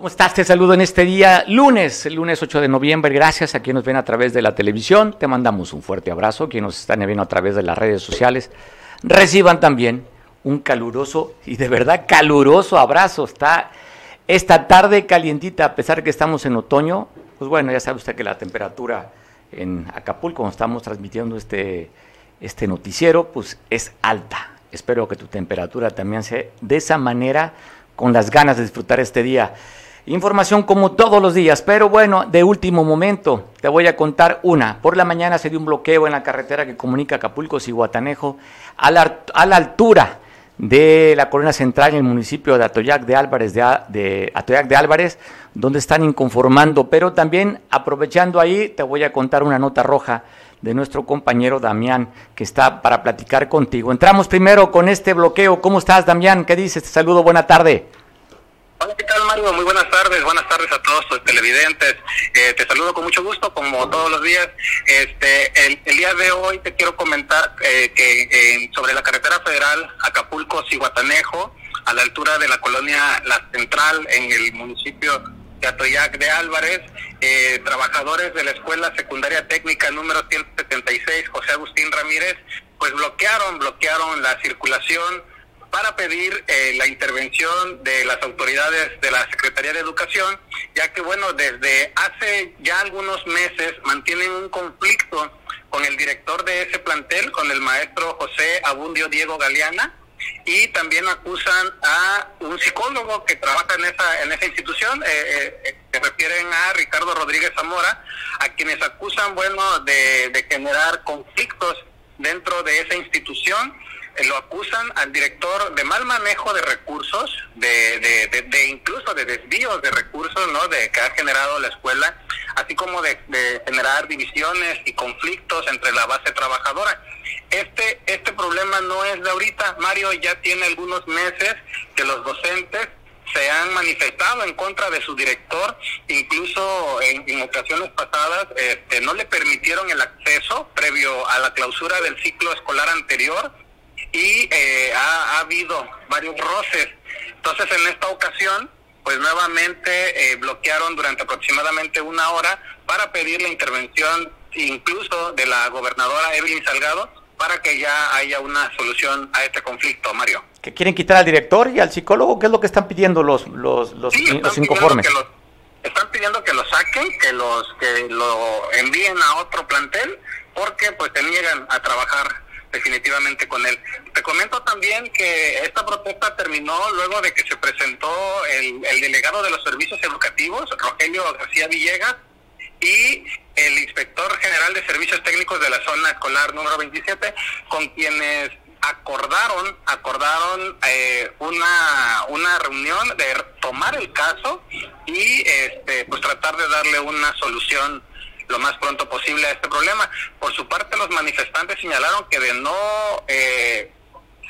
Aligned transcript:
¿Cómo 0.00 0.08
estás? 0.08 0.32
Te 0.32 0.44
saludo 0.44 0.72
en 0.72 0.80
este 0.80 1.04
día, 1.04 1.44
lunes, 1.46 2.06
el 2.06 2.14
lunes 2.14 2.42
8 2.42 2.62
de 2.62 2.68
noviembre. 2.68 3.12
Gracias 3.12 3.54
a 3.54 3.60
quienes 3.60 3.80
nos 3.80 3.84
ven 3.84 3.96
a 3.96 4.02
través 4.02 4.32
de 4.32 4.40
la 4.40 4.54
televisión. 4.54 5.14
Te 5.18 5.26
mandamos 5.26 5.74
un 5.74 5.82
fuerte 5.82 6.10
abrazo. 6.10 6.48
Quienes 6.48 6.68
nos 6.68 6.80
están 6.80 7.00
viendo 7.00 7.22
a 7.22 7.28
través 7.28 7.54
de 7.54 7.62
las 7.62 7.76
redes 7.76 8.02
sociales, 8.02 8.50
reciban 9.02 9.60
también 9.60 10.06
un 10.42 10.60
caluroso 10.60 11.34
y 11.44 11.56
de 11.58 11.68
verdad 11.68 12.06
caluroso 12.08 12.78
abrazo. 12.78 13.24
Está 13.24 13.72
esta 14.26 14.66
tarde 14.66 15.04
calientita, 15.04 15.66
a 15.66 15.74
pesar 15.74 15.98
de 15.98 16.04
que 16.04 16.08
estamos 16.08 16.46
en 16.46 16.56
otoño. 16.56 17.08
Pues 17.38 17.50
bueno, 17.50 17.70
ya 17.70 17.78
sabe 17.78 17.98
usted 17.98 18.14
que 18.14 18.24
la 18.24 18.38
temperatura 18.38 19.12
en 19.52 19.86
Acapulco, 19.92 20.36
cuando 20.38 20.52
estamos 20.52 20.82
transmitiendo 20.82 21.36
este, 21.36 21.90
este 22.40 22.66
noticiero, 22.66 23.30
pues 23.32 23.58
es 23.68 23.92
alta. 24.00 24.52
Espero 24.72 25.06
que 25.06 25.16
tu 25.16 25.26
temperatura 25.26 25.90
también 25.90 26.22
sea 26.22 26.42
de 26.62 26.76
esa 26.76 26.96
manera, 26.96 27.52
con 27.96 28.14
las 28.14 28.30
ganas 28.30 28.56
de 28.56 28.62
disfrutar 28.62 28.98
este 28.98 29.22
día. 29.22 29.52
Información 30.06 30.62
como 30.62 30.92
todos 30.92 31.20
los 31.20 31.34
días, 31.34 31.60
pero 31.60 31.90
bueno, 31.90 32.24
de 32.24 32.42
último 32.42 32.84
momento, 32.84 33.50
te 33.60 33.68
voy 33.68 33.86
a 33.86 33.96
contar 33.96 34.40
una. 34.42 34.78
Por 34.80 34.96
la 34.96 35.04
mañana 35.04 35.36
se 35.36 35.50
dio 35.50 35.58
un 35.58 35.66
bloqueo 35.66 36.06
en 36.06 36.12
la 36.12 36.22
carretera 36.22 36.64
que 36.64 36.76
comunica 36.76 37.16
Acapulco 37.16 37.58
y 37.64 37.70
Guatanejo 37.70 38.38
a 38.78 38.90
la, 38.90 39.18
a 39.34 39.46
la 39.46 39.56
altura 39.56 40.18
de 40.56 41.14
la 41.16 41.30
Corona 41.30 41.52
Central 41.52 41.90
en 41.90 41.96
el 41.96 42.02
municipio 42.02 42.56
de 42.56 42.64
Atoyac 42.64 43.04
de 43.04 43.16
Álvarez, 43.16 43.54
de, 43.54 44.32
Atoyac 44.34 44.68
de 44.68 44.76
Álvarez, 44.76 45.18
donde 45.54 45.78
están 45.78 46.02
inconformando. 46.02 46.88
Pero 46.88 47.12
también, 47.12 47.60
aprovechando 47.70 48.40
ahí, 48.40 48.68
te 48.70 48.82
voy 48.82 49.04
a 49.04 49.12
contar 49.12 49.42
una 49.42 49.58
nota 49.58 49.82
roja 49.82 50.24
de 50.60 50.74
nuestro 50.74 51.06
compañero 51.06 51.60
Damián, 51.60 52.08
que 52.34 52.44
está 52.44 52.82
para 52.82 53.02
platicar 53.02 53.48
contigo. 53.48 53.92
Entramos 53.92 54.28
primero 54.28 54.70
con 54.70 54.88
este 54.88 55.14
bloqueo. 55.14 55.60
¿Cómo 55.60 55.78
estás, 55.78 56.04
Damián? 56.04 56.44
¿Qué 56.44 56.56
dices? 56.56 56.82
Te 56.82 56.88
saludo, 56.88 57.22
buena 57.22 57.46
tarde. 57.46 57.86
Hola, 58.82 58.96
¿qué 58.96 59.04
tal 59.04 59.22
Mario? 59.24 59.52
Muy 59.52 59.64
buenas 59.64 59.90
tardes, 59.90 60.24
buenas 60.24 60.48
tardes 60.48 60.72
a 60.72 60.80
todos 60.80 61.04
los 61.10 61.22
televidentes. 61.24 61.96
Eh, 62.32 62.54
te 62.54 62.66
saludo 62.66 62.94
con 62.94 63.04
mucho 63.04 63.22
gusto, 63.22 63.52
como 63.52 63.90
todos 63.90 64.10
los 64.10 64.22
días. 64.22 64.48
Este, 64.86 65.66
el, 65.66 65.82
día 65.84 66.14
de 66.14 66.32
hoy 66.32 66.58
te 66.60 66.74
quiero 66.74 66.96
comentar 66.96 67.56
eh, 67.60 67.92
que 67.94 68.22
eh, 68.22 68.70
sobre 68.74 68.94
la 68.94 69.02
carretera 69.02 69.38
federal 69.40 69.86
Acapulco-Cihuatanejo, 70.00 71.54
a 71.84 71.92
la 71.92 72.00
altura 72.00 72.38
de 72.38 72.48
la 72.48 72.58
colonia 72.62 73.22
La 73.26 73.46
Central, 73.52 74.06
en 74.08 74.32
el 74.32 74.50
municipio 74.54 75.24
de 75.60 75.68
Atoyac 75.68 76.16
de 76.16 76.30
Álvarez, 76.30 76.80
trabajadores 77.62 78.32
de 78.32 78.44
la 78.44 78.52
Escuela 78.52 78.94
Secundaria 78.96 79.46
Técnica 79.46 79.90
número 79.90 80.24
176, 80.30 81.28
José 81.28 81.52
Agustín 81.52 81.92
Ramírez, 81.92 82.36
pues 82.78 82.94
bloquearon, 82.94 83.58
bloquearon 83.58 84.22
la 84.22 84.40
circulación 84.40 85.22
para 85.70 85.96
pedir 85.96 86.44
eh, 86.46 86.74
la 86.76 86.86
intervención 86.86 87.82
de 87.84 88.04
las 88.04 88.20
autoridades 88.22 89.00
de 89.00 89.10
la 89.10 89.28
Secretaría 89.30 89.72
de 89.72 89.80
Educación, 89.80 90.38
ya 90.74 90.92
que, 90.92 91.00
bueno, 91.00 91.32
desde 91.32 91.92
hace 91.94 92.54
ya 92.60 92.80
algunos 92.80 93.26
meses 93.26 93.74
mantienen 93.84 94.30
un 94.32 94.48
conflicto 94.48 95.38
con 95.68 95.84
el 95.84 95.96
director 95.96 96.44
de 96.44 96.62
ese 96.62 96.78
plantel, 96.80 97.30
con 97.30 97.50
el 97.50 97.60
maestro 97.60 98.16
José 98.20 98.60
Abundio 98.64 99.08
Diego 99.08 99.38
Galeana, 99.38 99.94
y 100.44 100.68
también 100.68 101.06
acusan 101.08 101.72
a 101.82 102.28
un 102.40 102.58
psicólogo 102.58 103.24
que 103.24 103.36
trabaja 103.36 103.74
en 103.74 103.84
esa 103.84 104.22
en 104.22 104.32
esa 104.32 104.46
institución, 104.46 105.02
eh, 105.06 105.60
eh, 105.64 105.78
se 105.92 106.00
refieren 106.00 106.46
a 106.52 106.72
Ricardo 106.74 107.14
Rodríguez 107.14 107.52
Zamora, 107.54 108.04
a 108.40 108.48
quienes 108.50 108.82
acusan, 108.82 109.34
bueno, 109.34 109.80
de, 109.80 110.46
generar 110.50 111.04
conflictos 111.04 111.76
dentro 112.18 112.62
de 112.62 112.80
esa 112.80 112.94
institución 112.94 113.74
lo 114.24 114.36
acusan 114.36 114.92
al 114.96 115.12
director 115.12 115.74
de 115.74 115.84
mal 115.84 116.04
manejo 116.04 116.52
de 116.52 116.62
recursos, 116.62 117.36
de, 117.54 117.98
de, 118.00 118.66
incluso 118.66 119.14
de 119.14 119.24
desvíos 119.24 119.80
de 119.82 119.90
recursos, 119.90 120.52
¿no? 120.52 120.68
De 120.68 120.90
que 120.90 121.00
ha 121.00 121.10
generado 121.10 121.58
la 121.58 121.68
escuela, 121.68 122.20
así 122.56 122.74
como 122.74 123.00
de, 123.02 123.18
generar 123.66 124.08
divisiones 124.08 124.80
y 124.84 124.92
conflictos 124.92 125.66
entre 125.68 125.92
la 125.92 126.06
base 126.06 126.32
trabajadora. 126.32 127.02
Este 127.50 128.00
este 128.06 128.32
problema 128.32 128.80
no 128.80 129.04
es 129.04 129.22
de 129.22 129.30
ahorita, 129.30 129.76
Mario 129.80 130.12
ya 130.14 130.40
tiene 130.40 130.66
algunos 130.66 131.06
meses 131.06 131.56
que 131.94 132.04
los 132.04 132.24
docentes 132.24 132.88
se 133.32 133.50
han 133.50 133.72
manifestado 133.72 134.44
en 134.44 134.54
contra 134.54 134.90
de 134.90 135.00
su 135.02 135.14
director, 135.14 135.78
incluso 136.08 137.00
en, 137.02 137.42
ocasiones 137.42 137.90
pasadas 137.90 138.48
este, 138.56 139.00
no 139.00 139.14
le 139.14 139.24
permitieron 139.24 139.88
el 139.88 140.00
acceso 140.00 140.68
previo 140.74 141.28
a 141.28 141.38
la 141.38 141.54
clausura 141.54 142.00
del 142.00 142.20
ciclo 142.22 142.52
escolar 142.52 142.88
anterior 142.88 143.52
y 144.12 144.48
eh, 144.50 144.92
ha, 144.94 145.40
habido 145.40 145.86
varios 146.08 146.34
roces. 146.38 146.88
Entonces, 147.36 147.66
en 147.70 147.88
esta 147.88 148.08
ocasión, 148.08 148.70
pues 149.04 149.18
nuevamente 149.18 150.32
eh, 150.32 150.36
bloquearon 150.36 150.96
durante 150.96 151.22
aproximadamente 151.22 152.00
una 152.00 152.30
hora 152.30 152.62
para 152.86 153.10
pedir 153.12 153.40
la 153.40 153.48
intervención 153.48 154.32
incluso 154.52 155.32
de 155.32 155.46
la 155.46 155.68
gobernadora 155.68 156.34
Evelyn 156.34 156.64
Salgado 156.64 157.08
para 157.38 157.62
que 157.62 157.78
ya 157.78 158.14
haya 158.16 158.40
una 158.40 158.70
solución 158.76 159.30
a 159.32 159.44
este 159.44 159.62
conflicto, 159.62 160.12
Mario. 160.12 160.44
¿Que 160.60 160.74
quieren 160.74 160.94
quitar 160.94 161.16
al 161.16 161.24
director 161.24 161.70
y 161.70 161.80
al 161.80 161.90
psicólogo? 161.90 162.38
¿Qué 162.38 162.46
es 162.46 162.52
lo 162.52 162.60
que 162.60 162.66
están 162.66 162.86
pidiendo 162.86 163.22
los, 163.22 163.46
los, 163.48 163.92
los, 163.92 164.14
inconformes? 164.14 165.06
están 165.82 166.10
pidiendo 166.10 166.44
que 166.44 166.52
lo 166.52 166.64
saquen, 166.68 167.18
que 167.18 167.32
los 167.32 167.74
que 167.78 168.08
lo 168.10 168.70
envíen 168.72 169.16
a 169.22 169.36
otro 169.36 169.66
plantel, 169.66 170.18
porque 170.54 170.92
pues 170.92 171.10
se 171.14 171.22
niegan 171.22 171.66
a 171.70 171.80
trabajar 171.80 172.42
definitivamente 172.72 173.48
con 173.48 173.64
él. 173.66 173.78
Te 174.14 174.22
comento 174.22 174.62
también 174.62 175.10
que 175.12 175.58
esta 175.58 175.84
protesta 175.84 176.36
terminó 176.36 176.78
luego 176.92 177.20
de 177.20 177.32
que 177.32 177.42
se 177.42 177.56
presentó 177.56 178.44
el, 178.46 178.80
delegado 178.80 179.42
de 179.42 179.50
los 179.50 179.62
servicios 179.62 180.00
educativos, 180.02 180.68
Rogelio 180.78 181.32
García 181.34 181.68
Villegas, 181.68 182.16
y 182.80 183.24
el 183.56 183.78
inspector 183.78 184.36
general 184.38 184.72
de 184.72 184.86
servicios 184.86 185.22
técnicos 185.22 185.60
de 185.60 185.70
la 185.70 185.82
zona 185.84 186.10
escolar 186.10 186.54
número 186.54 186.78
27, 186.78 187.34
con 187.68 187.88
quienes 187.90 188.50
acordaron 188.82 189.76
acordaron 189.84 190.78
eh, 190.88 191.30
una 191.38 192.24
una 192.28 192.58
reunión 192.60 193.14
de 193.18 193.44
tomar 193.60 193.94
el 193.96 194.10
caso 194.14 194.62
y 195.04 195.46
este 195.46 196.06
pues 196.06 196.22
tratar 196.22 196.56
de 196.56 196.66
darle 196.66 196.98
una 197.00 197.36
solución 197.36 198.02
lo 198.50 198.58
más 198.58 198.76
pronto 198.78 199.08
posible 199.08 199.46
a 199.46 199.52
este 199.52 199.68
problema. 199.68 200.10
Por 200.38 200.52
su 200.52 200.66
parte, 200.68 200.96
los 200.96 201.10
manifestantes 201.10 201.78
señalaron 201.80 202.26
que 202.28 202.38
de 202.38 202.54
no 202.54 202.74
eh, 203.28 203.92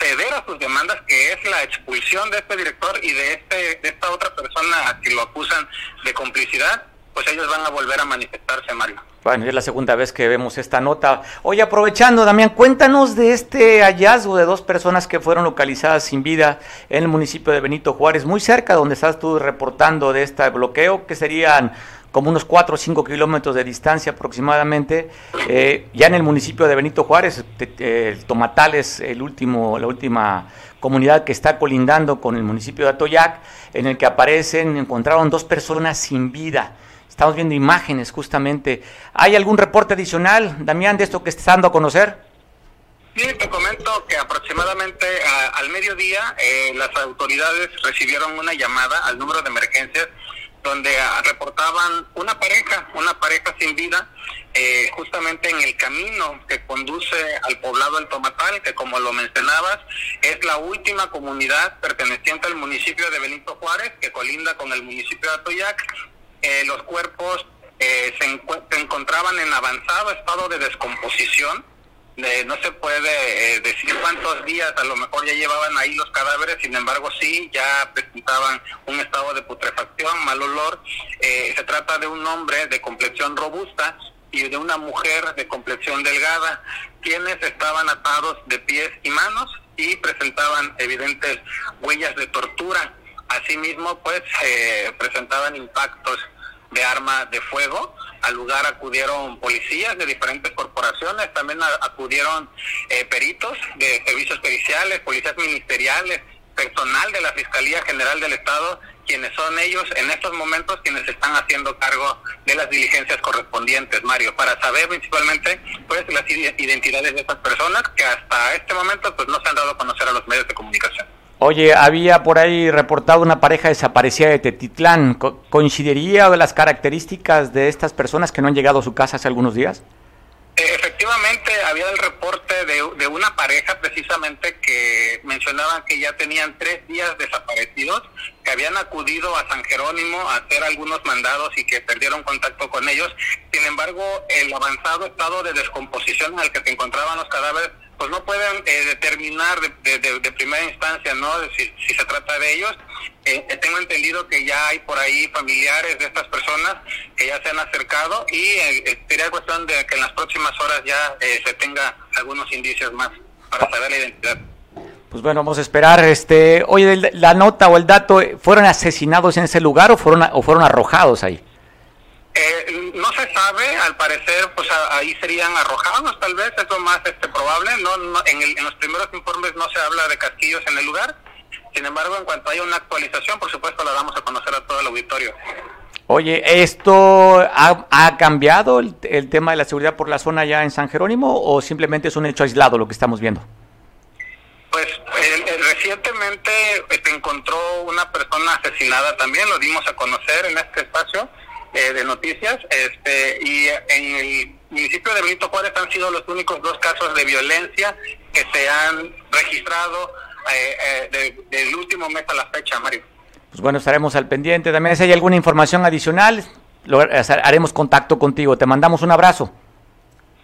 ceder 0.01 0.33
a 0.35 0.45
sus 0.45 0.59
demandas, 0.59 0.99
que 1.07 1.33
es 1.33 1.45
la 1.45 1.63
expulsión 1.63 2.31
de 2.31 2.39
este 2.39 2.57
director 2.57 2.99
y 3.03 3.13
de, 3.13 3.33
este, 3.35 3.57
de 3.83 3.89
esta 3.89 4.11
otra 4.11 4.35
persona 4.35 4.89
a 4.89 5.01
que 5.01 5.11
lo 5.11 5.23
acusan 5.23 5.69
de 6.05 6.15
complicidad, 6.15 6.85
pues 7.13 7.27
ellos 7.29 7.49
van 7.49 7.67
a 7.67 7.71
volver 7.71 8.01
a 8.01 8.05
manifestarse, 8.05 8.73
Mario. 8.75 9.01
Bueno, 9.23 9.45
es 9.45 9.53
la 9.53 9.61
segunda 9.61 9.97
vez 9.97 10.15
que 10.15 10.29
vemos 10.29 10.57
esta 10.57 10.81
nota. 10.81 11.21
Oye, 11.43 11.61
aprovechando, 11.61 12.25
Damián, 12.25 12.51
cuéntanos 12.51 13.17
de 13.17 13.35
este 13.35 13.83
hallazgo 13.83 14.39
de 14.39 14.47
dos 14.47 14.63
personas 14.63 15.07
que 15.07 15.21
fueron 15.21 15.45
localizadas 15.45 16.05
sin 16.05 16.23
vida 16.23 16.59
en 16.89 17.03
el 17.03 17.09
municipio 17.09 17.53
de 17.53 17.61
Benito 17.61 17.93
Juárez, 17.93 18.25
muy 18.25 18.41
cerca 18.41 18.75
donde 18.75 18.95
estás 18.95 19.19
tú 19.19 19.39
reportando 19.39 20.15
de 20.15 20.23
este 20.23 20.49
bloqueo, 20.49 21.07
que 21.07 21.17
serían 21.17 21.75
como 22.13 22.31
unos 22.31 22.45
4 22.45 22.75
o 22.75 22.79
5 22.79 23.05
kilómetros 23.05 23.55
de 23.55 23.65
distancia 23.65 24.13
aproximadamente, 24.13 25.11
eh, 25.49 25.89
ya 25.95 26.09
en 26.09 26.15
el 26.15 26.23
municipio 26.23 26.67
de 26.67 26.75
Benito 26.75 27.05
Juárez, 27.05 27.45
el 27.79 28.25
Tomatal 28.25 28.75
el 28.75 29.23
último, 29.23 29.79
la 29.79 29.87
última 29.87 30.47
comunidad 30.81 31.25
que 31.25 31.33
está 31.33 31.59
colindando 31.59 32.21
con 32.21 32.37
el 32.37 32.43
municipio 32.43 32.85
de 32.85 32.93
Atoyac, 32.93 33.41
en 33.75 33.87
el 33.87 33.97
que 33.97 34.07
aparecen, 34.07 34.77
encontraron 34.77 35.31
dos 35.31 35.45
personas 35.45 35.99
sin 35.99 36.33
vida. 36.33 36.75
Estamos 37.09 37.35
viendo 37.35 37.55
imágenes 37.55 38.11
justamente. 38.11 38.83
¿Hay 39.13 39.37
algún 39.37 39.59
reporte 39.59 39.95
adicional, 39.95 40.57
Damián, 40.65 40.97
de 40.97 41.05
esto 41.05 41.23
que 41.23 41.31
estás 41.31 41.47
dando 41.47 41.69
a 41.69 41.73
conocer? 41.73 42.31
Sí, 43.15 43.27
te 43.39 43.49
comento 43.51 44.07
que 44.07 44.17
aproximadamente 44.17 45.07
al 45.55 45.69
mediodía 45.69 46.35
eh, 46.39 46.73
las 46.77 46.91
autoridades 46.97 47.69
recibieron 47.83 48.39
una 48.39 48.55
llamada 48.55 49.05
al 49.05 49.19
número 49.19 49.43
de 49.43 49.51
emergencias 49.51 50.09
donde 50.63 50.99
ah, 50.99 51.23
reportaban 51.25 52.07
una 52.15 52.39
pareja, 52.39 52.89
una 52.95 53.19
pareja 53.19 53.55
sin 53.59 53.75
vida, 53.75 54.09
eh, 54.53 54.91
justamente 54.95 55.49
en 55.49 55.61
el 55.61 55.77
camino 55.77 56.45
que 56.49 56.65
conduce 56.67 57.17
al 57.45 57.59
poblado 57.61 57.99
El 57.99 58.09
Tomatal, 58.09 58.61
que 58.63 58.75
como 58.75 58.99
lo 58.99 59.13
mencionabas, 59.13 59.79
es 60.23 60.45
la 60.45 60.59
última 60.59 61.11
comunidad 61.11 61.79
perteneciente 61.81 62.49
al 62.49 62.57
municipio 62.57 63.11
de 63.11 63.19
Benito 63.21 63.57
Juárez, 63.57 63.93
que 64.01 64.13
colinda 64.13 64.57
con 64.57 64.73
el 64.73 64.83
municipio 64.83 65.31
de 65.31 65.37
Atoyac. 65.37 66.09
Eh, 66.43 66.65
los 66.65 66.83
cuerpos 66.85 67.47
eh, 67.79 68.15
se, 68.21 68.27
se 68.71 68.81
encontraban 68.81 69.39
en 69.39 69.53
avanzado 69.53 70.11
estado 70.11 70.49
de 70.49 70.59
descomposición, 70.59 71.65
no 72.47 72.57
se 72.63 72.73
puede 72.73 73.55
eh, 73.55 73.61
decir 73.61 73.95
cuántos 74.01 74.45
días 74.45 74.73
a 74.77 74.85
lo 74.85 74.97
mejor 74.97 75.25
ya 75.27 75.33
llevaban 75.33 75.77
ahí 75.79 75.95
los 75.95 76.11
cadáveres, 76.11 76.57
sin 76.61 76.75
embargo 76.75 77.09
sí, 77.21 77.51
ya 77.53 77.91
presentaban 77.95 78.63
un 78.87 79.01
estado 79.01 79.33
de 79.35 79.43
putrefacción, 79.43 80.25
mal 80.25 80.41
olor. 80.41 80.83
Eh, 81.21 81.53
se 81.57 81.65
trata 81.65 81.99
de 81.99 82.07
un 82.07 82.27
hombre 82.27 82.67
de 82.67 82.81
complexión 82.81 83.37
robusta 83.37 83.97
y 84.33 84.49
de 84.49 84.57
una 84.57 84.77
mujer 84.77 85.35
de 85.35 85.49
complexión 85.49 86.03
delgada, 86.03 86.63
quienes 87.01 87.43
estaban 87.43 87.89
atados 87.89 88.39
de 88.47 88.59
pies 88.61 88.91
y 89.03 89.11
manos 89.11 89.51
y 89.77 89.97
presentaban 89.97 90.75
evidentes 90.79 91.39
huellas 91.81 92.15
de 92.17 92.27
tortura. 92.29 92.95
Asimismo, 93.29 93.99
pues 94.03 94.23
eh, 94.43 94.93
presentaban 94.99 95.57
impactos 95.57 96.19
de 96.71 96.85
arma 96.85 97.25
de 97.27 97.41
fuego. 97.41 97.95
Al 98.23 98.35
lugar 98.35 98.67
acudieron 98.67 99.41
policías 99.41 99.97
de 99.97 100.07
diferentes 100.07 100.53
corporaciones, 100.53 101.33
también 101.33 101.59
acudieron 101.81 102.49
eh, 102.89 103.05
peritos 103.07 103.57
de 103.77 104.03
servicios 104.07 104.39
periciales, 104.41 105.01
policías 105.01 105.37
ministeriales, 105.37 106.21
personal 106.55 107.11
de 107.13 107.21
la 107.21 107.33
Fiscalía 107.33 107.83
General 107.83 108.21
del 108.21 108.35
Estado, 108.35 108.81
quienes 109.07 109.35
son 109.35 109.59
ellos 109.59 109.85
en 109.97 110.11
estos 110.11 110.33
momentos 110.35 110.79
quienes 110.83 111.09
están 111.09 111.35
haciendo 111.35 111.77
cargo 111.79 112.23
de 112.47 112.55
las 112.55 112.69
diligencias 112.71 113.21
correspondientes, 113.21 114.03
Mario, 114.05 114.37
para 114.37 114.61
saber 114.61 114.89
principalmente 114.89 115.61
pues 115.89 116.05
las 116.13 116.25
identidades 116.31 117.15
de 117.15 117.21
estas 117.21 117.39
personas 117.39 117.83
que 117.97 118.05
hasta 118.05 118.55
este 118.55 118.75
momento 118.75 119.15
pues 119.17 119.27
no 119.29 119.41
se 119.43 119.49
han 119.49 119.55
dado 119.55 119.71
a 119.71 119.79
conocer 119.79 120.09
a 120.09 120.13
los 120.13 120.27
medios 120.29 120.47
de 120.47 120.55
comunicación. 120.55 121.20
Oye, 121.43 121.73
había 121.75 122.23
por 122.23 122.39
ahí 122.39 122.71
reportado 122.71 123.23
una 123.23 123.41
pareja 123.41 123.69
desaparecida 123.69 124.29
de 124.29 124.41
Tetitlán. 124.41 125.15
¿Coincidiría 125.15 126.29
las 126.37 126.53
características 126.53 127.55
de 127.55 127.69
estas 127.69 127.95
personas 127.95 128.31
que 128.31 128.43
no 128.43 128.49
han 128.49 128.55
llegado 128.55 128.81
a 128.81 128.83
su 128.83 128.93
casa 128.93 129.17
hace 129.17 129.27
algunos 129.27 129.55
días? 129.55 129.83
Eh, 130.57 130.63
efectivamente, 130.75 131.51
había 131.67 131.89
el 131.89 131.97
reporte 131.97 132.67
de, 132.67 132.83
de, 132.99 133.07
una 133.07 133.35
pareja 133.37 133.81
precisamente 133.81 134.59
que 134.61 135.23
mencionaban 135.25 135.83
que 135.87 135.99
ya 135.99 136.15
tenían 136.15 136.59
tres 136.59 136.87
días 136.87 137.17
desaparecidos, 137.17 138.03
que 138.45 138.51
habían 138.51 138.77
acudido 138.77 139.35
a 139.35 139.49
San 139.49 139.65
Jerónimo 139.65 140.21
a 140.29 140.37
hacer 140.37 140.63
algunos 140.63 141.03
mandados 141.07 141.57
y 141.57 141.65
que 141.65 141.81
perdieron 141.81 142.23
contacto 142.23 142.69
con 142.69 142.87
ellos. 142.87 143.17
Sin 143.51 143.65
embargo, 143.65 144.05
el 144.29 144.53
avanzado 144.53 145.07
estado 145.07 145.43
de 145.43 145.55
descomposición 145.55 146.35
en 146.35 146.41
el 146.41 146.53
que 146.53 146.61
se 146.61 146.71
encontraban 146.71 147.17
los 147.17 147.29
cadáveres 147.29 147.71
pues 148.01 148.11
no 148.11 148.25
pueden 148.25 148.63
eh, 148.65 148.85
determinar 148.87 149.61
de, 149.61 150.33
primera 150.33 150.65
instancia 150.65 151.13
no 151.13 151.29
si, 151.55 151.71
si 151.87 151.95
se 151.95 152.05
trata 152.07 152.39
de 152.39 152.55
ellos 152.55 152.75
eh, 153.27 153.45
eh, 153.47 153.57
tengo 153.59 153.77
entendido 153.77 154.27
que 154.27 154.43
ya 154.47 154.69
hay 154.69 154.79
por 154.79 154.99
ahí 154.99 155.29
familiares 155.29 155.99
de 155.99 156.07
estas 156.07 156.27
personas 156.29 156.77
que 157.15 157.27
ya 157.27 157.43
se 157.43 157.51
han 157.51 157.59
acercado 157.59 158.25
y 158.33 158.41
eh, 158.41 159.05
sería 159.07 159.31
cuestión 159.31 159.67
de 159.67 159.85
que 159.85 159.97
en 159.97 160.01
las 160.01 160.13
próximas 160.13 160.59
horas 160.61 160.81
ya 160.87 161.15
se 161.21 161.53
tenga 161.55 161.95
algunos 162.17 162.51
indicios 162.51 162.91
más 162.95 163.11
para 163.51 163.71
saber 163.71 163.91
la 163.91 163.99
identidad 163.99 164.39
pues 165.11 165.25
bueno, 165.25 165.41
vamos 165.41 165.59
a 165.59 165.61
esperar. 165.61 166.05
Este, 166.05 166.63
oye, 166.69 167.11
la 167.15 167.35
nota 167.35 167.67
o 167.67 167.77
el 167.77 167.85
dato, 167.85 168.23
¿fueron 168.41 168.65
asesinados 168.65 169.37
en 169.37 169.45
ese 169.45 169.61
lugar 169.61 169.91
o 169.91 169.97
fueron 169.97 170.23
o 170.33 170.41
fueron 170.41 170.63
arrojados 170.63 171.25
ahí? 171.25 171.43
Eh, 172.35 172.93
no 172.95 173.11
se 173.13 173.33
sabe, 173.35 173.77
al 173.77 173.97
parecer, 173.97 174.53
pues 174.55 174.69
ahí 174.93 175.17
serían 175.21 175.57
arrojados, 175.57 176.19
tal 176.21 176.35
vez, 176.35 176.53
es 176.57 176.67
lo 176.71 176.79
más 176.81 177.01
este, 177.05 177.29
probable. 177.29 177.71
No, 177.83 178.25
en, 178.25 178.43
en, 178.43 178.65
los 178.65 178.75
primeros 178.77 179.09
informes 179.13 179.55
no 179.57 179.69
se 179.69 179.81
habla 179.81 180.07
de 180.09 180.17
casquillos 180.17 180.63
en 180.67 180.79
el 180.79 180.87
lugar. 180.87 181.17
Sin 181.75 181.85
embargo, 181.85 182.17
en 182.17 182.25
cuanto 182.25 182.51
haya 182.51 182.63
una 182.63 182.77
actualización, 182.77 183.39
por 183.39 183.51
supuesto, 183.51 183.85
la 183.85 183.93
damos 183.93 184.17
a 184.17 184.21
conocer 184.23 184.55
a 184.55 184.67
todo 184.67 184.81
el 184.81 184.87
auditorio. 184.87 185.35
Oye, 186.13 186.43
¿esto 186.63 187.39
ha, 187.39 188.17
cambiado 188.19 188.81
el, 188.81 189.29
tema 189.29 189.53
de 189.53 189.57
la 189.57 189.65
seguridad 189.65 189.95
por 189.95 190.09
la 190.09 190.19
zona 190.19 190.45
ya 190.45 190.65
en 190.65 190.73
San 190.73 190.89
Jerónimo 190.89 191.41
o 191.41 191.63
simplemente 191.63 192.09
es 192.09 192.17
un 192.17 192.27
hecho 192.27 192.43
aislado 192.43 192.79
lo 192.79 192.89
que 192.89 192.93
estamos 192.95 193.21
viendo? 193.21 193.41
Pues 194.73 194.89
recientemente 195.69 196.51
se 196.89 196.97
este, 196.97 197.11
encontró 197.11 197.57
una 197.83 198.11
persona 198.11 198.55
asesinada 198.55 199.17
también, 199.19 199.49
lo 199.49 199.59
dimos 199.61 199.87
a 199.87 199.95
conocer 199.95 200.47
en 200.47 200.59
este 200.59 200.81
espacio 200.81 201.29
eh, 201.73 201.93
de 201.93 202.05
noticias, 202.05 202.59
este, 202.69 203.39
y 203.43 203.69
en 203.69 204.17
el 204.17 204.55
municipio 204.71 205.15
de 205.15 205.23
Benito 205.23 205.49
Juárez 205.49 205.73
han 205.77 205.91
sido 205.91 206.11
los 206.11 206.27
únicos 206.27 206.61
dos 206.63 206.77
casos 206.79 207.15
de 207.15 207.25
violencia 207.25 207.97
que 208.33 208.45
se 208.53 208.69
han 208.69 209.15
registrado 209.31 210.13
eh, 210.53 211.09
eh, 211.13 211.37
del 211.51 211.75
último 211.77 212.09
mes 212.09 212.25
a 212.27 212.35
la 212.35 212.47
fecha, 212.47 212.81
Mario. 212.81 213.03
Pues 213.51 213.61
bueno, 213.61 213.79
estaremos 213.79 214.15
al 214.17 214.27
pendiente. 214.29 214.73
También 214.73 214.97
si 214.97 215.05
hay 215.05 215.13
alguna 215.13 215.37
información 215.37 215.85
adicional, 215.85 216.45
haremos 217.43 217.73
contacto 217.73 218.19
contigo. 218.19 218.57
Te 218.57 218.67
mandamos 218.67 219.03
un 219.03 219.11
abrazo. 219.11 219.53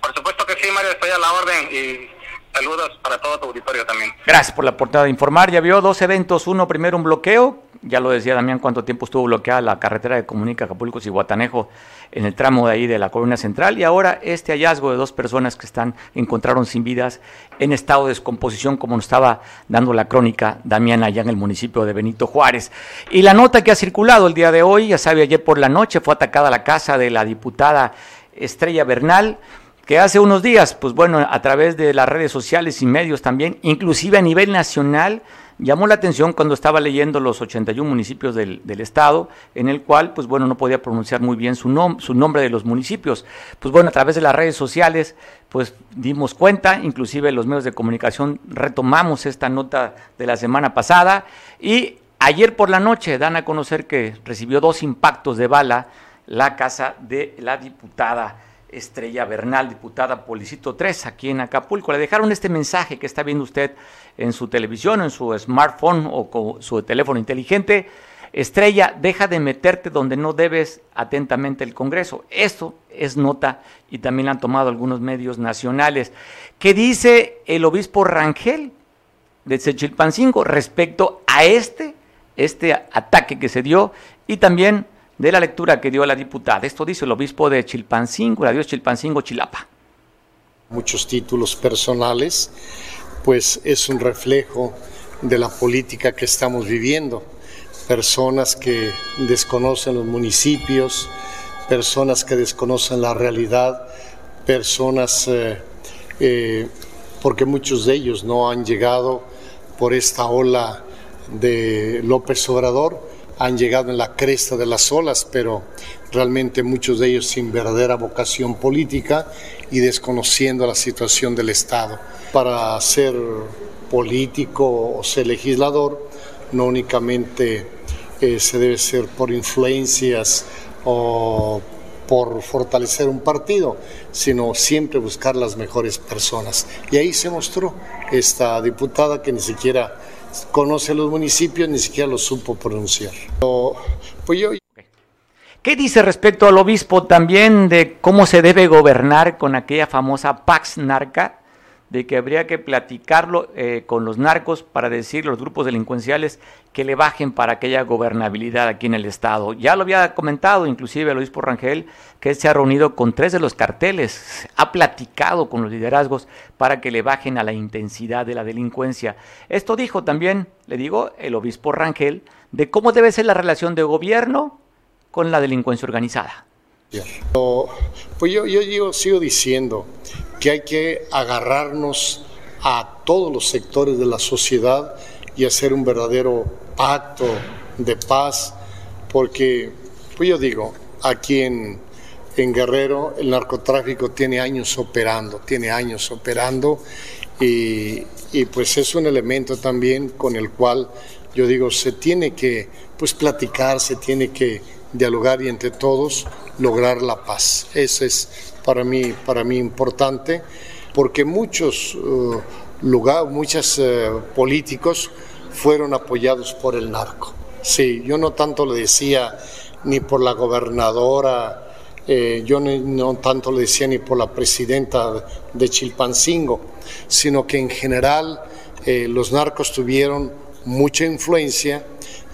Por 0.00 0.14
supuesto 0.14 0.46
que 0.46 0.54
sí, 0.62 0.70
Mario, 0.70 0.90
estoy 0.92 1.10
a 1.10 1.18
la 1.18 1.32
orden 1.32 1.68
y 1.72 2.10
saludos 2.52 2.98
para 3.02 3.18
todo 3.18 3.38
tu 3.40 3.46
auditorio 3.48 3.84
también. 3.86 4.12
Gracias 4.26 4.54
por 4.54 4.64
la 4.64 4.72
oportunidad 4.72 5.04
de 5.04 5.10
informar. 5.10 5.50
Ya 5.50 5.60
vio 5.60 5.80
dos 5.80 6.00
eventos. 6.02 6.46
Uno, 6.46 6.68
primero 6.68 6.96
un 6.96 7.04
bloqueo 7.04 7.65
ya 7.86 8.00
lo 8.00 8.10
decía 8.10 8.34
Damián, 8.34 8.58
cuánto 8.58 8.84
tiempo 8.84 9.04
estuvo 9.04 9.24
bloqueada 9.24 9.60
la 9.60 9.78
carretera 9.78 10.16
de 10.16 10.26
comunica 10.26 10.64
Acapulco 10.64 10.98
y 11.04 11.08
Guatanejo 11.08 11.68
en 12.12 12.24
el 12.24 12.34
tramo 12.34 12.66
de 12.66 12.74
ahí 12.74 12.86
de 12.86 12.98
la 12.98 13.10
columna 13.10 13.36
central 13.36 13.78
y 13.78 13.84
ahora 13.84 14.18
este 14.22 14.52
hallazgo 14.52 14.90
de 14.90 14.96
dos 14.96 15.12
personas 15.12 15.56
que 15.56 15.66
están 15.66 15.94
encontraron 16.14 16.66
sin 16.66 16.84
vidas 16.84 17.20
en 17.58 17.72
estado 17.72 18.04
de 18.04 18.10
descomposición 18.10 18.76
como 18.76 18.96
nos 18.96 19.04
estaba 19.04 19.40
dando 19.68 19.92
la 19.92 20.06
crónica 20.06 20.58
Damián 20.64 21.04
allá 21.04 21.22
en 21.22 21.28
el 21.28 21.36
municipio 21.36 21.84
de 21.84 21.92
Benito 21.92 22.26
Juárez. 22.26 22.72
Y 23.10 23.22
la 23.22 23.34
nota 23.34 23.62
que 23.62 23.70
ha 23.70 23.76
circulado 23.76 24.26
el 24.26 24.34
día 24.34 24.52
de 24.52 24.62
hoy, 24.62 24.88
ya 24.88 24.98
sabe, 24.98 25.22
ayer 25.22 25.42
por 25.42 25.58
la 25.58 25.68
noche 25.68 26.00
fue 26.00 26.14
atacada 26.14 26.50
la 26.50 26.64
casa 26.64 26.98
de 26.98 27.10
la 27.10 27.24
diputada 27.24 27.92
Estrella 28.34 28.84
Bernal 28.84 29.38
que 29.86 30.00
hace 30.00 30.18
unos 30.18 30.42
días, 30.42 30.74
pues 30.74 30.94
bueno, 30.94 31.24
a 31.30 31.42
través 31.42 31.76
de 31.76 31.94
las 31.94 32.08
redes 32.08 32.32
sociales 32.32 32.82
y 32.82 32.86
medios 32.86 33.22
también, 33.22 33.58
inclusive 33.62 34.18
a 34.18 34.22
nivel 34.22 34.50
nacional, 34.50 35.22
llamó 35.58 35.86
la 35.86 35.94
atención 35.94 36.32
cuando 36.32 36.54
estaba 36.54 36.80
leyendo 36.80 37.20
los 37.20 37.40
81 37.40 37.88
municipios 37.88 38.34
del, 38.34 38.60
estado, 38.80 39.28
en 39.54 39.68
el 39.68 39.82
cual, 39.82 40.12
pues 40.12 40.26
bueno, 40.26 40.46
no 40.46 40.56
podía 40.56 40.82
pronunciar 40.82 41.20
muy 41.20 41.36
bien 41.36 41.56
su, 41.56 41.96
su 41.98 42.14
nombre 42.14 42.42
de 42.42 42.50
los 42.50 42.64
municipios. 42.64 43.24
Pues 43.58 43.72
bueno, 43.72 43.88
a 43.88 43.92
través 43.92 44.14
de 44.14 44.20
las 44.20 44.34
redes 44.34 44.56
sociales, 44.56 45.16
pues 45.48 45.74
dimos 45.94 46.34
cuenta, 46.34 46.80
inclusive 46.82 47.32
los 47.32 47.46
medios 47.46 47.64
de 47.64 47.72
comunicación 47.72 48.40
retomamos 48.48 49.26
esta 49.26 49.48
nota 49.48 49.94
de 50.18 50.26
la 50.26 50.36
semana 50.36 50.74
pasada 50.74 51.24
y 51.60 51.98
ayer 52.18 52.56
por 52.56 52.70
la 52.70 52.80
noche 52.80 53.18
dan 53.18 53.36
a 53.36 53.44
conocer 53.44 53.86
que 53.86 54.16
recibió 54.24 54.60
dos 54.60 54.82
impactos 54.82 55.36
de 55.36 55.46
bala 55.46 55.88
la 56.26 56.56
casa 56.56 56.94
de 57.00 57.34
la 57.38 57.56
diputada. 57.56 58.42
Estrella 58.68 59.24
Bernal, 59.24 59.68
diputada 59.68 60.24
Policito 60.24 60.74
3, 60.74 61.06
aquí 61.06 61.30
en 61.30 61.40
Acapulco. 61.40 61.92
Le 61.92 61.98
dejaron 61.98 62.30
este 62.32 62.48
mensaje 62.48 62.98
que 62.98 63.06
está 63.06 63.22
viendo 63.22 63.44
usted 63.44 63.74
en 64.18 64.32
su 64.32 64.48
televisión, 64.48 65.02
en 65.02 65.10
su 65.10 65.36
smartphone 65.38 66.08
o 66.10 66.30
con 66.30 66.62
su 66.62 66.82
teléfono 66.82 67.18
inteligente. 67.18 67.88
Estrella, 68.32 68.94
deja 69.00 69.28
de 69.28 69.40
meterte 69.40 69.88
donde 69.88 70.16
no 70.16 70.32
debes 70.32 70.80
atentamente 70.94 71.64
el 71.64 71.74
Congreso. 71.74 72.24
Esto 72.30 72.74
es 72.90 73.16
nota 73.16 73.62
y 73.90 73.98
también 73.98 74.26
la 74.26 74.32
han 74.32 74.40
tomado 74.40 74.68
algunos 74.68 75.00
medios 75.00 75.38
nacionales. 75.38 76.12
¿Qué 76.58 76.74
dice 76.74 77.38
el 77.46 77.64
obispo 77.64 78.04
Rangel 78.04 78.72
de 79.46 79.58
Sechilpancingo 79.58 80.44
respecto 80.44 81.22
a 81.26 81.44
este, 81.44 81.94
este 82.36 82.74
ataque 82.74 83.38
que 83.38 83.48
se 83.48 83.62
dio 83.62 83.92
y 84.26 84.36
también 84.36 84.86
de 85.18 85.32
la 85.32 85.40
lectura 85.40 85.80
que 85.80 85.90
dio 85.90 86.04
la 86.04 86.14
diputada. 86.14 86.66
Esto 86.66 86.84
dice 86.84 87.04
el 87.04 87.12
obispo 87.12 87.48
de 87.48 87.64
Chilpancingo, 87.64 88.44
la 88.44 88.52
Dios 88.52 88.66
Chilpancingo, 88.66 89.22
Chilapa. 89.22 89.66
Muchos 90.68 91.06
títulos 91.06 91.54
personales, 91.54 92.50
pues 93.26 93.58
es 93.64 93.88
un 93.88 93.98
reflejo 93.98 94.72
de 95.20 95.36
la 95.36 95.48
política 95.48 96.12
que 96.12 96.26
estamos 96.26 96.64
viviendo. 96.66 97.24
Personas 97.88 98.54
que 98.54 98.92
desconocen 99.18 99.96
los 99.96 100.06
municipios, 100.06 101.08
personas 101.68 102.24
que 102.24 102.36
desconocen 102.36 103.00
la 103.00 103.14
realidad, 103.14 103.88
personas, 104.46 105.26
eh, 105.26 105.60
eh, 106.20 106.68
porque 107.20 107.44
muchos 107.44 107.84
de 107.84 107.94
ellos 107.94 108.22
no 108.22 108.48
han 108.48 108.64
llegado 108.64 109.24
por 109.76 109.92
esta 109.92 110.26
ola 110.26 110.84
de 111.40 112.02
López 112.04 112.48
Obrador, 112.48 113.10
han 113.40 113.58
llegado 113.58 113.90
en 113.90 113.98
la 113.98 114.14
cresta 114.14 114.56
de 114.56 114.66
las 114.66 114.92
olas, 114.92 115.26
pero 115.32 115.64
realmente 116.12 116.62
muchos 116.62 117.00
de 117.00 117.08
ellos 117.08 117.26
sin 117.26 117.50
verdadera 117.50 117.96
vocación 117.96 118.54
política 118.54 119.26
y 119.72 119.80
desconociendo 119.80 120.64
la 120.64 120.76
situación 120.76 121.34
del 121.34 121.48
Estado. 121.48 121.98
Para 122.36 122.78
ser 122.82 123.14
político 123.90 124.98
o 124.98 125.02
ser 125.02 125.26
legislador, 125.26 126.06
no 126.52 126.66
únicamente 126.66 127.66
eh, 128.20 128.38
se 128.38 128.58
debe 128.58 128.76
ser 128.76 129.06
por 129.06 129.30
influencias 129.30 130.44
o 130.84 131.62
por 132.06 132.42
fortalecer 132.42 133.08
un 133.08 133.20
partido, 133.20 133.78
sino 134.12 134.52
siempre 134.52 134.98
buscar 134.98 135.34
las 135.34 135.56
mejores 135.56 135.96
personas. 135.96 136.66
Y 136.90 136.98
ahí 136.98 137.14
se 137.14 137.30
mostró 137.30 137.72
esta 138.12 138.60
diputada 138.60 139.22
que 139.22 139.32
ni 139.32 139.40
siquiera 139.40 139.96
conoce 140.52 140.92
los 140.92 141.10
municipios, 141.10 141.70
ni 141.70 141.78
siquiera 141.78 142.06
los 142.06 142.20
supo 142.20 142.54
pronunciar. 142.54 143.14
Pues 144.26 144.60
¿Qué 145.62 145.74
dice 145.74 146.02
respecto 146.02 146.46
al 146.46 146.58
obispo 146.58 147.04
también 147.04 147.70
de 147.70 147.96
cómo 147.98 148.26
se 148.26 148.42
debe 148.42 148.66
gobernar 148.66 149.38
con 149.38 149.54
aquella 149.54 149.86
famosa 149.86 150.44
Pax 150.44 150.76
Narca 150.76 151.45
de 151.90 152.06
que 152.06 152.16
habría 152.16 152.46
que 152.46 152.58
platicarlo 152.58 153.48
eh, 153.54 153.84
con 153.86 154.04
los 154.04 154.18
narcos 154.18 154.62
para 154.62 154.90
decir 154.90 155.24
los 155.24 155.38
grupos 155.38 155.66
delincuenciales 155.66 156.40
que 156.72 156.84
le 156.84 156.94
bajen 156.94 157.32
para 157.32 157.58
que 157.58 157.68
haya 157.68 157.82
gobernabilidad 157.82 158.68
aquí 158.68 158.86
en 158.86 158.94
el 158.94 159.04
Estado. 159.04 159.52
Ya 159.52 159.76
lo 159.76 159.82
había 159.82 160.14
comentado 160.14 160.66
inclusive 160.66 161.12
el 161.12 161.18
obispo 161.18 161.40
Rangel, 161.40 161.86
que 162.20 162.34
se 162.34 162.48
ha 162.48 162.52
reunido 162.52 162.94
con 162.96 163.12
tres 163.12 163.32
de 163.32 163.40
los 163.40 163.54
carteles, 163.54 164.48
ha 164.56 164.72
platicado 164.72 165.48
con 165.48 165.62
los 165.62 165.70
liderazgos 165.70 166.28
para 166.56 166.80
que 166.80 166.90
le 166.90 167.02
bajen 167.02 167.38
a 167.38 167.44
la 167.44 167.52
intensidad 167.52 168.26
de 168.26 168.34
la 168.34 168.44
delincuencia. 168.44 169.16
Esto 169.48 169.76
dijo 169.76 170.04
también, 170.04 170.48
le 170.66 170.76
digo, 170.76 171.12
el 171.18 171.34
obispo 171.34 171.72
Rangel, 171.72 172.22
de 172.52 172.70
cómo 172.70 172.92
debe 172.92 173.12
ser 173.12 173.26
la 173.26 173.34
relación 173.34 173.74
de 173.74 173.82
gobierno 173.82 174.60
con 175.10 175.30
la 175.30 175.40
delincuencia 175.40 175.86
organizada. 175.86 176.46
Pues 178.18 178.32
yo, 178.32 178.92
sigo 178.92 179.20
diciendo 179.20 179.86
que 180.40 180.50
hay 180.50 180.60
que 180.62 181.06
agarrarnos 181.10 182.22
a 182.62 183.02
todos 183.04 183.32
los 183.32 183.48
sectores 183.48 183.98
de 183.98 184.06
la 184.06 184.18
sociedad 184.18 184.94
y 185.36 185.44
hacer 185.44 185.72
un 185.72 185.84
verdadero 185.84 186.44
pacto 186.76 187.26
de 187.78 187.96
paz, 187.96 188.54
porque, 189.12 189.70
pues 190.16 190.28
yo 190.30 190.38
digo, 190.38 190.74
aquí 191.02 191.42
en, 191.42 191.78
en 192.36 192.52
Guerrero 192.52 193.14
el 193.18 193.30
narcotráfico 193.30 194.10
tiene 194.10 194.40
años 194.40 194.78
operando, 194.78 195.40
tiene 195.44 195.70
años 195.70 196.10
operando 196.10 196.82
y, 197.38 198.02
y, 198.32 198.46
pues 198.46 198.76
es 198.78 198.94
un 198.94 199.06
elemento 199.06 199.56
también 199.56 200.10
con 200.10 200.36
el 200.36 200.50
cual 200.50 200.88
yo 201.34 201.46
digo 201.46 201.70
se 201.70 201.92
tiene 201.92 202.32
que 202.32 202.68
pues 202.98 203.12
platicar, 203.12 203.78
se 203.78 203.96
tiene 203.96 204.30
que 204.30 204.62
dialogar 204.98 205.42
y 205.42 205.48
entre 205.48 205.70
todos 205.70 206.26
lograr 206.58 207.02
la 207.02 207.24
paz. 207.24 207.68
Eso 207.74 208.04
es 208.04 208.28
para 208.64 208.84
mí, 208.84 209.14
para 209.24 209.44
mí 209.44 209.58
importante, 209.58 210.42
porque 210.94 211.24
muchos 211.24 211.94
uh, 211.94 212.40
lugares, 212.82 213.30
muchos 213.30 213.78
uh, 213.78 214.20
políticos 214.34 215.10
fueron 215.52 215.94
apoyados 215.94 216.54
por 216.54 216.74
el 216.74 216.90
narco. 216.90 217.32
Sí, 217.62 218.02
yo 218.04 218.18
no 218.18 218.32
tanto 218.32 218.64
le 218.64 218.80
decía 218.80 219.36
ni 219.84 220.00
por 220.00 220.20
la 220.20 220.32
gobernadora, 220.32 221.66
eh, 222.06 222.42
yo 222.44 222.60
no, 222.60 223.16
tanto 223.16 223.50
le 223.50 223.62
decía 223.62 223.88
ni 223.88 223.98
por 223.98 224.16
la 224.16 224.30
presidenta 224.30 225.26
de 225.52 225.68
Chilpancingo, 225.68 226.60
sino 227.08 227.46
que 227.46 227.58
en 227.58 227.68
general 227.68 228.40
eh, 228.84 229.08
los 229.08 229.32
narcos 229.32 229.72
tuvieron 229.72 230.32
mucha 230.64 231.04
influencia 231.04 231.84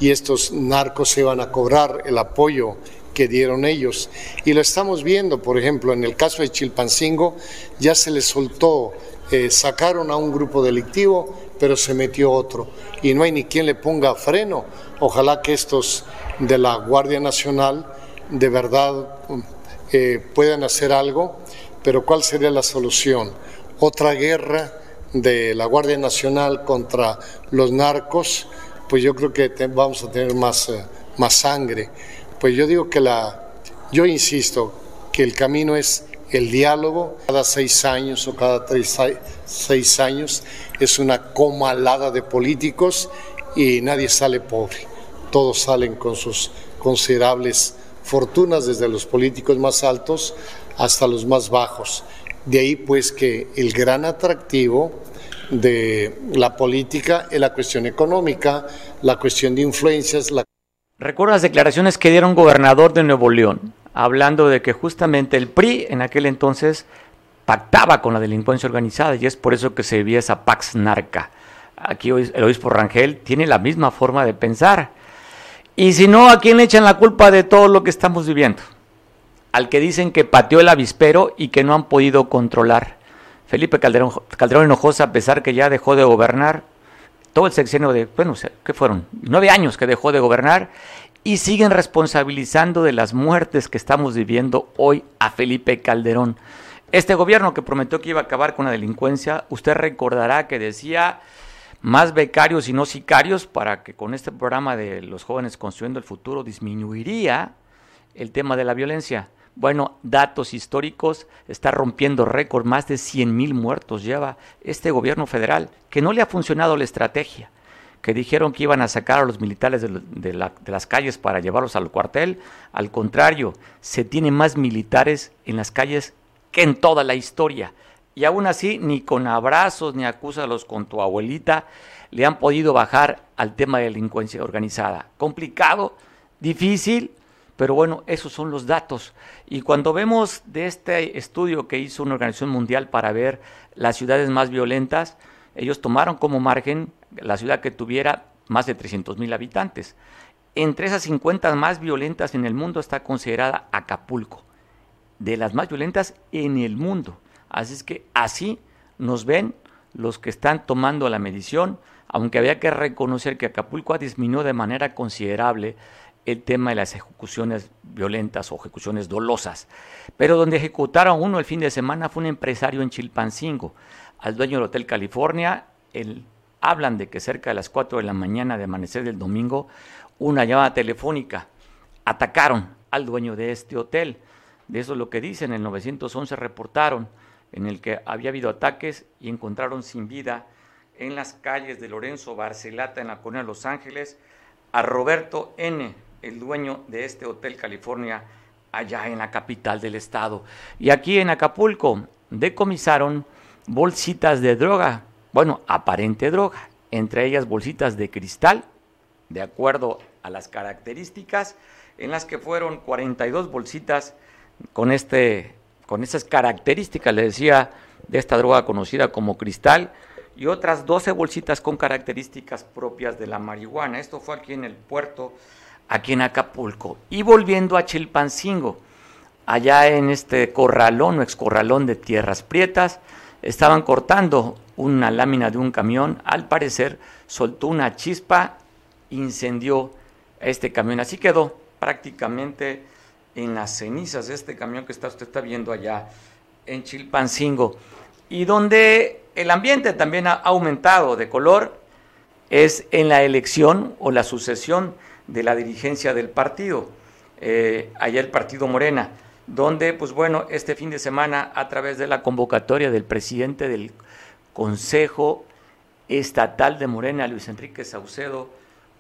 y 0.00 0.11
estos 0.11 0.52
narcos 0.52 1.11
se 1.11 1.20
iban 1.20 1.40
a 1.40 1.50
cobrar 1.50 2.02
el 2.06 2.18
apoyo 2.18 2.76
que 3.12 3.28
dieron 3.28 3.64
ellos. 3.64 4.08
Y 4.44 4.52
lo 4.52 4.61
estamos 4.61 5.02
viendo, 5.02 5.40
por 5.40 5.58
ejemplo, 5.58 5.92
en 5.92 6.04
el 6.04 6.16
caso 6.16 6.42
de 6.42 6.50
Chilpancingo, 6.50 7.37
ya 7.78 7.94
se 7.94 8.11
les 8.11 8.25
soltó, 8.25 8.92
eh, 9.30 9.50
sacaron 9.50 10.11
a 10.11 10.16
un 10.16 10.32
grupo 10.32 10.62
delictivo, 10.62 11.34
pero 11.58 11.76
se 11.76 11.94
metió 11.94 12.32
otro. 12.32 12.68
Y 13.02 13.14
no 13.14 13.22
hay 13.22 13.32
ni 13.32 13.44
quien 13.44 13.66
le 13.66 13.75
ponga 13.75 14.14
freno. 14.14 14.64
Ojalá 15.00 15.42
que 15.42 15.52
estos 15.52 16.04
de 16.38 16.58
la 16.58 16.76
Guardia 16.76 17.20
Nacional 17.20 17.87
de 18.30 18.49
verdad 18.49 19.20
eh, 19.92 20.25
puedan 20.34 20.64
hacer 20.64 20.92
algo, 20.92 21.37
pero 21.82 22.04
¿cuál 22.04 22.22
sería 22.22 22.50
la 22.50 22.62
solución? 22.62 23.32
Otra 23.78 24.12
guerra 24.14 24.72
de 25.12 25.54
la 25.54 25.66
Guardia 25.66 25.99
Nacional 25.99 26.64
contra 26.64 27.18
los 27.50 27.70
narcos 27.72 28.49
pues 28.92 29.02
yo 29.02 29.14
creo 29.14 29.32
que 29.32 29.49
vamos 29.68 30.04
a 30.04 30.11
tener 30.11 30.34
más, 30.34 30.68
eh, 30.68 30.84
más 31.16 31.32
sangre. 31.32 31.88
Pues 32.38 32.54
yo 32.54 32.66
digo 32.66 32.90
que 32.90 33.00
la, 33.00 33.54
yo 33.90 34.04
insisto, 34.04 34.70
que 35.11 35.22
el 35.22 35.32
camino 35.32 35.76
es 35.76 36.04
el 36.28 36.50
diálogo, 36.50 37.16
cada 37.26 37.42
seis 37.42 37.87
años 37.87 38.28
o 38.28 38.37
cada 38.37 38.66
tres, 38.66 38.99
seis 39.46 39.99
años 39.99 40.42
es 40.78 40.99
una 40.99 41.32
comalada 41.32 42.11
de 42.11 42.20
políticos 42.20 43.08
y 43.56 43.80
nadie 43.80 44.11
sale 44.11 44.40
pobre. 44.40 44.87
Todos 45.30 45.62
salen 45.62 45.94
con 45.94 46.14
sus 46.14 46.50
considerables 46.78 47.76
fortunas, 48.04 48.66
desde 48.66 48.88
los 48.88 49.06
políticos 49.06 49.56
más 49.56 49.84
altos 49.84 50.34
hasta 50.76 51.06
los 51.06 51.25
más 51.25 51.49
bajos. 51.49 52.04
De 52.44 52.61
ahí 52.61 52.76
pues 52.76 53.11
que 53.11 53.49
el 53.56 53.72
gran 53.72 54.04
atractivo 54.04 54.92
de 55.52 56.18
la 56.32 56.56
política 56.56 57.26
en 57.30 57.42
la 57.42 57.52
cuestión 57.52 57.85
económica, 57.87 58.66
la 59.02 59.16
cuestión 59.16 59.54
de 59.54 59.62
influencias. 59.62 60.30
La... 60.30 60.44
Recuerdo 60.99 61.32
las 61.32 61.42
declaraciones 61.42 61.99
que 61.99 62.11
dieron 62.11 62.35
gobernador 62.35 62.94
de 62.94 63.02
Nuevo 63.02 63.28
León, 63.30 63.75
hablando 63.92 64.49
de 64.49 64.62
que 64.62 64.73
justamente 64.73 65.37
el 65.37 65.49
PRI 65.49 65.87
en 65.90 66.00
aquel 66.00 66.26
entonces 66.26 66.87
pactaba 67.44 68.00
con 68.00 68.14
la 68.14 68.21
delincuencia 68.21 68.66
organizada 68.66 69.14
y 69.16 69.26
es 69.26 69.37
por 69.37 69.52
eso 69.52 69.75
que 69.75 69.82
se 69.82 69.99
vivía 69.99 70.21
esa 70.21 70.44
Pax 70.44 70.75
Narca. 70.75 71.30
Aquí 71.76 72.11
el 72.11 72.44
obispo 72.44 72.71
Rangel 72.71 73.18
tiene 73.18 73.47
la 73.47 73.59
misma 73.59 73.90
forma 73.90 74.25
de 74.25 74.35
pensar. 74.35 74.90
Y 75.76 75.92
si 75.92 76.09
no, 76.09 76.30
¿a 76.30 76.40
quién 76.40 76.56
le 76.56 76.62
echan 76.62 76.85
la 76.85 76.97
culpa 76.97 77.30
de 77.30 77.42
todo 77.42 77.68
lo 77.68 77.82
que 77.82 77.90
estamos 77.90 78.26
viviendo? 78.26 78.62
Al 79.50 79.68
que 79.68 79.80
dicen 79.80 80.12
que 80.12 80.25
pateó 80.25 80.61
el 80.61 80.68
avispero 80.68 81.35
y 81.37 81.49
que 81.49 81.64
no 81.64 81.75
han 81.75 81.88
podido 81.88 82.28
controlar. 82.28 83.01
Felipe 83.52 83.78
Calderón, 83.78 84.11
Calderón 84.38 84.64
Hinojosa, 84.64 85.04
a 85.04 85.12
pesar 85.12 85.42
que 85.42 85.52
ya 85.52 85.68
dejó 85.68 85.94
de 85.94 86.04
gobernar, 86.04 86.62
todo 87.35 87.47
el 87.47 87.52
sexenio 87.52 87.92
de, 87.92 88.06
bueno, 88.06 88.32
¿qué 88.64 88.73
fueron? 88.73 89.04
Nueve 89.21 89.50
años 89.50 89.76
que 89.76 89.87
dejó 89.87 90.11
de 90.11 90.21
gobernar 90.21 90.71
y 91.23 91.37
siguen 91.37 91.71
responsabilizando 91.71 92.82
de 92.82 92.92
las 92.92 93.12
muertes 93.12 93.68
que 93.68 93.76
estamos 93.76 94.14
viviendo 94.14 94.73
hoy 94.78 95.04
a 95.18 95.30
Felipe 95.30 95.82
Calderón. 95.82 96.38
Este 96.92 97.14
gobierno 97.14 97.52
que 97.52 97.61
prometió 97.61 98.00
que 98.00 98.09
iba 98.09 98.21
a 98.21 98.23
acabar 98.23 98.54
con 98.54 98.64
la 98.64 98.71
delincuencia, 98.71 99.44
usted 99.50 99.75
recordará 99.75 100.49
que 100.49 100.59
decía 100.59 101.21
más 101.82 102.14
becarios 102.14 102.71
y 102.71 102.73
no 102.73 102.87
sicarios 102.87 103.47
para 103.47 103.82
que 103.82 103.92
con 103.92 104.14
este 104.14 104.32
programa 104.32 104.78
de 104.78 105.02
los 105.02 105.25
jóvenes 105.25 105.59
construyendo 105.59 105.99
el 105.99 106.06
futuro 106.06 106.42
disminuiría 106.42 107.52
el 108.14 108.32
tema 108.32 108.56
de 108.56 108.64
la 108.64 108.73
violencia. 108.73 109.28
Bueno, 109.54 109.99
datos 110.02 110.54
históricos, 110.54 111.26
está 111.47 111.71
rompiendo 111.71 112.25
récord, 112.25 112.64
más 112.64 112.88
de 112.88 112.97
100 112.97 113.37
mil 113.37 113.52
muertos 113.52 114.02
lleva 114.02 114.38
este 114.62 114.90
gobierno 114.90 115.26
federal, 115.26 115.68
que 115.90 116.00
no 116.00 116.12
le 116.12 116.23
ha 116.23 116.26
funcionado 116.26 116.76
la 116.76 116.85
estrategia, 116.85 117.50
que 118.00 118.14
dijeron 118.14 118.52
que 118.52 118.62
iban 118.62 118.80
a 118.80 118.88
sacar 118.88 119.21
a 119.21 119.25
los 119.25 119.40
militares 119.40 119.82
de, 119.82 120.32
las 120.32 120.87
calles 120.87 121.18
para 121.18 121.40
llevarlos 121.40 121.76
al 121.76 121.90
cuartel, 121.90 122.40
al 122.73 122.90
contrario, 122.90 123.52
se 123.82 124.04
tiene 124.04 124.30
más 124.30 124.56
militares 124.56 125.32
en 125.44 125.56
las 125.56 125.71
calles 125.71 126.14
que 126.50 126.62
en 126.62 126.75
toda 126.75 127.04
la 127.04 127.14
historia. 127.14 127.75
Y 128.14 128.25
aún 128.25 128.47
así, 128.47 128.78
ni 128.78 129.02
con 129.02 129.26
abrazos, 129.26 129.94
ni 129.94 130.04
acúsalos 130.04 130.64
con 130.64 130.87
tu 130.87 131.02
abuelita, 131.02 131.66
le 132.11 132.25
han 132.25 132.38
podido 132.38 132.73
bajar 132.73 133.23
al 133.37 133.54
tema 133.54 133.78
de 133.78 133.85
delincuencia 133.85 134.42
organizada. 134.42 135.09
Complicado, 135.16 135.97
difícil, 136.40 137.11
pero 137.56 137.75
bueno, 137.75 138.02
esos 138.06 138.32
son 138.32 138.50
los 138.50 138.66
datos. 138.66 139.12
Y 139.47 139.62
cuando 139.62 139.92
vemos 139.92 140.42
de 140.47 140.66
este 140.66 141.18
estudio 141.18 141.68
que 141.68 141.78
hizo 141.78 142.02
una 142.02 142.14
organización 142.14 142.50
mundial 142.50 142.88
para 142.88 143.12
ver 143.12 143.40
las 143.75 143.97
ciudades 143.97 144.30
más 144.30 144.50
violentas, 144.50 145.16
ellos 145.54 145.80
tomaron 145.80 146.16
como 146.16 146.40
margen 146.40 146.92
la 147.16 147.37
ciudad 147.37 147.61
que 147.61 147.71
tuviera 147.71 148.26
más 148.49 148.66
de 148.66 148.75
300 148.75 149.18
mil 149.18 149.32
habitantes. 149.32 149.97
Entre 150.54 150.87
esas 150.87 151.02
50 151.02 151.54
más 151.54 151.80
violentas 151.80 152.35
en 152.35 152.44
el 152.44 152.54
mundo 152.54 152.80
está 152.80 153.02
considerada 153.02 153.68
Acapulco, 153.73 154.42
de 155.18 155.37
las 155.37 155.54
más 155.54 155.68
violentas 155.68 156.14
en 156.30 156.59
el 156.59 156.76
mundo. 156.76 157.18
Así 157.49 157.75
es 157.75 157.82
que 157.82 158.06
así 158.14 158.59
nos 158.99 159.25
ven 159.25 159.54
los 159.94 160.18
que 160.18 160.30
están 160.30 160.66
tomando 160.66 161.09
la 161.09 161.18
medición, 161.18 161.78
aunque 162.09 162.38
había 162.38 162.61
que 162.61 162.71
reconocer 162.71 163.38
que 163.38 163.47
Acapulco 163.47 163.94
ha 163.94 163.99
disminuido 163.99 164.44
de 164.44 164.52
manera 164.52 164.94
considerable 164.94 165.76
el 166.25 166.43
tema 166.43 166.71
de 166.71 166.76
las 166.76 166.95
ejecuciones 166.95 167.71
violentas 167.83 168.52
o 168.52 168.57
ejecuciones 168.57 169.09
dolosas. 169.09 169.69
Pero 170.17 170.37
donde 170.37 170.57
ejecutaron 170.57 171.23
uno 171.23 171.38
el 171.38 171.45
fin 171.45 171.61
de 171.61 171.71
semana 171.71 172.09
fue 172.09 172.23
un 172.23 172.29
empresario 172.29 172.83
en 172.83 172.91
Chilpancingo, 172.91 173.75
al 174.19 174.37
dueño 174.37 174.59
del 174.59 174.67
Hotel 174.67 174.87
California. 174.87 175.67
El, 175.93 176.25
hablan 176.61 176.97
de 176.97 177.09
que 177.09 177.21
cerca 177.21 177.50
de 177.50 177.55
las 177.55 177.69
4 177.69 177.99
de 177.99 178.05
la 178.05 178.12
mañana 178.12 178.57
de 178.57 178.64
amanecer 178.64 179.05
del 179.05 179.19
domingo, 179.19 179.69
una 180.19 180.45
llamada 180.45 180.73
telefónica. 180.73 181.49
Atacaron 182.05 182.69
al 182.91 183.05
dueño 183.05 183.37
de 183.37 183.50
este 183.50 183.76
hotel. 183.76 184.19
De 184.69 184.81
eso 184.81 184.93
es 184.93 184.99
lo 184.99 185.11
que 185.11 185.21
dicen, 185.21 185.50
en 185.50 185.57
el 185.57 185.62
911 185.64 186.37
reportaron 186.37 187.09
en 187.50 187.67
el 187.67 187.81
que 187.81 188.00
había 188.07 188.31
habido 188.31 188.49
ataques 188.49 189.07
y 189.21 189.29
encontraron 189.29 189.83
sin 189.83 190.09
vida 190.09 190.47
en 190.99 191.14
las 191.17 191.35
calles 191.35 191.81
de 191.81 191.88
Lorenzo 191.88 192.37
Barcelata, 192.37 193.00
en 193.00 193.09
la 193.09 193.21
colonia 193.21 193.43
de 193.43 193.47
Los 193.49 193.67
Ángeles, 193.67 194.19
a 194.71 194.83
Roberto 194.83 195.52
N., 195.59 195.95
el 196.23 196.38
dueño 196.41 196.85
de 196.88 197.05
este 197.05 197.26
Hotel 197.26 197.57
California 197.57 198.25
allá 198.71 199.09
en 199.09 199.19
la 199.19 199.31
capital 199.31 199.81
del 199.81 199.95
estado. 199.95 200.45
Y 200.79 200.91
aquí 200.91 201.19
en 201.19 201.31
Acapulco 201.31 202.07
decomisaron 202.31 203.26
bolsitas 203.67 204.41
de 204.41 204.57
droga, 204.57 205.02
bueno, 205.33 205.61
aparente 205.67 206.31
droga, 206.31 206.59
entre 206.91 207.26
ellas 207.26 207.47
bolsitas 207.47 207.97
de 207.97 208.11
cristal, 208.11 208.64
de 209.29 209.43
acuerdo 209.43 209.99
a 210.23 210.31
las 210.31 210.49
características, 210.49 211.57
en 211.99 212.11
las 212.11 212.25
que 212.25 212.38
fueron 212.38 212.79
42 212.79 213.50
bolsitas 213.50 214.14
con 214.73 214.93
este 214.93 215.55
con 215.87 216.02
esas 216.02 216.25
características, 216.25 217.12
le 217.12 217.23
decía, 217.25 217.71
de 218.09 218.19
esta 218.19 218.38
droga 218.38 218.64
conocida 218.64 219.12
como 219.12 219.37
cristal 219.37 219.93
y 220.37 220.47
otras 220.47 220.87
12 220.87 221.12
bolsitas 221.12 221.61
con 221.61 221.76
características 221.76 222.64
propias 222.64 223.19
de 223.19 223.26
la 223.26 223.38
marihuana. 223.38 224.00
Esto 224.00 224.21
fue 224.21 224.37
aquí 224.37 224.55
en 224.55 224.64
el 224.64 224.75
puerto, 224.75 225.35
aquí 225.92 226.14
en 226.14 226.22
Acapulco. 226.22 226.96
Y 227.11 227.22
volviendo 227.22 227.76
a 227.76 227.84
Chilpancingo, 227.84 228.80
allá 229.44 229.88
en 229.88 230.08
este 230.08 230.50
corralón 230.52 231.18
o 231.18 231.22
excorralón 231.22 231.84
de 231.84 231.96
tierras 231.96 232.42
prietas, 232.42 232.99
estaban 233.42 233.82
cortando 233.82 234.56
una 234.76 235.11
lámina 235.11 235.50
de 235.50 235.58
un 235.58 235.70
camión, 235.70 236.22
al 236.25 236.49
parecer 236.49 236.99
soltó 237.26 237.66
una 237.66 237.94
chispa, 237.94 238.56
incendió 239.11 239.92
este 240.40 240.72
camión. 240.72 241.00
Así 241.00 241.18
quedó 241.18 241.58
prácticamente 241.78 242.84
en 243.34 243.54
las 243.54 243.76
cenizas 243.76 244.28
de 244.28 244.34
este 244.34 244.56
camión 244.56 244.87
que 244.87 244.92
está, 244.92 245.08
usted 245.08 245.26
está 245.26 245.42
viendo 245.42 245.72
allá 245.72 246.08
en 246.64 246.84
Chilpancingo. 246.84 247.76
Y 248.30 248.46
donde 248.46 249.25
el 249.34 249.50
ambiente 249.50 249.92
también 249.92 250.26
ha 250.26 250.32
aumentado 250.32 251.16
de 251.16 251.28
color 251.28 251.78
es 252.49 252.87
en 252.92 253.11
la 253.11 253.22
elección 253.22 253.94
o 253.99 254.11
la 254.11 254.25
sucesión 254.25 254.94
de 255.26 255.43
la 255.43 255.55
dirigencia 255.55 256.14
del 256.14 256.29
partido, 256.29 256.88
eh, 257.41 257.91
allá 257.99 258.21
el 258.21 258.29
partido 258.29 258.67
Morena, 258.67 259.11
donde, 259.47 259.93
pues 259.93 260.12
bueno, 260.12 260.47
este 260.50 260.75
fin 260.75 260.91
de 260.91 260.99
semana, 260.99 261.52
a 261.55 261.69
través 261.69 261.99
de 261.99 262.07
la 262.07 262.23
convocatoria 262.23 262.91
del 262.91 263.05
presidente 263.05 263.69
del 263.69 263.93
Consejo 264.52 265.45
Estatal 266.09 266.79
de 266.79 266.87
Morena, 266.87 267.26
Luis 267.26 267.49
Enrique 267.49 267.85
Saucedo, 267.85 268.49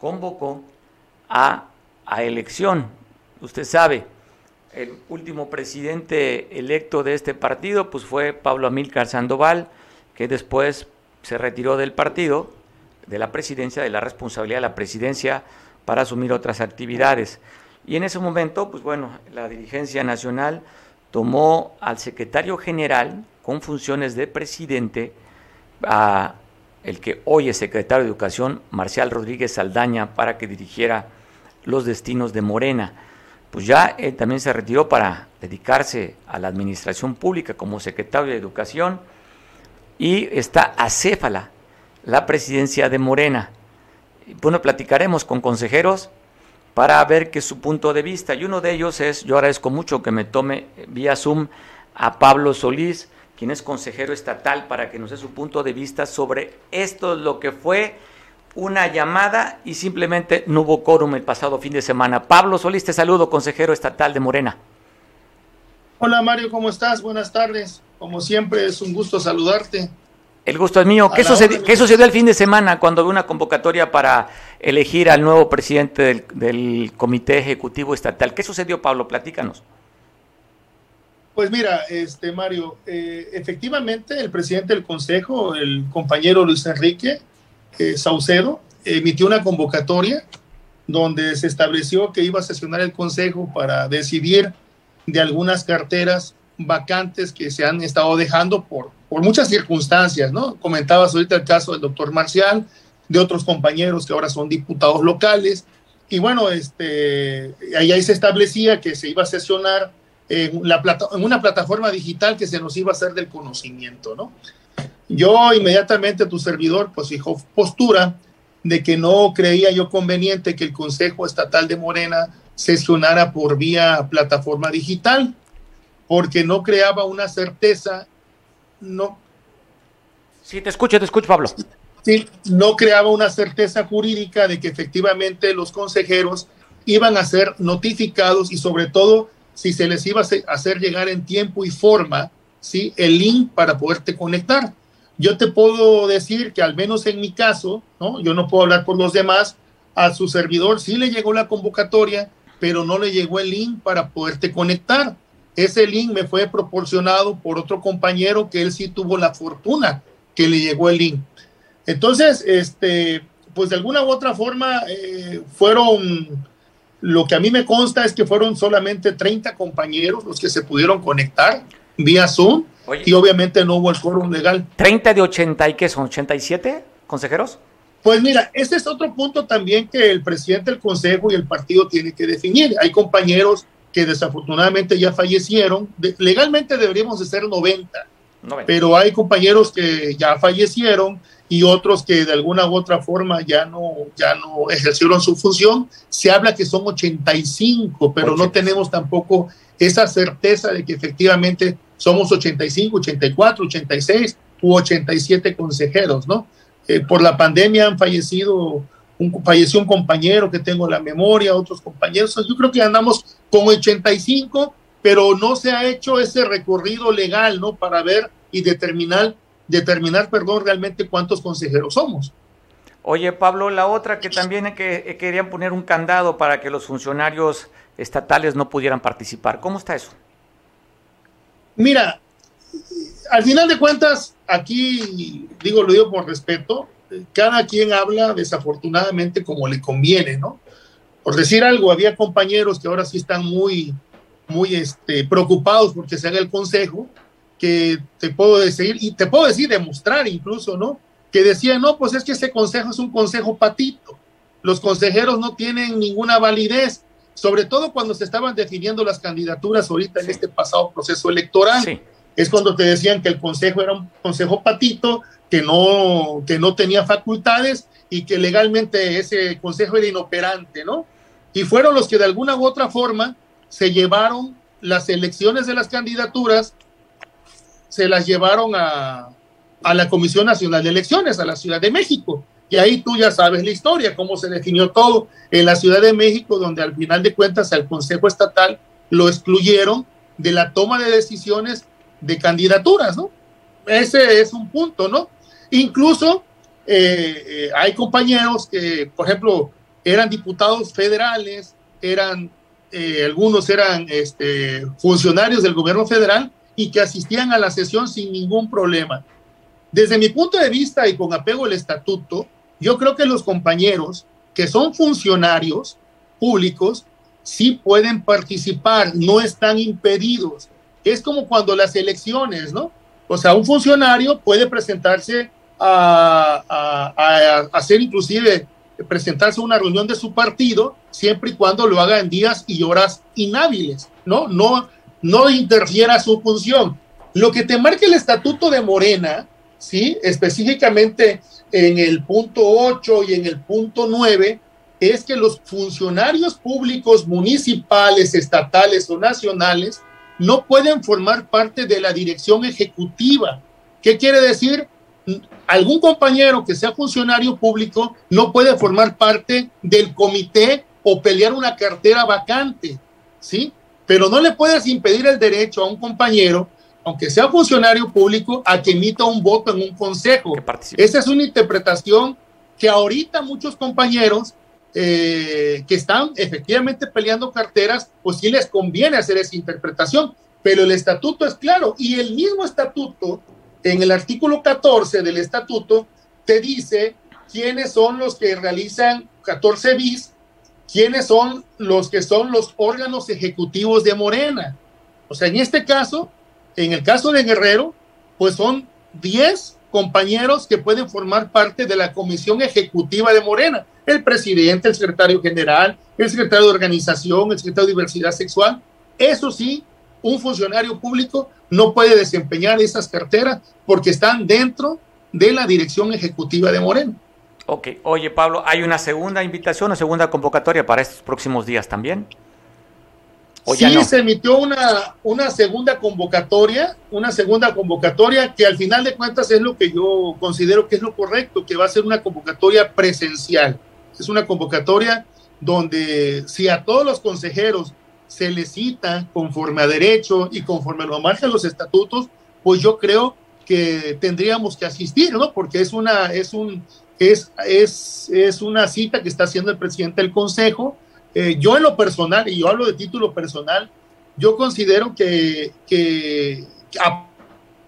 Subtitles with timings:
[0.00, 0.62] convocó
[1.28, 1.66] a,
[2.06, 2.86] a elección.
[3.40, 4.04] Usted sabe,
[4.72, 9.68] el último presidente electo de este partido pues fue Pablo Amílcar Sandoval,
[10.14, 10.86] que después
[11.22, 12.50] se retiró del partido,
[13.06, 15.42] de la presidencia, de la responsabilidad de la presidencia
[15.84, 17.40] para asumir otras actividades.
[17.86, 20.62] Y en ese momento, pues bueno, la dirigencia nacional
[21.10, 25.12] tomó al secretario general con funciones de presidente,
[25.82, 26.34] a
[26.84, 31.06] el que hoy es secretario de Educación, Marcial Rodríguez Saldaña, para que dirigiera
[31.64, 32.92] los destinos de Morena
[33.52, 38.38] pues ya él también se retiró para dedicarse a la administración pública como secretario de
[38.38, 38.98] Educación
[39.98, 41.50] y está acéfala
[42.04, 43.50] la presidencia de Morena.
[44.40, 46.10] Bueno, platicaremos con consejeros
[46.74, 49.70] para ver qué es su punto de vista y uno de ellos es, yo agradezco
[49.70, 51.48] mucho que me tome vía Zoom
[51.94, 56.06] a Pablo Solís, quien es consejero estatal, para que nos dé su punto de vista
[56.06, 57.96] sobre esto, lo que fue
[58.54, 62.24] una llamada y simplemente no hubo quórum el pasado fin de semana.
[62.24, 64.56] Pablo Solís, te saludo, consejero estatal de Morena.
[65.98, 67.00] Hola Mario, ¿cómo estás?
[67.02, 67.82] Buenas tardes.
[67.98, 69.88] Como siempre, es un gusto saludarte.
[70.44, 71.10] El gusto es mío.
[71.14, 75.22] ¿Qué sucedió, ¿Qué sucedió, el fin de semana cuando hubo una convocatoria para elegir al
[75.22, 78.34] nuevo presidente del, Comité Ejecutivo Estatal?
[78.34, 79.06] ¿Qué sucedió, Pablo?
[79.06, 79.62] Platícanos.
[81.34, 87.20] Pues mira, este Mario, eh, efectivamente el presidente del Consejo, el compañero Luis Enrique,
[87.78, 90.24] eh, Saucedo emitió una convocatoria
[90.86, 94.52] donde se estableció que iba a sesionar el Consejo para decidir
[95.06, 100.54] de algunas carteras vacantes que se han estado dejando por, por muchas circunstancias, ¿no?
[100.54, 102.64] Comentabas ahorita el caso del doctor Marcial,
[103.10, 105.66] de otros compañeros que ahora son diputados locales,
[106.08, 109.92] y bueno, este, ahí, ahí se establecía que se iba a sesionar
[110.30, 114.16] en, la plata, en una plataforma digital que se nos iba a hacer del conocimiento,
[114.16, 114.32] ¿no?
[115.10, 118.14] Yo inmediatamente tu servidor pues fijó postura
[118.62, 124.08] de que no creía yo conveniente que el Consejo Estatal de Morena sesionara por vía
[124.10, 125.34] plataforma digital,
[126.08, 128.06] porque no creaba una certeza,
[128.82, 129.18] no.
[130.42, 131.48] Sí, te escucho, te escucho, Pablo.
[132.02, 136.48] Sí, no creaba una certeza jurídica de que efectivamente los consejeros
[136.84, 141.24] iban a ser notificados y sobre todo si se les iba a hacer llegar en
[141.24, 142.92] tiempo y forma, ¿sí?
[142.96, 144.72] El link para poderte conectar.
[145.18, 148.20] Yo te puedo decir que al menos en mi caso, ¿no?
[148.20, 149.56] Yo no puedo hablar por los demás,
[149.94, 154.08] a su servidor sí le llegó la convocatoria, pero no le llegó el link para
[154.08, 155.16] poderte conectar.
[155.54, 160.02] Ese link me fue proporcionado por otro compañero que él sí tuvo la fortuna
[160.34, 161.20] que le llegó el link.
[161.86, 163.22] Entonces, este,
[163.54, 166.28] pues de alguna u otra forma eh, fueron,
[167.00, 170.62] lo que a mí me consta es que fueron solamente 30 compañeros los que se
[170.62, 171.62] pudieron conectar
[171.96, 172.64] vía Zoom
[173.04, 174.66] y obviamente no hubo el quórum legal.
[174.76, 176.08] ¿30 de 80 y qué son?
[176.08, 177.58] ¿87 consejeros?
[178.02, 181.86] Pues mira, ese es otro punto también que el presidente del consejo y el partido
[181.86, 182.74] tienen que definir.
[182.80, 185.88] Hay compañeros que desafortunadamente ya fallecieron.
[186.18, 187.88] legalmente deberíamos de ser 90,
[188.66, 193.66] pero hay compañeros que ya fallecieron y otros que de alguna u otra forma ya
[193.66, 195.88] no, ya no ejercieron su función.
[196.08, 202.32] Se habla que son 85, pero no tenemos tampoco esa certeza de que efectivamente somos
[202.32, 206.46] 85, 84, 86 u 87 consejeros, ¿no?
[206.88, 208.84] Eh, por la pandemia han fallecido,
[209.18, 213.68] un, falleció un compañero que tengo la memoria, otros compañeros, yo creo que andamos con
[213.68, 217.74] 85, pero no se ha hecho ese recorrido legal, ¿no?
[217.74, 219.34] Para ver y determinar,
[219.68, 222.32] determinar, perdón, realmente cuántos consejeros somos.
[223.02, 226.86] Oye, Pablo, la otra que también que, eh, querían poner un candado para que los
[226.86, 227.66] funcionarios
[227.98, 229.60] estatales no pudieran participar.
[229.60, 230.12] ¿Cómo está eso?
[231.76, 232.20] Mira,
[233.30, 236.88] al final de cuentas, aquí digo, lo digo por respeto,
[237.34, 240.58] cada quien habla desafortunadamente como le conviene, ¿no?
[241.22, 243.94] Por decir algo, había compañeros que ahora sí están muy,
[244.48, 247.06] muy este, preocupados porque se haga el consejo,
[247.58, 250.98] que te puedo decir, y te puedo decir, demostrar incluso, ¿no?
[251.30, 254.18] Que decían, no, pues es que ese consejo es un consejo patito.
[254.62, 257.04] Los consejeros no tienen ninguna validez,
[257.34, 262.00] sobre todo cuando se estaban definiendo las candidaturas ahorita en este pasado proceso electoral.
[262.34, 266.74] Es cuando te decían que el consejo era un consejo patito, que no, que no
[266.74, 271.06] tenía facultades y que legalmente ese consejo era inoperante, ¿no?
[271.52, 273.36] Y fueron los que de alguna u otra forma
[273.68, 276.74] se llevaron las elecciones de las candidaturas,
[277.88, 279.28] se las llevaron a,
[279.82, 282.44] a la Comisión Nacional de Elecciones, a la Ciudad de México.
[282.68, 286.14] Y ahí tú ya sabes la historia, cómo se definió todo en la Ciudad de
[286.14, 288.78] México, donde al final de cuentas al Consejo Estatal
[289.10, 290.06] lo excluyeron
[290.38, 291.84] de la toma de decisiones
[292.22, 293.30] de candidaturas, ¿no?
[293.86, 295.28] Ese es un punto, ¿no?
[295.70, 296.44] Incluso
[296.86, 299.70] eh, eh, hay compañeros que, por ejemplo,
[300.04, 302.50] eran diputados federales, eran,
[302.90, 308.32] eh, algunos eran este, funcionarios del gobierno federal y que asistían a la sesión sin
[308.32, 309.24] ningún problema.
[309.90, 312.46] Desde mi punto de vista y con apego al estatuto,
[312.80, 315.96] yo creo que los compañeros que son funcionarios
[316.38, 317.04] públicos
[317.42, 320.68] sí pueden participar, no están impedidos.
[321.04, 322.90] Es como cuando las elecciones, ¿no?
[323.28, 328.66] O sea, un funcionario puede presentarse a, a, hacer inclusive
[329.02, 332.82] presentarse a una reunión de su partido siempre y cuando lo haga en días y
[332.82, 334.48] horas inhábiles, ¿no?
[334.48, 334.88] No,
[335.20, 336.98] no interfiera su función.
[337.34, 339.46] Lo que te marca el estatuto de Morena,
[339.78, 340.18] ¿sí?
[340.22, 344.60] Específicamente en el punto 8 y en el punto 9,
[345.00, 350.00] es que los funcionarios públicos municipales, estatales o nacionales
[350.38, 353.60] no pueden formar parte de la dirección ejecutiva.
[354.00, 354.86] ¿Qué quiere decir?
[355.66, 361.76] Algún compañero que sea funcionario público no puede formar parte del comité o pelear una
[361.76, 362.98] cartera vacante,
[363.40, 363.72] ¿sí?
[364.06, 366.68] Pero no le puedes impedir el derecho a un compañero,
[367.04, 370.54] aunque sea funcionario público, a que emita un voto en un consejo.
[370.96, 372.36] Esa es una interpretación
[372.78, 374.54] que ahorita muchos compañeros
[374.94, 380.92] eh, que están efectivamente peleando carteras, pues sí les conviene hacer esa interpretación, pero el
[380.92, 383.40] estatuto es claro y el mismo estatuto,
[383.82, 386.06] en el artículo 14 del estatuto,
[386.44, 387.14] te dice
[387.50, 390.32] quiénes son los que realizan 14 bis,
[390.90, 394.76] quiénes son los que son los órganos ejecutivos de Morena.
[395.28, 396.30] O sea, en este caso,
[396.76, 397.94] en el caso de Guerrero,
[398.38, 398.88] pues son
[399.20, 404.94] 10 compañeros que pueden formar parte de la comisión ejecutiva de Morena el presidente, el
[404.94, 408.82] secretario general, el secretario de organización, el secretario de diversidad sexual.
[409.18, 409.84] Eso sí,
[410.22, 414.98] un funcionario público no puede desempeñar esas carteras porque están dentro
[415.32, 417.14] de la dirección ejecutiva de Moreno.
[417.66, 422.26] Ok, oye Pablo, ¿hay una segunda invitación, una segunda convocatoria para estos próximos días también?
[423.76, 429.50] sí, se emitió una, una segunda convocatoria, una segunda convocatoria que al final de cuentas
[429.50, 432.92] es lo que yo considero que es lo correcto, que va a ser una convocatoria
[432.92, 433.78] presencial.
[434.18, 435.24] Es una convocatoria
[435.60, 437.94] donde si a todos los consejeros
[438.32, 442.28] se les cita conforme a derecho y conforme lo marcan los estatutos,
[442.62, 445.52] pues yo creo que tendríamos que asistir, ¿no?
[445.52, 446.82] Porque es una, es un,
[447.18, 450.96] es, es, es una cita que está haciendo el presidente del consejo.
[451.34, 453.90] Eh, yo en lo personal, y yo hablo de título personal,
[454.36, 456.66] yo considero que, que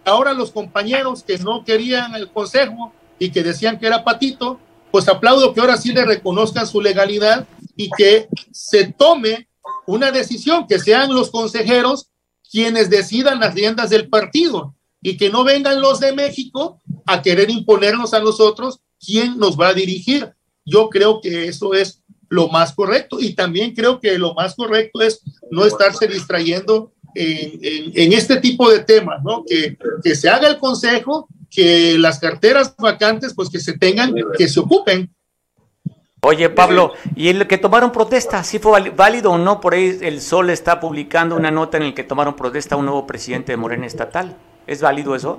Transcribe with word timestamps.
ahora 0.05 0.35
los 0.35 0.51
compañeros 0.51 1.23
que 1.23 1.39
no 1.39 1.65
querían 1.65 2.15
el 2.15 2.31
consejo 2.31 2.93
y 3.19 3.31
que 3.31 3.43
decían 3.43 3.79
que 3.79 3.87
era 3.87 4.05
patito, 4.05 4.61
pues 4.91 5.09
aplaudo 5.09 5.55
que 5.55 5.61
ahora 5.61 5.79
sí 5.79 5.93
le 5.93 6.05
reconozcan 6.05 6.67
su 6.67 6.81
legalidad 6.83 7.47
y 7.77 7.89
que 7.97 8.29
se 8.53 8.93
tome 8.93 9.49
una 9.87 10.11
decisión, 10.11 10.67
que 10.67 10.79
sean 10.79 11.15
los 11.15 11.31
consejeros 11.31 12.09
quienes 12.51 12.91
decidan 12.91 13.41
las 13.41 13.55
riendas 13.55 13.91
del 13.91 14.09
partido 14.09 14.75
y 15.03 15.17
que 15.17 15.31
no 15.31 15.45
vengan 15.45 15.81
los 15.81 16.01
de 16.01 16.13
México 16.13 16.81
a 17.07 17.21
querer 17.21 17.51
imponernos 17.51 18.15
a 18.15 18.21
nosotros 18.21 18.81
quién 19.05 19.39
nos 19.39 19.59
va 19.59 19.69
a 19.69 19.75
dirigir. 19.75 20.33
Yo 20.65 20.89
creo 20.89 21.21
que 21.21 21.49
eso 21.49 21.75
es 21.75 22.03
lo 22.29 22.49
más 22.49 22.73
correcto 22.73 23.19
y 23.21 23.35
también 23.35 23.75
creo 23.75 24.01
que 24.01 24.19
lo 24.19 24.35
más 24.35 24.55
correcto 24.55 25.03
es 25.03 25.21
no 25.51 25.65
estarse 25.67 26.07
distrayendo 26.07 26.93
en, 27.15 28.13
este 28.13 28.39
tipo 28.39 28.71
de 28.71 28.81
temas, 28.81 29.23
¿no? 29.23 29.45
Que, 29.45 29.77
que 30.03 30.15
se 30.17 30.29
haga 30.29 30.49
el 30.49 30.59
consejo 30.59 31.29
que 31.51 31.97
las 31.99 32.19
carteras 32.19 32.75
vacantes, 32.77 33.33
pues 33.35 33.49
que 33.49 33.61
se 33.61 33.79
tengan, 33.79 34.13
que 34.37 34.49
se 34.49 34.59
ocupen. 34.59 35.15
Oye, 36.25 36.49
Pablo, 36.49 36.95
¿y 37.15 37.29
el 37.29 37.47
que 37.47 37.59
tomaron 37.59 37.93
protesta, 37.93 38.43
sí 38.45 38.59
fue 38.59 38.91
válido 38.91 39.31
o 39.33 39.39
no? 39.39 39.61
Por 39.61 39.75
ahí 39.75 39.99
el 40.01 40.23
Sol 40.23 40.49
está 40.49 40.81
publicando 40.81 41.37
una 41.37 41.51
nota 41.51 41.77
en 41.77 41.85
la 41.85 41.95
que 41.95 42.03
tomaron 42.03 42.35
protesta 42.35 42.75
a 42.75 42.79
un 42.79 42.87
nuevo 42.87 43.07
presidente 43.07 43.53
de 43.53 43.59
Morena 43.59 43.87
Estatal. 43.87 44.35
¿Es 44.67 44.81
válido 44.81 45.15
eso? 45.15 45.39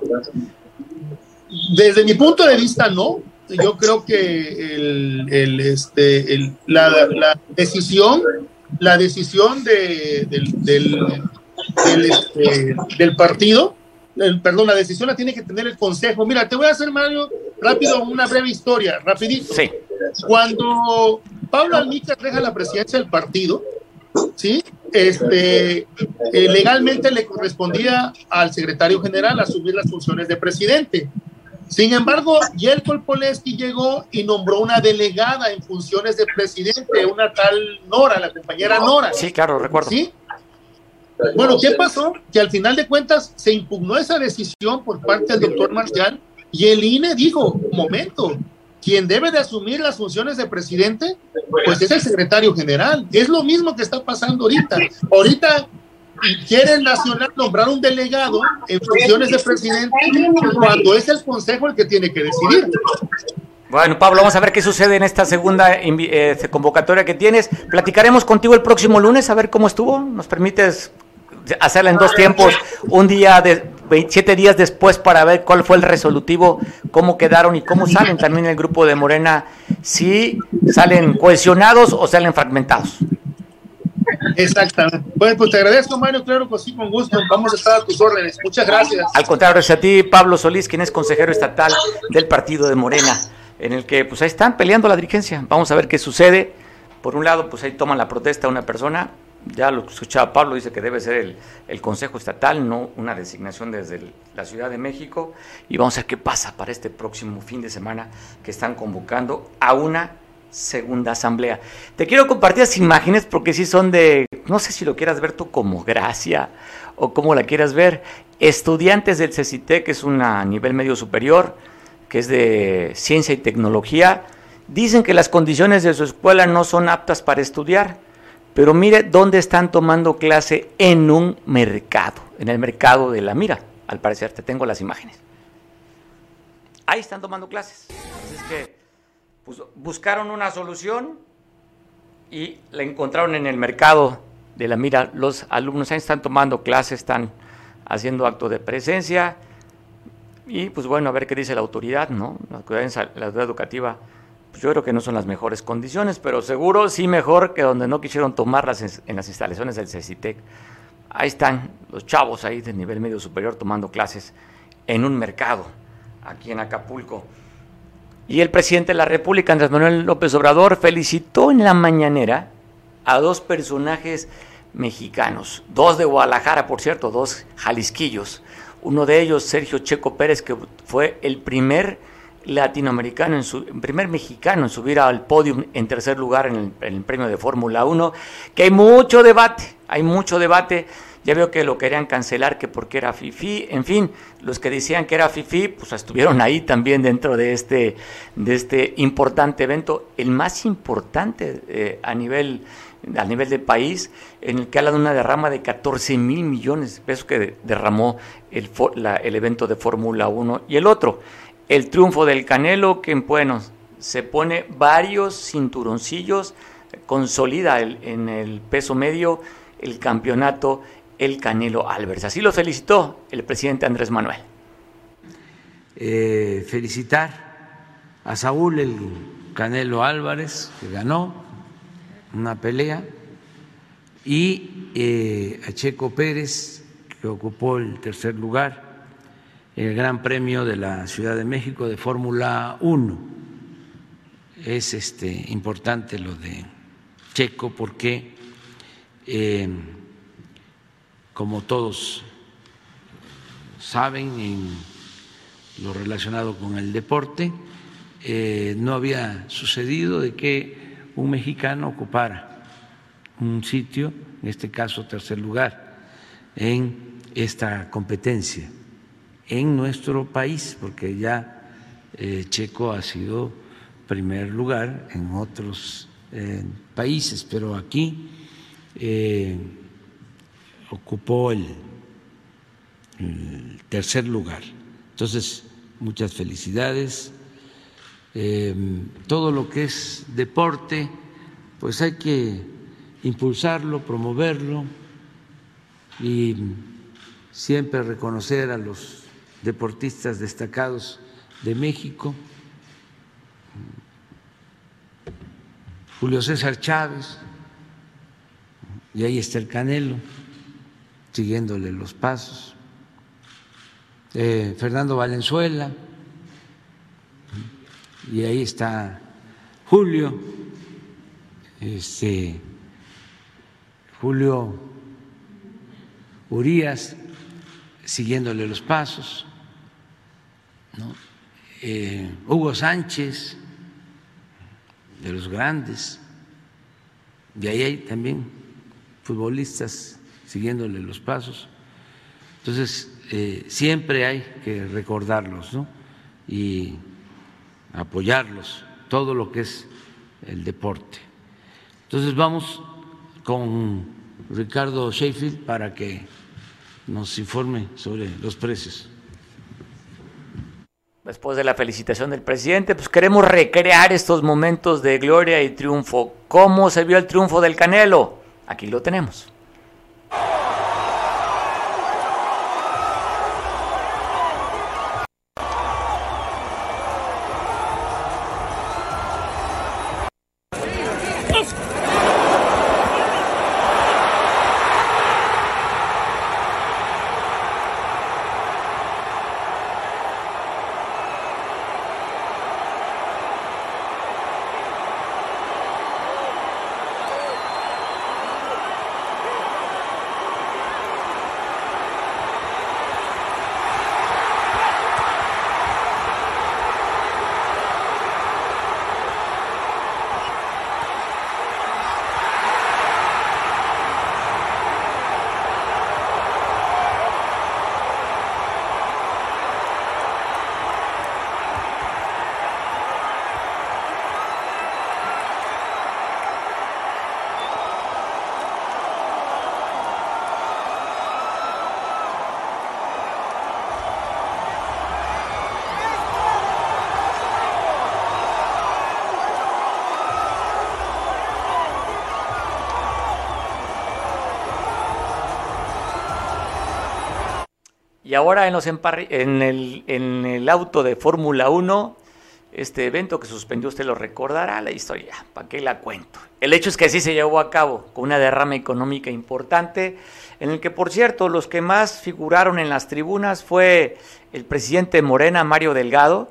Desde 1.75 2.03
mi 2.03 2.13
punto 2.13 2.45
de 2.45 2.55
vista, 2.55 2.87
no. 2.89 3.19
Yo 3.49 3.77
creo 3.77 4.05
que 4.05 4.75
el, 4.75 5.59
este, 5.59 6.53
la, 6.67 7.35
decisión, 7.49 8.21
la 8.79 8.97
decisión 8.97 9.63
de, 9.63 10.27
del, 10.29 10.51
del, 10.63 12.05
este, 12.05 12.75
del 12.97 13.15
partido 13.15 13.75
perdón, 14.41 14.67
la 14.67 14.75
decisión 14.75 15.07
la 15.07 15.15
tiene 15.15 15.33
que 15.33 15.41
tener 15.41 15.67
el 15.67 15.77
consejo. 15.77 16.25
Mira, 16.25 16.47
te 16.47 16.55
voy 16.55 16.67
a 16.67 16.71
hacer, 16.71 16.89
Mario, 16.91 17.29
rápido, 17.61 18.01
una 18.03 18.25
breve 18.25 18.49
historia, 18.49 18.99
rapidito. 19.03 19.53
Sí. 19.53 19.69
Cuando 20.27 21.21
Pablo 21.49 21.77
Almícar 21.77 22.17
deja 22.17 22.39
la 22.39 22.53
presidencia 22.53 22.99
del 22.99 23.09
partido, 23.09 23.63
¿sí? 24.35 24.63
Este, 24.93 25.79
eh, 25.79 25.87
legalmente 26.31 27.11
le 27.11 27.25
correspondía 27.25 28.13
al 28.29 28.53
secretario 28.53 29.01
general 29.01 29.39
asumir 29.39 29.75
las 29.75 29.89
funciones 29.89 30.27
de 30.27 30.37
presidente. 30.37 31.09
Sin 31.67 31.93
embargo, 31.93 32.39
Yelko 32.55 33.01
Poleski 33.01 33.57
llegó 33.57 34.05
y 34.11 34.23
nombró 34.23 34.59
una 34.59 34.79
delegada 34.79 35.51
en 35.51 35.61
funciones 35.63 36.15
de 36.15 36.25
presidente, 36.25 37.05
una 37.05 37.33
tal 37.33 37.79
Nora, 37.87 38.19
la 38.19 38.31
compañera 38.31 38.79
Nora. 38.79 39.11
Sí, 39.13 39.31
claro, 39.31 39.59
recuerdo. 39.59 39.89
¿Sí? 39.89 40.11
Bueno, 41.35 41.57
¿qué 41.59 41.71
pasó? 41.71 42.13
Que 42.31 42.39
al 42.39 42.51
final 42.51 42.75
de 42.75 42.87
cuentas 42.87 43.33
se 43.35 43.51
impugnó 43.51 43.97
esa 43.97 44.19
decisión 44.19 44.83
por 44.83 45.01
parte 45.01 45.33
del 45.33 45.49
doctor 45.49 45.71
Marcial 45.71 46.19
y 46.51 46.67
el 46.67 46.83
INE 46.83 47.15
dijo, 47.15 47.59
momento, 47.71 48.37
quien 48.85 49.07
debe 49.07 49.31
de 49.31 49.39
asumir 49.39 49.79
las 49.79 49.97
funciones 49.97 50.37
de 50.37 50.45
presidente, 50.45 51.17
pues 51.65 51.81
es 51.81 51.89
el 51.89 52.01
secretario 52.01 52.53
general. 52.53 53.07
Es 53.11 53.27
lo 53.27 53.43
mismo 53.43 53.75
que 53.75 53.81
está 53.81 54.03
pasando 54.03 54.43
ahorita. 54.43 54.77
Ahorita 55.11 55.67
quiere 56.47 56.75
el 56.75 56.83
Nacional 56.83 57.29
nombrar 57.35 57.67
un 57.67 57.81
delegado 57.81 58.39
en 58.67 58.79
funciones 58.79 59.31
de 59.31 59.39
presidente 59.39 59.97
cuando 60.53 60.93
es 60.93 61.09
el 61.09 61.23
Consejo 61.23 61.67
el 61.67 61.73
que 61.73 61.85
tiene 61.85 62.13
que 62.13 62.25
decidir. 62.25 62.69
Bueno, 63.69 63.97
Pablo, 63.97 64.17
vamos 64.17 64.35
a 64.35 64.39
ver 64.39 64.51
qué 64.51 64.61
sucede 64.61 64.95
en 64.95 65.01
esta 65.01 65.25
segunda 65.25 65.73
eh, 65.81 66.37
convocatoria 66.51 67.03
que 67.03 67.15
tienes. 67.15 67.49
Platicaremos 67.71 68.23
contigo 68.23 68.53
el 68.53 68.61
próximo 68.61 68.99
lunes 68.99 69.31
a 69.31 69.33
ver 69.33 69.49
cómo 69.49 69.65
estuvo. 69.65 69.99
¿Nos 69.99 70.27
permites 70.27 70.91
hacerla 71.59 71.89
en 71.89 71.97
dos 71.97 72.13
tiempos? 72.13 72.53
Un 72.83 73.07
día 73.07 73.41
de 73.41 73.74
27 73.89 74.35
días 74.35 74.57
después 74.57 74.97
para 74.97 75.23
ver 75.25 75.43
cuál 75.43 75.63
fue 75.63 75.77
el 75.77 75.81
resolutivo, 75.81 76.59
cómo 76.91 77.17
quedaron 77.17 77.55
y 77.55 77.61
cómo 77.61 77.87
salen 77.87 78.17
también 78.17 78.45
el 78.45 78.55
grupo 78.55 78.85
de 78.85 78.95
Morena, 78.95 79.45
si 79.81 80.39
salen 80.71 81.17
cohesionados 81.17 81.93
o 81.93 82.07
salen 82.07 82.33
fragmentados. 82.33 82.99
Exactamente. 84.35 85.01
Bueno, 85.15 85.37
pues 85.37 85.51
te 85.51 85.57
agradezco, 85.57 85.97
Mario, 85.97 86.23
claro 86.23 86.49
que 86.49 86.57
sí, 86.59 86.75
con 86.75 86.89
gusto. 86.89 87.19
Vamos 87.29 87.53
a 87.53 87.55
estar 87.55 87.81
a 87.81 87.85
tus 87.85 87.99
órdenes. 88.01 88.37
Muchas 88.43 88.65
gracias. 88.65 89.05
Al 89.13 89.25
contrario, 89.25 89.55
gracias 89.55 89.77
a 89.77 89.81
ti, 89.81 90.03
Pablo 90.03 90.37
Solís, 90.37 90.67
quien 90.67 90.81
es 90.81 90.91
consejero 90.91 91.31
estatal 91.31 91.73
del 92.09 92.27
partido 92.27 92.67
de 92.67 92.75
Morena, 92.75 93.19
en 93.59 93.73
el 93.73 93.85
que 93.85 94.05
pues 94.05 94.21
ahí 94.21 94.27
están 94.27 94.57
peleando 94.57 94.87
la 94.87 94.95
dirigencia. 94.95 95.43
Vamos 95.47 95.71
a 95.71 95.75
ver 95.75 95.87
qué 95.87 95.97
sucede. 95.97 96.53
Por 97.01 97.15
un 97.15 97.23
lado, 97.23 97.49
pues 97.49 97.63
ahí 97.63 97.71
toman 97.71 97.97
la 97.97 98.07
protesta 98.07 98.47
una 98.47 98.65
persona, 98.65 99.11
ya 99.53 99.71
lo 99.71 99.85
escuchaba 99.85 100.33
Pablo, 100.33 100.55
dice 100.55 100.71
que 100.71 100.81
debe 100.81 100.99
ser 100.99 101.35
el, 101.67 101.81
Consejo 101.81 102.17
Estatal, 102.17 102.67
no 102.67 102.89
una 102.97 103.13
designación 103.13 103.71
desde 103.71 104.01
la 104.35 104.45
Ciudad 104.45 104.69
de 104.69 104.77
México. 104.77 105.33
Y 105.69 105.77
vamos 105.77 105.97
a 105.97 106.01
ver 106.01 106.07
qué 106.07 106.17
pasa 106.17 106.55
para 106.57 106.71
este 106.71 106.89
próximo 106.89 107.41
fin 107.41 107.61
de 107.61 107.69
semana 107.69 108.09
que 108.43 108.51
están 108.51 108.75
convocando 108.75 109.51
a 109.59 109.73
una 109.73 110.11
segunda 110.49 111.11
asamblea. 111.11 111.59
Te 111.95 112.07
quiero 112.07 112.27
compartir 112.27 112.61
las 112.61 112.77
imágenes 112.77 113.25
porque 113.25 113.53
sí 113.53 113.65
son 113.65 113.91
de, 113.91 114.25
no 114.47 114.57
sé 114.57 114.71
si 114.71 114.85
lo 114.85 114.95
quieras 114.95 115.19
ver 115.19 115.33
tú 115.33 115.51
como 115.51 115.83
gracia 115.83 116.49
o 116.95 117.13
como 117.13 117.35
la 117.35 117.43
quieras 117.43 117.73
ver, 117.73 118.03
estudiantes 118.39 119.17
del 119.17 119.33
CECITE, 119.33 119.83
que 119.83 119.91
es 119.91 120.03
una 120.03 120.43
nivel 120.45 120.73
medio 120.73 120.95
superior, 120.95 121.57
que 122.07 122.19
es 122.19 122.27
de 122.27 122.93
ciencia 122.95 123.33
y 123.33 123.37
tecnología, 123.37 124.23
dicen 124.67 125.03
que 125.03 125.13
las 125.13 125.29
condiciones 125.29 125.83
de 125.83 125.93
su 125.93 126.05
escuela 126.05 126.45
no 126.45 126.63
son 126.63 126.87
aptas 126.89 127.21
para 127.21 127.41
estudiar, 127.41 127.97
pero 128.55 128.73
mire 128.73 129.03
dónde 129.03 129.37
están 129.37 129.69
tomando 129.69 130.15
clase 130.15 130.71
en 130.77 131.11
un 131.11 131.37
mercado, 131.45 132.21
en 132.39 132.47
el 132.47 132.57
mercado 132.57 133.11
de 133.11 133.21
la 133.21 133.35
mira, 133.35 133.59
al 133.85 133.99
parecer, 133.99 134.31
te 134.31 134.41
tengo 134.41 134.65
las 134.65 134.79
imágenes. 134.79 135.19
Ahí 136.85 137.01
están 137.01 137.21
tomando 137.21 137.49
clases. 137.49 137.87
Así 137.89 138.35
es 138.35 138.43
que 138.43 138.75
pues, 139.43 139.61
buscaron 139.75 140.31
una 140.31 140.51
solución 140.51 141.19
y 142.31 142.59
la 142.71 142.83
encontraron 142.83 143.35
en 143.35 143.45
el 143.45 143.57
mercado 143.57 144.21
de 144.55 144.69
la 144.69 144.77
mira. 144.77 145.11
Los 145.13 145.45
alumnos 145.49 145.91
ahí 145.91 145.97
están 145.97 146.21
tomando 146.21 146.63
clases, 146.63 146.99
están 146.99 147.31
haciendo 147.85 148.25
acto 148.25 148.47
de 148.47 148.59
presencia 148.59 149.35
y 150.47 150.69
pues 150.69 150.87
bueno, 150.87 151.09
a 151.09 151.11
ver 151.11 151.27
qué 151.27 151.35
dice 151.35 151.55
la 151.55 151.61
autoridad, 151.61 152.07
¿no? 152.07 152.37
La 152.49 152.57
autoridad, 152.57 153.11
la 153.15 153.25
autoridad 153.25 153.43
educativa, 153.43 153.97
pues 154.55 154.63
yo 154.63 154.69
creo 154.69 154.85
que 154.85 154.93
no 154.93 155.01
son 155.01 155.15
las 155.15 155.25
mejores 155.25 155.61
condiciones, 155.61 156.17
pero 156.17 156.41
seguro 156.41 156.87
sí 156.87 157.09
mejor 157.09 157.53
que 157.53 157.61
donde 157.61 157.89
no 157.89 157.99
quisieron 157.99 158.35
tomarlas 158.35 159.01
en, 159.05 159.17
las 159.17 159.27
instalaciones 159.27 159.75
del 159.75 159.89
CECITEC. 159.89 160.37
Ahí 161.09 161.27
están 161.27 161.71
los 161.91 162.05
chavos 162.05 162.45
ahí 162.45 162.61
de 162.61 162.71
nivel 162.71 163.01
medio 163.01 163.19
superior 163.19 163.55
tomando 163.55 163.91
clases 163.91 164.33
en 164.87 165.03
un 165.03 165.13
mercado 165.17 165.65
aquí 166.23 166.53
en 166.53 166.61
Acapulco. 166.61 167.25
Y 168.29 168.39
el 168.39 168.49
presidente 168.49 168.93
de 168.93 168.97
la 168.97 169.03
República, 169.03 169.51
Andrés 169.51 169.71
Manuel 169.71 170.03
López 170.03 170.33
Obrador, 170.35 170.77
felicitó 170.77 171.51
en 171.51 171.61
la 171.61 171.73
mañanera 171.73 172.47
a 173.03 173.19
dos 173.19 173.41
personajes 173.41 174.29
mexicanos, 174.71 175.63
dos 175.67 175.97
de 175.97 176.05
Guadalajara, 176.05 176.65
por 176.65 176.79
cierto, 176.79 177.11
dos 177.11 177.45
jalisquillos. 177.57 178.41
Uno 178.81 179.05
de 179.05 179.19
ellos, 179.19 179.43
Sergio 179.43 179.79
Checo 179.79 180.15
Pérez, 180.15 180.41
que 180.41 180.55
fue 180.85 181.19
el 181.23 181.39
primer 181.39 181.99
latinoamericano, 182.45 183.35
en 183.35 183.43
su, 183.43 183.65
primer 183.65 184.07
mexicano 184.07 184.63
en 184.63 184.69
subir 184.69 184.99
al 184.99 185.25
podio 185.25 185.65
en 185.73 185.87
tercer 185.87 186.17
lugar 186.17 186.47
en 186.47 186.55
el, 186.55 186.71
en 186.81 186.93
el 186.95 187.01
premio 187.03 187.27
de 187.27 187.37
Fórmula 187.37 187.85
1, 187.85 188.13
que 188.53 188.63
hay 188.63 188.71
mucho 188.71 189.23
debate, 189.23 189.63
hay 189.87 190.03
mucho 190.03 190.39
debate 190.39 190.87
ya 191.25 191.33
veo 191.33 191.49
que 191.49 191.63
lo 191.63 191.79
querían 191.79 192.05
cancelar, 192.05 192.59
que 192.59 192.67
porque 192.67 192.99
era 192.99 193.11
FIFI. 193.11 193.67
En 193.71 193.83
fin, 193.83 194.11
los 194.41 194.59
que 194.59 194.69
decían 194.69 195.05
que 195.05 195.15
era 195.15 195.27
FIFI, 195.27 195.69
pues 195.69 195.91
estuvieron 195.91 196.39
ahí 196.39 196.61
también 196.61 197.01
dentro 197.01 197.35
de 197.35 197.51
este, 197.51 197.95
de 198.35 198.53
este 198.53 198.93
importante 198.97 199.63
evento, 199.63 200.09
el 200.17 200.29
más 200.29 200.65
importante 200.65 201.63
eh, 201.67 201.99
a 202.03 202.13
nivel 202.13 202.61
a 203.17 203.23
nivel 203.23 203.49
de 203.49 203.59
país, 203.59 204.09
en 204.41 204.57
el 204.57 204.67
que 204.67 204.79
habla 204.79 204.91
de 204.91 204.97
una 204.97 205.13
derrama 205.13 205.51
de 205.51 205.61
14 205.61 206.17
mil 206.17 206.43
millones 206.43 206.95
de 206.95 207.01
pesos 207.01 207.25
que 207.25 207.55
derramó 207.63 208.17
el, 208.49 208.67
la, 208.95 209.17
el 209.17 209.35
evento 209.35 209.67
de 209.67 209.75
Fórmula 209.75 210.27
1. 210.27 210.61
Y 210.67 210.77
el 210.77 210.87
otro, 210.87 211.19
el 211.69 211.89
triunfo 211.89 212.25
del 212.25 212.45
Canelo, 212.45 213.01
que 213.01 213.15
bueno, 213.15 213.61
se 213.99 214.23
pone 214.23 214.65
varios 214.77 215.35
cinturoncillos, 215.35 216.53
consolida 217.05 217.79
en 217.81 218.29
el 218.29 218.61
peso 218.61 218.95
medio 218.95 219.41
el 219.79 219.99
campeonato 219.99 220.83
el 221.17 221.39
Canelo 221.39 221.89
Álvarez. 221.89 222.23
Así 222.25 222.41
lo 222.41 222.51
felicitó 222.51 223.25
el 223.31 223.43
presidente 223.43 223.85
Andrés 223.85 224.11
Manuel. 224.11 224.37
Eh, 225.95 226.65
felicitar 226.67 227.45
a 228.23 228.35
Saúl 228.35 228.79
el 228.79 228.95
Canelo 229.53 230.03
Álvarez, 230.03 230.71
que 230.79 230.89
ganó 230.89 231.33
una 232.33 232.59
pelea, 232.59 233.03
y 234.25 234.89
eh, 234.95 235.61
a 235.67 235.71
Checo 235.71 236.09
Pérez, 236.09 236.83
que 237.21 237.27
ocupó 237.27 237.77
el 237.77 237.99
tercer 238.01 238.35
lugar 238.35 238.84
el 239.75 239.93
Gran 239.93 240.21
Premio 240.21 240.63
de 240.63 240.77
la 240.77 241.05
Ciudad 241.05 241.35
de 241.35 241.43
México 241.43 241.89
de 241.89 241.97
Fórmula 241.97 242.77
1. 242.79 243.17
Es 244.63 244.93
este, 244.93 245.45
importante 245.49 246.17
lo 246.17 246.33
de 246.33 246.65
Checo 247.33 247.71
porque 247.71 248.35
eh, 249.27 249.67
como 251.33 251.61
todos 251.61 252.23
saben, 253.77 254.39
en 254.39 254.69
lo 255.83 255.93
relacionado 255.93 256.57
con 256.57 256.77
el 256.77 256.93
deporte, 256.93 257.51
eh, 258.23 258.75
no 258.77 258.93
había 258.93 259.43
sucedido 259.49 260.21
de 260.21 260.35
que 260.35 260.95
un 261.17 261.29
mexicano 261.31 261.89
ocupara 261.89 262.63
un 263.41 263.61
sitio, 263.65 264.13
en 264.41 264.47
este 264.47 264.71
caso 264.71 265.05
tercer 265.05 265.37
lugar, 265.37 265.97
en 266.55 267.19
esta 267.35 267.89
competencia 267.91 268.69
en 269.47 269.75
nuestro 269.75 270.25
país, 270.25 270.77
porque 270.79 271.17
ya 271.17 271.71
eh, 272.17 272.45
Checo 272.49 272.91
ha 272.91 273.01
sido 273.01 273.51
primer 274.07 274.49
lugar 274.49 275.09
en 275.13 275.31
otros 275.31 276.09
países, 276.93 277.45
pero 277.49 277.75
aquí 277.75 278.29
eh, 278.95 279.57
ocupó 280.89 281.51
el, 281.51 281.65
tercer 283.87 284.27
lugar. 284.27 284.61
Entonces, 285.11 285.63
muchas 286.01 286.33
felicidades. 286.33 287.31
Eh, 288.33 288.75
todo 289.27 289.51
lo 289.51 289.69
que 289.69 289.85
es 289.85 290.25
deporte, 290.35 291.09
pues 291.79 292.01
hay 292.01 292.15
que 292.15 292.59
impulsarlo, 293.23 294.03
promoverlo 294.03 294.83
y 296.19 296.55
siempre 297.51 298.03
reconocer 298.03 298.71
a 298.71 298.77
los 298.77 299.23
deportistas 299.61 300.39
destacados 300.39 301.19
de 301.63 301.75
México. 301.75 302.35
Julio 306.19 306.41
César 306.41 306.79
Chávez, 306.79 307.37
y 309.13 309.23
ahí 309.23 309.37
está 309.37 309.57
el 309.57 309.67
Canelo 309.67 310.17
siguiéndole 311.33 311.91
los 311.91 312.13
pasos. 312.13 312.75
Eh, 314.33 314.75
Fernando 314.77 315.17
Valenzuela, 315.17 315.91
y 318.31 318.43
ahí 318.43 318.61
está 318.61 319.21
Julio, 319.85 320.39
este, 321.79 322.59
Julio 324.19 324.79
Urias, 326.49 327.15
siguiéndole 328.05 328.67
los 328.67 328.81
pasos, 328.81 329.45
eh, 331.81 332.31
Hugo 332.47 332.73
Sánchez, 332.73 333.57
de 335.21 335.33
los 335.33 335.47
grandes, 335.47 336.19
y 337.59 337.67
ahí 337.67 337.81
hay 337.83 337.97
también 337.97 338.45
futbolistas 339.23 340.19
siguiéndole 340.45 340.99
los 340.99 341.19
pasos. 341.19 341.67
Entonces, 342.59 343.11
eh, 343.31 343.65
siempre 343.67 344.25
hay 344.25 344.41
que 344.63 344.85
recordarlos 344.85 345.73
¿no? 345.73 345.87
y 346.47 346.95
apoyarlos, 347.93 348.83
todo 349.09 349.33
lo 349.33 349.51
que 349.51 349.61
es 349.61 349.87
el 350.47 350.63
deporte. 350.63 351.19
Entonces, 352.03 352.35
vamos 352.35 352.81
con 353.43 354.05
Ricardo 354.49 355.11
Sheffield 355.11 355.65
para 355.65 355.93
que 355.93 356.27
nos 357.07 357.37
informe 357.37 357.87
sobre 357.95 358.29
los 358.41 358.55
precios. 358.55 359.09
Después 361.23 361.57
de 361.57 361.63
la 361.63 361.73
felicitación 361.73 362.29
del 362.29 362.41
presidente, 362.41 362.93
pues 362.93 363.09
queremos 363.09 363.43
recrear 363.45 364.13
estos 364.13 364.43
momentos 364.43 365.01
de 365.01 365.17
gloria 365.17 365.63
y 365.63 365.69
triunfo. 365.69 366.35
¿Cómo 366.47 366.91
se 366.91 367.03
vio 367.03 367.17
el 367.17 367.25
triunfo 367.25 367.61
del 367.61 367.75
Canelo? 367.75 368.39
Aquí 368.67 368.85
lo 368.87 369.01
tenemos. 369.01 369.51
Ahora 448.35 448.67
en, 448.67 448.73
los 448.73 448.85
en, 448.87 449.61
el, 449.61 450.03
en 450.07 450.45
el 450.45 450.69
auto 450.69 451.03
de 451.03 451.15
Fórmula 451.15 451.69
1, 451.69 452.17
este 452.73 453.05
evento 453.05 453.39
que 453.39 453.47
suspendió, 453.47 453.89
usted 453.89 454.05
lo 454.05 454.15
recordará, 454.15 454.81
la 454.81 454.91
historia, 454.91 455.33
¿para 455.53 455.69
qué 455.69 455.79
la 455.79 455.99
cuento? 455.99 456.39
El 456.59 456.73
hecho 456.73 456.89
es 456.89 456.97
que 456.97 457.09
sí 457.09 457.21
se 457.21 457.33
llevó 457.33 457.59
a 457.59 457.69
cabo 457.69 458.07
con 458.13 458.25
una 458.25 458.37
derrama 458.37 458.75
económica 458.75 459.29
importante, 459.29 460.17
en 460.59 460.71
el 460.71 460.79
que, 460.79 460.91
por 460.91 461.11
cierto, 461.11 461.47
los 461.47 461.67
que 461.67 461.81
más 461.81 462.19
figuraron 462.19 462.79
en 462.79 462.89
las 462.89 463.07
tribunas 463.07 463.63
fue 463.63 464.17
el 464.51 464.65
presidente 464.65 465.21
Morena, 465.21 465.63
Mario 465.63 465.93
Delgado, 465.93 466.49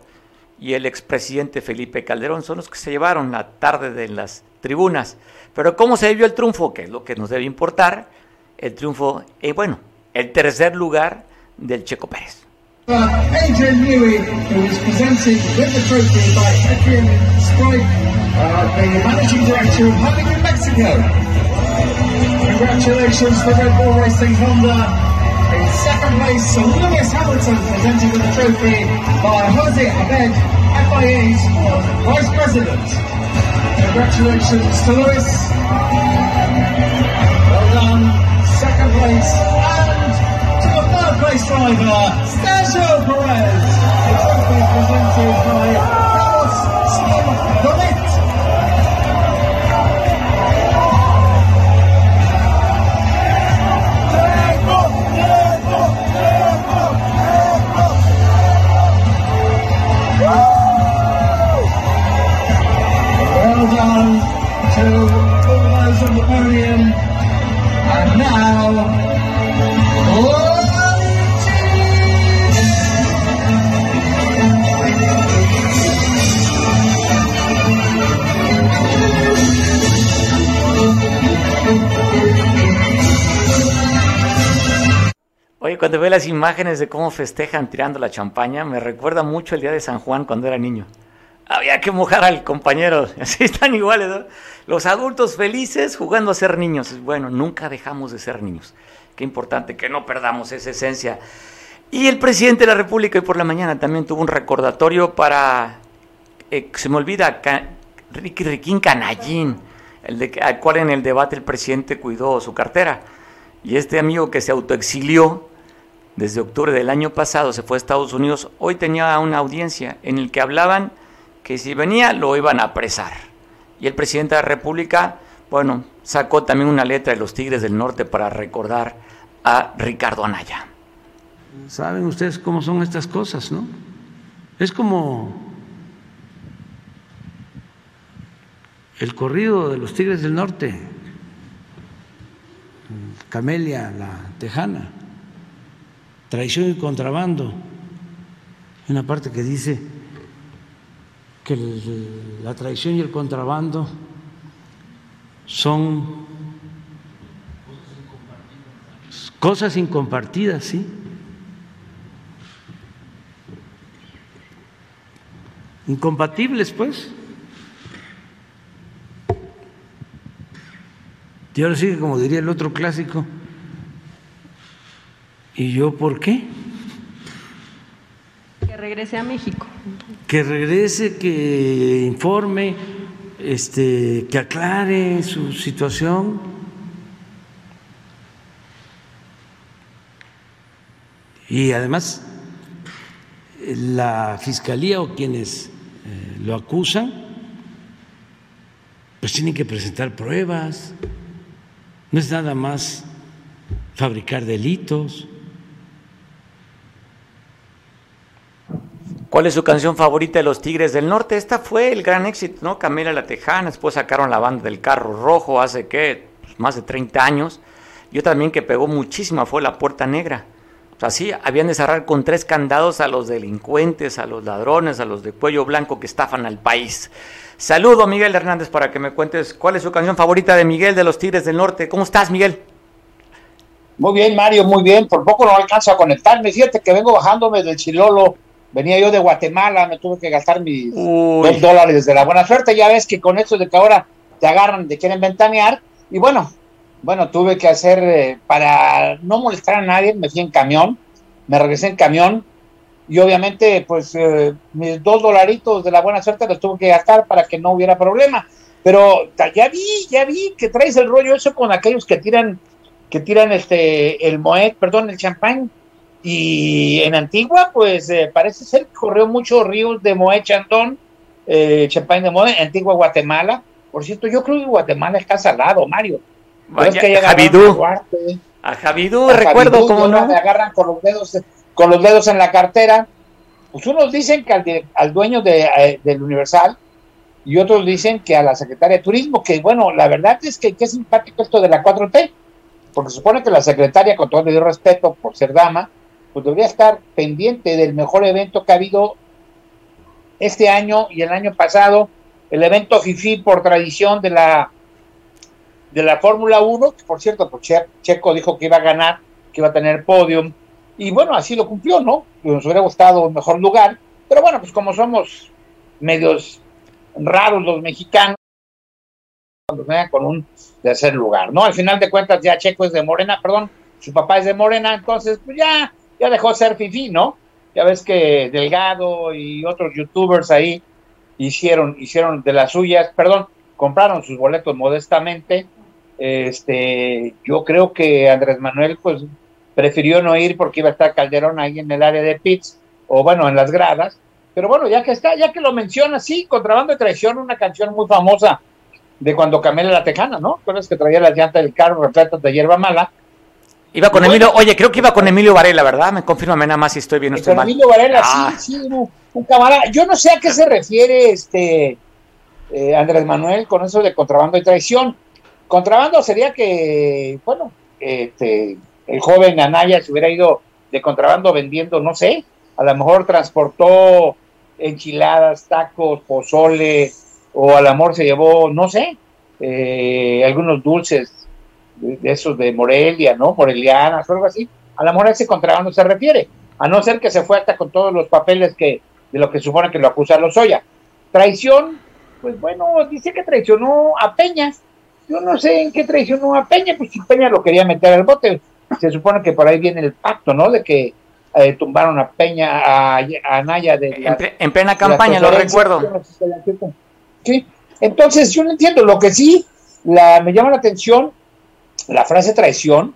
y 0.58 0.74
el 0.74 0.86
expresidente 0.86 1.60
Felipe 1.60 2.04
Calderón, 2.04 2.42
son 2.42 2.56
los 2.56 2.70
que 2.70 2.78
se 2.78 2.90
llevaron 2.90 3.32
la 3.32 3.50
tarde 3.50 3.92
de 3.92 4.08
las 4.08 4.44
tribunas. 4.60 5.18
Pero 5.52 5.76
¿cómo 5.76 5.96
se 5.96 6.14
vio 6.14 6.24
el 6.24 6.34
triunfo? 6.34 6.72
Que 6.72 6.84
es 6.84 6.90
lo 6.90 7.04
que 7.04 7.16
nos 7.16 7.28
debe 7.28 7.44
importar. 7.44 8.08
El 8.56 8.74
triunfo, 8.74 9.24
eh, 9.42 9.52
bueno, 9.52 9.78
el 10.14 10.32
tercer 10.32 10.74
lugar 10.74 11.24
del 11.56 11.84
Checo 11.84 12.06
Pérez. 12.08 12.44
Adrian 12.86 13.80
Newey, 13.80 14.18
who 14.48 14.60
is 14.68 14.78
presented 14.84 15.40
with 15.56 15.72
the 15.72 15.82
trophy 15.88 16.20
by 16.36 16.50
Adrian 16.68 17.06
Strike, 17.40 17.88
uh, 18.36 18.76
the 18.76 18.86
managing 19.08 19.44
director 19.48 19.86
of 19.88 19.94
Hurling 20.04 20.28
in 20.36 20.42
Mexico. 20.42 20.90
Congratulations 22.44 23.36
to 23.40 23.50
Red 23.56 23.72
Bull 23.78 23.94
Racing 24.00 24.34
Honda. 24.36 24.84
In 25.54 25.64
second 25.80 26.14
place, 26.20 26.56
Lewis 26.60 27.08
Hamilton, 27.12 27.56
presented 27.72 28.10
with 28.12 28.20
the 28.20 28.30
trophy 28.36 28.78
by 29.24 29.48
Jose 29.56 29.86
Abed, 29.88 30.32
FIA's 30.92 31.40
Vice 32.04 32.30
President. 32.36 32.84
Congratulations 33.80 34.76
to 34.84 34.92
Lewis. 34.92 35.28
Well 37.48 37.68
done. 37.72 38.02
Second 38.60 38.90
place 38.98 39.30
third 41.14 41.20
place 41.20 41.46
driver, 41.46 41.74
Sergio 42.42 43.04
Perez. 43.06 43.64
Trophy 44.22 44.58
presented 44.72 45.36
by 45.44 45.68
Carlos 46.10 46.56
Smith. 46.96 47.43
Las 86.14 86.28
imágenes 86.28 86.78
de 86.78 86.88
cómo 86.88 87.10
festejan 87.10 87.68
tirando 87.68 87.98
la 87.98 88.08
champaña, 88.08 88.64
me 88.64 88.78
recuerda 88.78 89.24
mucho 89.24 89.56
el 89.56 89.60
día 89.60 89.72
de 89.72 89.80
San 89.80 89.98
Juan 89.98 90.24
cuando 90.24 90.46
era 90.46 90.56
niño. 90.56 90.86
Había 91.44 91.80
que 91.80 91.90
mojar 91.90 92.22
al 92.22 92.44
compañero, 92.44 93.08
así 93.20 93.42
están 93.42 93.74
iguales. 93.74 94.24
Los 94.68 94.86
adultos 94.86 95.34
felices 95.34 95.96
jugando 95.96 96.30
a 96.30 96.34
ser 96.34 96.56
niños. 96.56 97.00
Bueno, 97.02 97.30
nunca 97.30 97.68
dejamos 97.68 98.12
de 98.12 98.20
ser 98.20 98.44
niños. 98.44 98.74
Qué 99.16 99.24
importante 99.24 99.76
que 99.76 99.88
no 99.88 100.06
perdamos 100.06 100.52
esa 100.52 100.70
esencia. 100.70 101.18
Y 101.90 102.06
el 102.06 102.20
presidente 102.20 102.60
de 102.60 102.68
la 102.68 102.76
República 102.76 103.18
hoy 103.18 103.24
por 103.24 103.36
la 103.36 103.42
mañana 103.42 103.80
también 103.80 104.06
tuvo 104.06 104.20
un 104.22 104.28
recordatorio 104.28 105.16
para, 105.16 105.80
eh, 106.48 106.70
se 106.74 106.88
me 106.88 106.96
olvida, 106.96 107.42
Ricky 108.12 108.44
Riquín 108.44 108.78
Canallín, 108.78 109.56
el 110.04 110.20
de 110.20 110.38
al 110.40 110.60
cual 110.60 110.76
en 110.76 110.90
el 110.90 111.02
debate 111.02 111.34
el 111.34 111.42
presidente 111.42 111.98
cuidó 111.98 112.40
su 112.40 112.54
cartera. 112.54 113.00
Y 113.64 113.76
este 113.78 113.98
amigo 113.98 114.30
que 114.30 114.40
se 114.40 114.52
autoexilió 114.52 115.48
desde 116.16 116.40
octubre 116.40 116.72
del 116.72 116.90
año 116.90 117.10
pasado, 117.10 117.52
se 117.52 117.62
fue 117.62 117.76
a 117.76 117.78
Estados 117.78 118.12
Unidos, 118.12 118.48
hoy 118.58 118.76
tenía 118.76 119.18
una 119.18 119.38
audiencia 119.38 119.98
en 120.02 120.18
el 120.18 120.30
que 120.30 120.40
hablaban 120.40 120.92
que 121.42 121.58
si 121.58 121.74
venía 121.74 122.12
lo 122.12 122.36
iban 122.36 122.60
a 122.60 122.64
apresar. 122.64 123.12
Y 123.80 123.86
el 123.86 123.94
presidente 123.94 124.34
de 124.34 124.42
la 124.42 124.48
República, 124.48 125.16
bueno, 125.50 125.84
sacó 126.02 126.44
también 126.44 126.68
una 126.68 126.84
letra 126.84 127.12
de 127.12 127.18
los 127.18 127.34
Tigres 127.34 127.62
del 127.62 127.76
Norte 127.76 128.04
para 128.04 128.30
recordar 128.30 128.96
a 129.42 129.74
Ricardo 129.76 130.24
Anaya. 130.24 130.66
Saben 131.68 132.04
ustedes 132.06 132.38
cómo 132.38 132.62
son 132.62 132.82
estas 132.82 133.06
cosas, 133.06 133.52
¿no? 133.52 133.66
Es 134.58 134.72
como 134.72 135.34
el 139.00 139.14
corrido 139.14 139.68
de 139.68 139.76
los 139.76 139.94
Tigres 139.94 140.22
del 140.22 140.34
Norte, 140.34 140.80
Camelia, 143.28 143.90
la 143.90 144.10
Tejana, 144.38 144.88
traición 146.34 146.68
y 146.68 146.74
contrabando. 146.74 147.44
Hay 147.44 148.88
una 148.88 149.04
parte 149.04 149.30
que 149.30 149.44
dice 149.44 149.80
que 151.44 151.56
la 152.42 152.56
traición 152.56 152.96
y 152.96 153.00
el 153.00 153.12
contrabando 153.12 153.88
son 155.46 156.26
cosas 159.38 159.76
incompartidas, 159.76 160.64
¿sí? 160.64 160.84
Incompatibles, 165.86 166.72
pues. 166.72 167.12
Y 171.54 171.62
ahora 171.62 171.76
sí, 171.76 171.94
como 171.94 172.18
diría 172.18 172.40
el 172.40 172.48
otro 172.48 172.72
clásico, 172.72 173.24
¿Y 175.56 175.72
yo 175.72 175.96
por 175.96 176.18
qué? 176.18 176.44
Que 178.66 178.76
regrese 178.76 179.16
a 179.18 179.22
México. 179.22 179.66
Que 180.26 180.42
regrese, 180.42 181.16
que 181.16 182.04
informe, 182.06 182.74
este, 183.38 184.26
que 184.30 184.38
aclare 184.38 185.22
su 185.22 185.52
situación. 185.52 186.40
Y 191.48 191.70
además, 191.70 192.22
la 193.66 194.38
fiscalía 194.42 195.00
o 195.00 195.14
quienes 195.14 195.66
eh, 195.66 196.38
lo 196.44 196.56
acusan, 196.56 197.12
pues 199.20 199.32
tienen 199.32 199.54
que 199.54 199.64
presentar 199.64 200.16
pruebas. 200.16 200.94
No 202.10 202.18
es 202.18 202.30
nada 202.30 202.56
más 202.56 203.04
fabricar 203.94 204.44
delitos. 204.44 205.28
¿Cuál 209.34 209.46
es 209.46 209.54
su 209.54 209.64
canción 209.64 209.96
favorita 209.96 210.38
de 210.38 210.44
los 210.44 210.60
Tigres 210.60 210.92
del 210.92 211.08
Norte? 211.08 211.36
Esta 211.36 211.58
fue 211.58 211.90
el 211.90 212.04
gran 212.04 212.24
éxito, 212.24 212.58
¿no? 212.60 212.78
Camila 212.78 213.12
la 213.12 213.26
Tejana, 213.26 213.68
después 213.68 213.94
sacaron 213.94 214.30
la 214.30 214.38
banda 214.38 214.62
del 214.62 214.80
carro 214.80 215.12
rojo 215.12 215.60
hace, 215.60 215.88
¿qué? 215.88 216.28
Más 216.56 216.76
de 216.76 216.82
30 216.82 217.24
años. 217.24 217.58
Yo 218.12 218.22
también 218.22 218.52
que 218.52 218.62
pegó 218.62 218.86
muchísima 218.86 219.44
fue 219.44 219.60
La 219.60 219.76
Puerta 219.76 220.06
Negra. 220.06 220.44
O 220.96 221.00
sea, 221.00 221.10
sí, 221.10 221.32
habían 221.42 221.66
de 221.66 221.74
cerrar 221.74 222.04
con 222.04 222.22
tres 222.22 222.44
candados 222.44 223.00
a 223.00 223.08
los 223.08 223.26
delincuentes, 223.26 224.20
a 224.20 224.26
los 224.26 224.44
ladrones, 224.44 225.00
a 225.00 225.04
los 225.04 225.24
de 225.24 225.32
cuello 225.32 225.64
blanco 225.64 225.98
que 225.98 226.06
estafan 226.06 226.46
al 226.46 226.60
país. 226.60 227.10
Saludo, 227.56 228.06
Miguel 228.06 228.36
Hernández, 228.36 228.68
para 228.68 228.92
que 228.92 229.00
me 229.00 229.14
cuentes 229.14 229.52
cuál 229.52 229.74
es 229.74 229.82
su 229.82 229.90
canción 229.90 230.14
favorita 230.14 230.54
de 230.54 230.64
Miguel 230.64 230.94
de 230.94 231.02
los 231.02 231.18
Tigres 231.18 231.44
del 231.44 231.56
Norte. 231.56 231.88
¿Cómo 231.88 232.04
estás, 232.04 232.30
Miguel? 232.30 232.62
Muy 233.98 234.12
bien, 234.12 234.36
Mario, 234.36 234.62
muy 234.62 234.84
bien. 234.84 235.08
Por 235.08 235.24
poco 235.24 235.44
no 235.44 235.56
alcanzo 235.56 235.90
a 235.90 235.96
conectarme. 235.96 236.52
Fíjate 236.52 236.78
que 236.78 236.92
vengo 236.92 237.12
bajándome 237.14 237.64
del 237.64 237.74
Chilolo. 237.74 238.36
Venía 238.74 238.98
yo 238.98 239.12
de 239.12 239.20
Guatemala, 239.20 239.86
me 239.86 239.98
tuve 239.98 240.18
que 240.18 240.30
gastar 240.30 240.60
mis 240.60 240.92
Uy. 240.92 241.48
dos 241.48 241.60
dólares 241.60 242.04
de 242.04 242.12
la 242.14 242.24
buena 242.24 242.44
suerte. 242.44 242.74
Ya 242.74 242.88
ves 242.88 243.06
que 243.06 243.20
con 243.20 243.38
eso 243.38 243.56
de 243.56 243.68
que 243.68 243.76
ahora 243.76 244.06
te 244.40 244.48
agarran, 244.48 244.88
te 244.88 244.98
quieren 244.98 245.20
ventanear. 245.20 245.80
Y 246.10 246.18
bueno, 246.18 246.50
bueno, 247.00 247.30
tuve 247.30 247.56
que 247.56 247.68
hacer, 247.68 248.00
eh, 248.02 248.38
para 248.48 249.16
no 249.22 249.38
molestar 249.38 249.76
a 249.76 249.82
nadie, 249.82 250.12
me 250.12 250.28
fui 250.28 250.40
en 250.40 250.50
camión, 250.50 250.98
me 251.46 251.58
regresé 251.58 251.86
en 251.86 251.96
camión. 251.96 252.44
Y 253.08 253.20
obviamente, 253.20 253.84
pues, 253.86 254.12
eh, 254.16 254.54
mis 254.72 255.00
dos 255.02 255.22
dolaritos 255.22 255.84
de 255.84 255.92
la 255.92 256.00
buena 256.00 256.20
suerte 256.20 256.48
los 256.48 256.58
tuve 256.58 256.78
que 256.78 256.88
gastar 256.88 257.26
para 257.26 257.44
que 257.44 257.58
no 257.58 257.70
hubiera 257.70 257.96
problema. 257.96 258.48
Pero 258.82 259.30
ya 259.54 259.68
vi, 259.68 259.84
ya 260.10 260.24
vi 260.24 260.52
que 260.58 260.68
traes 260.68 260.96
el 260.96 261.08
rollo 261.08 261.36
eso 261.36 261.54
con 261.54 261.70
aquellos 261.70 262.04
que 262.04 262.16
tiran 262.16 262.58
que 263.08 263.20
tiran 263.20 263.52
este 263.52 264.26
el 264.26 264.40
Moet, 264.40 264.74
perdón, 264.80 265.10
el 265.10 265.16
champán. 265.16 265.70
Y 266.26 267.02
en 267.02 267.14
Antigua, 267.14 267.70
pues 267.72 268.08
eh, 268.08 268.30
parece 268.32 268.64
ser 268.64 268.86
que 268.86 268.94
corrió 268.94 269.26
muchos 269.26 269.66
ríos 269.66 270.02
de 270.02 270.14
Moet 270.14 270.42
Chantón, 270.42 270.98
eh, 271.46 271.86
champán 271.90 272.22
de 272.22 272.30
Moet, 272.30 272.48
Antigua, 272.58 272.94
Guatemala. 272.94 273.62
Por 273.92 274.02
cierto, 274.02 274.26
yo 274.26 274.42
creo 274.42 274.58
que 274.60 274.64
Guatemala 274.64 275.18
está 275.18 275.36
salado, 275.36 275.86
Mario. 275.86 276.20
Vaya, 276.68 276.98
que 276.98 277.14
Javidú. 277.16 277.72
a 277.72 277.74
Duarte, 277.74 278.38
A 278.62 278.74
Javidú, 278.74 279.28
a 279.28 279.34
recuerdo 279.36 279.76
ahora 279.86 280.20
no. 280.20 280.26
Me 280.26 280.34
agarran 280.34 280.72
con 280.72 280.86
los 280.86 281.02
dedos, 281.02 281.36
con 281.74 281.90
los 281.90 282.02
dedos 282.02 282.26
en 282.28 282.38
la 282.38 282.50
cartera. 282.50 283.06
Pues 283.70 283.86
unos 283.86 284.10
dicen 284.10 284.44
que 284.46 284.52
al, 284.54 284.64
de- 284.64 284.86
al 284.94 285.12
dueño 285.12 285.42
de, 285.42 285.68
eh, 285.76 286.00
del 286.02 286.22
Universal 286.22 286.78
y 287.44 287.58
otros 287.58 287.84
dicen 287.84 288.20
que 288.20 288.34
a 288.34 288.42
la 288.42 288.54
secretaria 288.54 288.96
de 288.96 289.02
Turismo, 289.02 289.42
que 289.42 289.60
bueno, 289.60 289.90
la 289.92 290.08
verdad 290.08 290.38
es 290.42 290.56
que 290.56 290.72
qué 290.72 290.86
simpático 290.86 291.42
esto 291.42 291.60
de 291.60 291.68
la 291.68 291.82
4T, 291.82 292.30
porque 292.94 293.10
supone 293.10 293.42
que 293.42 293.50
la 293.50 293.60
secretaria, 293.60 294.16
con 294.16 294.30
todo 294.30 294.48
el 294.48 294.58
respeto 294.64 295.12
por 295.20 295.36
ser 295.36 295.52
dama, 295.52 295.90
pues 296.34 296.44
debería 296.44 296.66
estar 296.66 296.98
pendiente 297.14 297.78
del 297.78 297.94
mejor 297.94 298.26
evento 298.26 298.64
que 298.64 298.72
ha 298.72 298.74
habido 298.74 299.16
este 300.38 300.68
año 300.68 301.06
y 301.10 301.22
el 301.22 301.30
año 301.30 301.54
pasado, 301.54 302.08
el 302.50 302.62
evento 302.62 303.00
FIFI 303.00 303.38
por 303.38 303.62
tradición 303.62 304.20
de 304.20 304.30
la 304.30 304.70
de 305.92 306.02
la 306.02 306.18
Fórmula 306.18 306.60
1, 306.60 306.92
que 306.92 307.04
por 307.04 307.20
cierto, 307.20 307.48
pues 307.48 307.62
Che- 307.62 307.86
Checo 308.02 308.34
dijo 308.34 308.58
que 308.58 308.66
iba 308.66 308.78
a 308.78 308.80
ganar, 308.80 309.20
que 309.52 309.60
iba 309.60 309.68
a 309.68 309.72
tener 309.72 310.04
podium, 310.04 310.52
y 310.98 311.10
bueno, 311.12 311.34
así 311.34 311.54
lo 311.54 311.68
cumplió, 311.68 312.00
¿no? 312.00 312.24
Nos 312.42 312.64
hubiera 312.64 312.80
gustado 312.80 313.22
un 313.28 313.34
mejor 313.34 313.60
lugar, 313.60 313.98
pero 314.28 314.42
bueno, 314.42 314.58
pues 314.58 314.72
como 314.72 314.92
somos 314.92 315.52
medios 316.00 316.60
raros 317.16 317.62
los 317.62 317.80
mexicanos, 317.80 318.34
cuando 319.68 319.84
vengan 319.84 320.10
con 320.10 320.26
un 320.26 320.46
tercer 320.82 321.14
lugar, 321.14 321.52
¿no? 321.52 321.64
Al 321.64 321.72
final 321.74 321.98
de 321.98 322.10
cuentas 322.10 322.40
ya 322.42 322.58
Checo 322.58 322.84
es 322.84 322.92
de 322.92 323.02
Morena, 323.02 323.38
perdón, 323.40 323.70
su 324.00 324.12
papá 324.12 324.38
es 324.38 324.44
de 324.44 324.54
Morena, 324.54 324.94
entonces 324.94 325.40
pues 325.44 325.56
ya, 325.56 325.92
ya 326.24 326.30
dejó 326.30 326.48
de 326.48 326.54
ser 326.54 326.76
fifi, 326.76 327.10
¿no? 327.10 327.36
Ya 327.74 327.84
ves 327.84 328.02
que 328.02 328.50
Delgado 328.50 329.34
y 329.34 329.64
otros 329.64 329.92
youtubers 329.94 330.50
ahí 330.50 330.82
hicieron, 331.36 331.96
hicieron 331.98 332.42
de 332.42 332.52
las 332.52 332.72
suyas, 332.72 333.10
perdón, 333.14 333.46
compraron 333.76 334.22
sus 334.22 334.38
boletos 334.38 334.74
modestamente. 334.74 335.66
Este, 336.16 337.34
yo 337.44 337.64
creo 337.64 337.92
que 337.92 338.30
Andrés 338.30 338.58
Manuel, 338.58 338.98
pues, 339.02 339.22
prefirió 339.74 340.22
no 340.22 340.36
ir 340.36 340.56
porque 340.56 340.80
iba 340.80 340.88
a 340.88 340.92
estar 340.92 341.14
Calderón 341.14 341.58
ahí 341.58 341.80
en 341.80 341.90
el 341.90 342.02
área 342.02 342.22
de 342.22 342.38
pits, 342.40 342.80
o 343.08 343.22
bueno, 343.22 343.48
en 343.48 343.56
las 343.56 343.70
gradas. 343.70 344.18
Pero 344.54 344.68
bueno, 344.68 344.88
ya 344.88 345.02
que 345.02 345.10
está, 345.10 345.34
ya 345.34 345.52
que 345.52 345.60
lo 345.60 345.72
menciona, 345.72 346.20
sí, 346.20 346.46
Contrabando 346.46 346.92
de 346.92 346.98
Traición, 346.98 347.36
una 347.36 347.56
canción 347.56 347.92
muy 347.92 348.06
famosa 348.06 348.60
de 349.18 349.34
cuando 349.34 349.60
Camela 349.60 349.90
la 349.90 350.04
Tejana, 350.04 350.38
¿no? 350.38 350.56
¿Recuerdas 350.58 350.88
que 350.88 350.96
traía 350.96 351.20
las 351.20 351.36
llantas 351.36 351.62
del 351.62 351.74
carro 351.74 352.02
repletas 352.02 352.40
de 352.40 352.52
hierba 352.52 352.78
mala? 352.78 353.10
Iba 353.94 354.10
con 354.10 354.20
Bueno. 354.22 354.34
Emilio, 354.34 354.52
oye, 354.54 354.74
creo 354.74 354.90
que 354.90 354.98
iba 354.98 355.12
con 355.14 355.26
Emilio 355.28 355.54
Varela, 355.54 355.82
¿verdad? 355.84 356.12
Me 356.12 356.24
confírmame 356.24 356.66
nada 356.66 356.76
más 356.76 356.92
si 356.92 356.98
estoy 356.98 357.20
bien 357.20 357.32
o 357.32 357.36
estoy 357.36 357.52
con 357.52 357.56
mal. 357.58 357.68
Emilio 357.68 357.88
Varela, 357.88 358.20
Ah. 358.24 358.52
sí, 358.58 358.72
sí, 358.72 358.80
un, 358.80 359.08
un 359.32 359.44
camarada. 359.44 359.82
Yo 359.92 360.04
no 360.04 360.16
sé 360.16 360.30
a 360.32 360.40
qué 360.40 360.50
se 360.52 360.66
refiere 360.66 361.30
este 361.30 361.96
eh, 362.72 362.96
Andrés 362.96 363.24
Manuel 363.24 363.68
con 363.68 363.84
eso 363.84 364.02
de 364.02 364.12
contrabando 364.14 364.58
y 364.58 364.62
traición. 364.64 365.16
Contrabando 365.68 366.22
sería 366.22 366.52
que, 366.52 367.38
bueno, 367.44 367.70
este, 368.00 368.76
el 369.06 369.20
joven 369.20 369.60
Anaya 369.60 370.02
se 370.02 370.10
hubiera 370.10 370.28
ido 370.28 370.60
de 370.90 371.00
contrabando 371.00 371.52
vendiendo, 371.52 372.00
no 372.00 372.14
sé, 372.14 372.44
a 372.76 372.82
lo 372.84 372.94
mejor 372.96 373.26
transportó 373.26 374.34
enchiladas, 374.78 375.66
tacos, 375.68 376.20
pozole, 376.26 377.12
o 377.52 377.76
a 377.76 377.80
lo 377.80 377.94
mejor 377.94 378.14
se 378.16 378.24
llevó, 378.24 378.70
no 378.70 378.88
sé, 378.88 379.16
eh, 379.60 380.42
algunos 380.44 380.82
dulces 380.82 381.32
de, 381.96 382.18
esos 382.30 382.56
de 382.58 382.72
Morelia, 382.72 383.36
¿no? 383.36 383.54
Morelianas 383.54 384.28
o 384.28 384.32
algo 384.32 384.46
así. 384.46 384.68
A 384.96 385.04
lo 385.04 385.12
mejor 385.12 385.28
a 385.28 385.30
ese 385.30 385.46
contrabando 385.46 385.92
se 385.92 386.04
refiere, 386.04 386.48
a 386.78 386.88
no 386.88 387.02
ser 387.02 387.20
que 387.20 387.30
se 387.30 387.42
fue 387.42 387.58
hasta 387.58 387.76
con 387.76 387.90
todos 387.90 388.12
los 388.12 388.28
papeles 388.28 388.74
que 388.76 389.00
de 389.32 389.38
lo 389.38 389.50
que 389.50 389.60
supone 389.60 389.90
que 389.90 389.98
lo 389.98 390.06
acusa 390.08 390.38
Lozoya. 390.38 390.82
Traición, 391.32 391.98
pues 392.40 392.60
bueno, 392.60 392.86
dice 393.10 393.32
que 393.32 393.42
traicionó 393.42 394.12
a 394.20 394.34
Peña. 394.34 394.72
Yo 395.28 395.40
no 395.40 395.58
sé 395.58 395.82
en 395.82 395.90
qué 395.92 396.04
traicionó 396.04 396.54
a 396.54 396.64
Peña, 396.66 396.94
pues 396.96 397.10
si 397.10 397.20
Peña 397.22 397.48
lo 397.48 397.62
quería 397.62 397.84
meter 397.84 398.12
al 398.12 398.22
bote. 398.22 398.60
Se 399.00 399.10
supone 399.10 399.42
que 399.42 399.52
por 399.52 399.66
ahí 399.66 399.78
viene 399.80 400.00
el 400.02 400.12
pacto, 400.12 400.54
¿no? 400.54 400.70
De 400.70 400.84
que 400.84 401.12
eh, 401.56 401.72
tumbaron 401.72 402.18
a 402.18 402.28
Peña, 402.28 402.80
a, 402.84 403.16
a 403.44 403.62
Naya 403.62 403.96
de 403.96 404.10
la- 404.18 404.30
En, 404.30 404.36
ple- 404.36 404.52
en 404.58 404.72
plena 404.72 404.96
campaña, 404.96 405.40
lo 405.40 405.50
recuerdo. 405.50 406.00
Sí, 407.42 407.66
entonces 408.00 408.52
yo 408.52 408.62
no 408.64 408.70
entiendo. 408.72 409.04
Lo 409.04 409.18
que 409.18 409.32
sí 409.32 409.64
la, 410.04 410.40
me 410.42 410.52
llama 410.52 410.70
la 410.70 410.76
atención 410.76 411.32
la 412.08 412.24
frase 412.24 412.52
traición, 412.52 413.14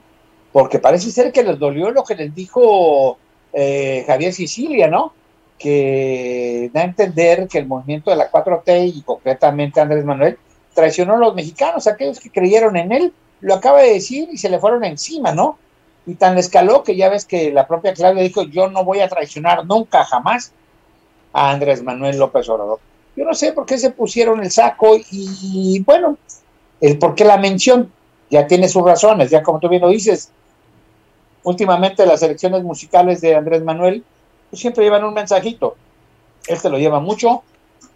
porque 0.52 0.78
parece 0.78 1.10
ser 1.10 1.32
que 1.32 1.42
les 1.42 1.58
dolió 1.58 1.90
lo 1.90 2.04
que 2.04 2.14
les 2.14 2.34
dijo 2.34 3.18
eh, 3.52 4.04
Javier 4.06 4.32
Sicilia, 4.32 4.88
¿no? 4.88 5.12
Que 5.58 6.70
da 6.72 6.82
a 6.82 6.84
entender 6.84 7.48
que 7.48 7.58
el 7.58 7.66
movimiento 7.66 8.10
de 8.10 8.16
la 8.16 8.30
4T 8.30 8.92
y 8.94 9.02
concretamente 9.02 9.80
Andrés 9.80 10.04
Manuel 10.04 10.38
traicionó 10.74 11.14
a 11.14 11.18
los 11.18 11.34
mexicanos, 11.34 11.86
aquellos 11.86 12.20
que 12.20 12.30
creyeron 12.30 12.76
en 12.76 12.92
él, 12.92 13.12
lo 13.40 13.54
acaba 13.54 13.82
de 13.82 13.92
decir 13.92 14.28
y 14.32 14.38
se 14.38 14.48
le 14.48 14.58
fueron 14.58 14.84
encima, 14.84 15.32
¿no? 15.32 15.58
Y 16.06 16.14
tan 16.14 16.34
le 16.34 16.40
escaló 16.40 16.82
que 16.82 16.96
ya 16.96 17.08
ves 17.08 17.24
que 17.24 17.52
la 17.52 17.66
propia 17.66 17.92
Claudia 17.92 18.22
dijo, 18.22 18.42
yo 18.44 18.70
no 18.70 18.84
voy 18.84 19.00
a 19.00 19.08
traicionar 19.08 19.66
nunca, 19.66 20.04
jamás 20.04 20.52
a 21.32 21.50
Andrés 21.50 21.82
Manuel 21.82 22.18
López 22.18 22.48
Obrador. 22.48 22.80
Yo 23.14 23.24
no 23.24 23.34
sé 23.34 23.52
por 23.52 23.66
qué 23.66 23.76
se 23.76 23.90
pusieron 23.90 24.42
el 24.42 24.50
saco 24.50 24.96
y 25.10 25.82
bueno, 25.84 26.16
el 26.80 26.98
por 26.98 27.14
qué 27.14 27.24
la 27.24 27.36
mención 27.36 27.92
ya 28.30 28.46
tiene 28.46 28.68
sus 28.68 28.82
razones, 28.82 29.30
ya 29.30 29.42
como 29.42 29.58
tú 29.58 29.68
bien 29.68 29.82
lo 29.82 29.88
dices. 29.88 30.30
Últimamente 31.42 32.04
las 32.04 32.22
elecciones 32.22 32.62
musicales 32.62 33.20
de 33.20 33.34
Andrés 33.34 33.62
Manuel 33.62 34.04
pues, 34.50 34.60
siempre 34.60 34.84
llevan 34.84 35.04
un 35.04 35.14
mensajito. 35.14 35.76
Este 36.46 36.68
lo 36.68 36.78
lleva 36.78 37.00
mucho. 37.00 37.42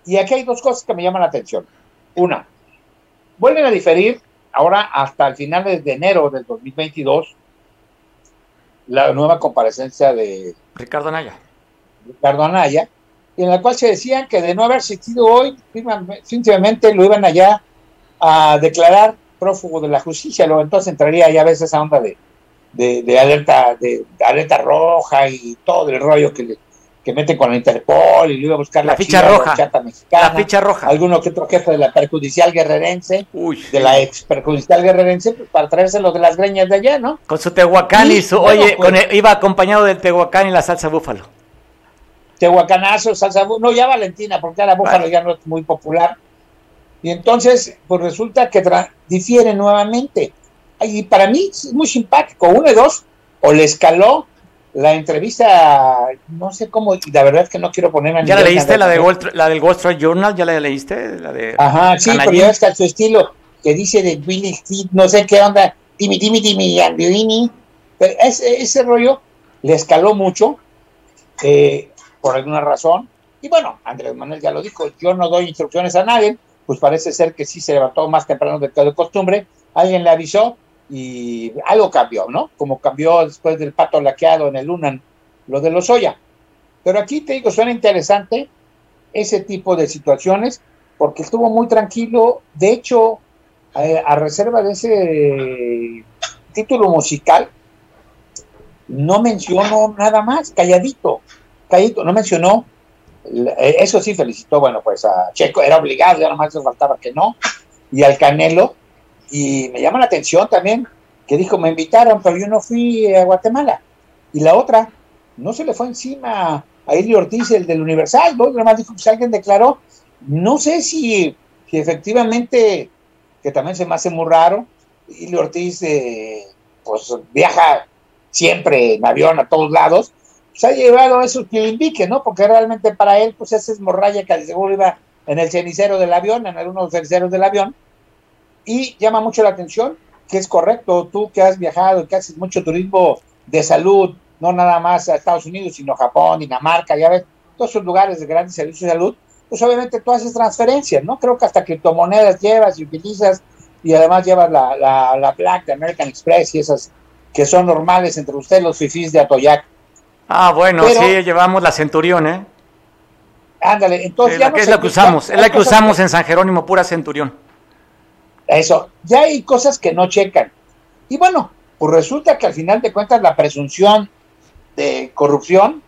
Y 0.04 0.16
aquí 0.16 0.34
hay 0.34 0.44
dos 0.44 0.62
cosas 0.62 0.84
que 0.84 0.94
me 0.94 1.02
llaman 1.02 1.22
la 1.22 1.28
atención. 1.28 1.66
Una, 2.14 2.46
vuelven 3.38 3.64
a 3.64 3.70
diferir 3.70 4.20
ahora 4.52 4.82
hasta 4.82 5.28
el 5.28 5.36
final 5.36 5.64
de 5.64 5.92
enero 5.92 6.30
del 6.30 6.44
2022 6.44 7.36
la 8.88 9.12
nueva 9.12 9.38
comparecencia 9.38 10.12
de 10.12 10.54
Ricardo 10.74 11.08
Anaya. 11.08 11.34
Ricardo 12.06 12.42
Anaya, 12.42 12.88
en 13.36 13.48
la 13.48 13.62
cual 13.62 13.74
se 13.74 13.88
decían 13.88 14.28
que 14.28 14.42
de 14.42 14.54
no 14.54 14.64
haber 14.64 14.78
existido 14.78 15.24
hoy, 15.24 15.56
simplemente 16.22 16.94
lo 16.94 17.04
iban 17.04 17.24
allá 17.24 17.62
a 18.20 18.58
declarar 18.58 19.14
prófugo 19.42 19.80
de 19.80 19.88
la 19.88 19.98
justicia, 19.98 20.46
luego 20.46 20.62
entonces 20.62 20.92
entraría 20.92 21.28
ya 21.28 21.40
a 21.40 21.44
veces 21.44 21.62
esa 21.62 21.82
onda 21.82 21.98
de, 21.98 22.16
de, 23.02 23.18
alerta, 23.18 23.74
de, 23.74 24.04
alerta 24.24 24.58
roja 24.58 25.28
y 25.28 25.56
todo 25.64 25.90
el 25.90 25.98
rollo 25.98 26.32
que, 26.32 26.44
le, 26.44 26.58
que 27.04 27.12
meten 27.12 27.36
con 27.36 27.50
la 27.50 27.56
Interpol 27.56 28.30
y 28.30 28.34
iba 28.34 28.54
a 28.54 28.58
buscar 28.58 28.84
la, 28.84 28.94
ficha 28.94 29.20
roja. 29.20 29.56
La 30.12 30.30
ficha 30.30 30.60
roja. 30.60 30.86
Alguno 30.86 31.20
que 31.20 31.30
otro 31.30 31.48
jefe 31.48 31.72
de 31.72 31.78
la 31.78 31.92
perjudicial 31.92 32.52
guerrerense, 32.52 33.26
de 33.32 33.80
la 33.80 33.98
ex 33.98 34.22
perjudicial 34.22 34.80
guerrerense, 34.80 35.32
pues, 35.32 35.48
para 35.50 35.68
traerse 35.68 35.98
los 35.98 36.14
de 36.14 36.20
las 36.20 36.36
greñas 36.36 36.68
de 36.68 36.76
allá, 36.76 37.00
¿no? 37.00 37.18
Con 37.26 37.40
su 37.40 37.50
tehuacán 37.50 38.12
y, 38.12 38.22
su, 38.22 38.40
oye, 38.40 38.76
pues 38.76 39.08
iba 39.10 39.32
acompañado 39.32 39.82
del 39.82 39.98
tehuacán 39.98 40.46
y 40.46 40.52
la 40.52 40.62
salsa 40.62 40.86
búfalo. 40.86 41.24
Tehuacanazo, 42.38 43.16
salsa 43.16 43.42
búfalo, 43.42 43.70
no, 43.70 43.76
ya 43.76 43.88
Valentina, 43.88 44.40
porque 44.40 44.62
ahora 44.62 44.76
búfalo 44.76 45.08
ya 45.08 45.20
no 45.20 45.32
es 45.32 45.44
muy 45.48 45.64
popular. 45.64 46.16
Y 47.02 47.10
entonces, 47.10 47.76
pues 47.88 48.00
resulta 48.00 48.48
que 48.48 48.62
difiere 49.08 49.54
nuevamente 49.54 50.32
y 50.84 51.02
para 51.04 51.28
mí 51.28 51.48
es 51.50 51.72
muy 51.72 51.86
simpático. 51.86 52.48
Uno 52.48 52.70
y 52.70 52.74
dos, 52.74 53.04
o 53.40 53.52
le 53.52 53.64
escaló 53.64 54.26
la 54.74 54.94
entrevista, 54.94 56.06
no 56.28 56.52
sé 56.52 56.70
cómo, 56.70 56.94
y 56.94 57.10
la 57.12 57.22
verdad 57.24 57.42
es 57.42 57.50
que 57.50 57.58
no 57.58 57.70
quiero 57.70 57.92
ponerme 57.92 58.24
¿Ya 58.24 58.36
la 58.36 58.42
leíste, 58.42 58.78
la, 58.78 58.88
de 58.88 58.96
la 59.34 59.48
del 59.48 59.62
Wall 59.62 59.76
Street 59.76 59.98
Journal? 59.98 60.34
¿Ya 60.34 60.46
la 60.46 60.58
leíste? 60.58 61.18
La 61.18 61.32
de 61.32 61.54
Ajá, 61.58 61.98
sí, 61.98 62.10
pero 62.16 62.32
ya 62.32 62.50
está 62.50 62.74
su 62.74 62.84
estilo, 62.84 63.34
que 63.62 63.74
dice 63.74 64.02
de 64.02 64.16
Billy 64.16 64.54
Steve, 64.54 64.88
no 64.92 65.08
sé 65.08 65.26
qué 65.26 65.42
onda, 65.42 65.74
Timmy, 65.98 66.18
Timmy, 66.18 66.40
Timmy, 66.40 66.80
Andrini. 66.80 67.50
Ese, 67.98 68.62
ese 68.62 68.82
rollo 68.82 69.20
le 69.62 69.74
escaló 69.74 70.14
mucho, 70.14 70.56
eh, 71.42 71.90
por 72.20 72.34
alguna 72.34 72.60
razón. 72.62 73.08
Y 73.42 73.48
bueno, 73.48 73.78
Andrés 73.84 74.14
Manuel 74.14 74.40
ya 74.40 74.52
lo 74.52 74.62
dijo, 74.62 74.90
yo 74.98 75.12
no 75.12 75.28
doy 75.28 75.48
instrucciones 75.48 75.94
a 75.96 76.04
nadie, 76.04 76.38
pues 76.66 76.78
parece 76.78 77.12
ser 77.12 77.34
que 77.34 77.44
sí 77.44 77.60
se 77.60 77.74
levantó 77.74 78.08
más 78.08 78.26
temprano 78.26 78.58
de 78.58 78.68
de 78.68 78.94
costumbre, 78.94 79.46
alguien 79.74 80.04
le 80.04 80.10
avisó, 80.10 80.56
y 80.92 81.52
algo 81.64 81.90
cambió, 81.90 82.26
¿no? 82.28 82.50
Como 82.58 82.78
cambió 82.78 83.24
después 83.24 83.58
del 83.58 83.72
pato 83.72 83.98
laqueado 84.02 84.48
en 84.48 84.56
el 84.56 84.66
Lunan, 84.66 85.00
lo 85.46 85.62
de 85.62 85.70
los 85.70 85.88
Oya. 85.88 86.18
Pero 86.84 86.98
aquí 86.98 87.22
te 87.22 87.32
digo, 87.32 87.50
suena 87.50 87.70
interesante 87.70 88.50
ese 89.14 89.40
tipo 89.40 89.74
de 89.74 89.86
situaciones, 89.86 90.60
porque 90.98 91.22
estuvo 91.22 91.48
muy 91.48 91.66
tranquilo. 91.66 92.42
De 92.52 92.72
hecho, 92.72 93.20
eh, 93.74 94.02
a 94.04 94.16
reserva 94.16 94.62
de 94.62 94.72
ese 94.72 96.04
título 96.52 96.90
musical, 96.90 97.48
no 98.88 99.22
mencionó 99.22 99.94
nada 99.96 100.20
más, 100.20 100.50
calladito, 100.50 101.22
calladito, 101.70 102.04
no 102.04 102.12
mencionó. 102.12 102.66
Eh, 103.24 103.76
eso 103.78 104.00
sí 104.00 104.14
felicitó, 104.14 104.60
bueno, 104.60 104.80
pues 104.82 105.04
a 105.04 105.32
Checo, 105.32 105.62
era 105.62 105.78
obligado, 105.78 106.20
ya 106.20 106.28
nomás 106.28 106.54
le 106.54 106.62
faltaba 106.62 106.96
que 106.98 107.12
no, 107.12 107.36
y 107.90 108.02
al 108.02 108.18
Canelo, 108.18 108.74
y 109.30 109.70
me 109.72 109.80
llama 109.80 109.98
la 109.98 110.06
atención 110.06 110.48
también 110.48 110.86
que 111.26 111.36
dijo, 111.36 111.56
me 111.58 111.70
invitaron, 111.70 112.20
pero 112.22 112.36
yo 112.36 112.46
no 112.46 112.60
fui 112.60 113.14
a 113.14 113.24
Guatemala. 113.24 113.80
Y 114.32 114.40
la 114.40 114.54
otra, 114.54 114.90
no 115.36 115.52
se 115.52 115.64
le 115.64 115.72
fue 115.72 115.86
encima 115.86 116.64
a 116.86 116.96
Ili 116.96 117.14
Ortiz, 117.14 117.50
el 117.52 117.66
del 117.66 117.80
Universal, 117.80 118.36
¿no? 118.36 118.46
Además 118.46 118.76
dijo, 118.76 118.94
que 119.02 119.08
alguien 119.08 119.30
declaró, 119.30 119.78
no 120.26 120.58
sé 120.58 120.82
si, 120.82 121.34
efectivamente, 121.70 122.90
que 123.42 123.52
también 123.52 123.76
se 123.76 123.86
me 123.86 123.94
hace 123.94 124.10
muy 124.10 124.28
raro, 124.28 124.66
Ili 125.08 125.36
Ortiz, 125.36 125.82
eh, 125.82 126.44
pues 126.84 127.14
viaja 127.32 127.86
siempre 128.30 128.94
en 128.94 129.06
avión 129.06 129.38
a 129.38 129.48
todos 129.48 129.70
lados, 129.70 130.12
se 130.54 130.66
ha 130.66 130.72
llevado 130.72 131.20
esos 131.22 131.46
quilimbiques, 131.46 132.08
¿no? 132.08 132.22
Porque 132.22 132.46
realmente 132.46 132.94
para 132.94 133.18
él, 133.18 133.34
pues 133.36 133.52
esa 133.52 133.72
es 133.72 133.80
morralla 133.80 134.24
que 134.24 134.46
seguro 134.46 134.74
iba 134.74 134.98
en 135.26 135.38
el 135.38 135.50
cenicero 135.50 135.98
del 135.98 136.12
avión, 136.12 136.46
en 136.46 136.58
algunos 136.58 136.90
ceniceros 136.90 137.30
del 137.30 137.44
avión, 137.44 137.74
y 138.64 138.96
llama 138.98 139.20
mucho 139.20 139.42
la 139.42 139.50
atención 139.50 139.96
que 140.28 140.38
es 140.38 140.48
correcto, 140.48 141.08
tú 141.12 141.30
que 141.30 141.42
has 141.42 141.58
viajado, 141.58 142.08
que 142.08 142.16
haces 142.16 142.38
mucho 142.38 142.64
turismo 142.64 143.18
de 143.46 143.62
salud, 143.62 144.14
no 144.40 144.52
nada 144.52 144.80
más 144.80 145.08
a 145.08 145.16
Estados 145.16 145.44
Unidos, 145.44 145.76
sino 145.76 145.94
Japón, 145.94 146.40
Dinamarca, 146.40 146.96
ya 146.96 147.10
ves, 147.10 147.24
todos 147.56 147.70
esos 147.70 147.84
lugares 147.84 148.18
de 148.18 148.26
grandes 148.26 148.54
servicios 148.54 148.80
de 148.80 148.92
salud, 148.92 149.14
pues 149.50 149.60
obviamente 149.60 150.00
tú 150.00 150.10
haces 150.10 150.32
transferencias, 150.32 151.04
¿no? 151.04 151.18
Creo 151.18 151.36
que 151.36 151.44
hasta 151.44 151.62
criptomonedas 151.62 152.40
llevas 152.40 152.78
y 152.78 152.84
utilizas 152.84 153.42
y 153.82 153.92
además 153.92 154.24
llevas 154.24 154.50
la, 154.50 154.74
la, 154.76 155.16
la 155.18 155.34
placa 155.34 155.66
de 155.66 155.72
American 155.74 156.08
Express 156.08 156.54
y 156.54 156.60
esas 156.60 156.90
que 157.34 157.44
son 157.44 157.66
normales 157.66 158.16
entre 158.16 158.34
ustedes 158.34 158.62
los 158.62 158.78
fifís 158.78 159.12
de 159.12 159.20
Atoyac. 159.20 159.64
Ah, 160.34 160.52
bueno, 160.52 160.88
sí, 160.88 161.22
llevamos 161.22 161.62
la 161.62 161.70
Centurión, 161.70 162.26
¿eh? 162.26 162.44
Ándale, 163.60 164.06
entonces... 164.06 164.38
ya 164.38 164.48
es 164.48 164.68
la 164.68 164.80
que 164.80 164.86
usamos, 164.86 165.28
es 165.28 165.38
la 165.38 165.50
que 165.50 165.58
usamos 165.58 165.98
en 165.98 166.08
San 166.08 166.24
Jerónimo, 166.24 166.64
pura 166.64 166.82
Centurión. 166.82 167.34
Eso, 168.46 168.88
ya 169.04 169.20
hay 169.20 169.42
cosas 169.42 169.78
que 169.78 169.92
no 169.92 170.08
checan. 170.08 170.50
Y 171.08 171.18
bueno, 171.18 171.50
pues 171.78 171.94
resulta 171.94 172.38
que 172.38 172.46
al 172.46 172.54
final 172.54 172.80
de 172.80 172.92
cuentas 172.92 173.20
la 173.20 173.36
presunción 173.36 174.08
de 174.74 175.10
corrupción 175.14 175.82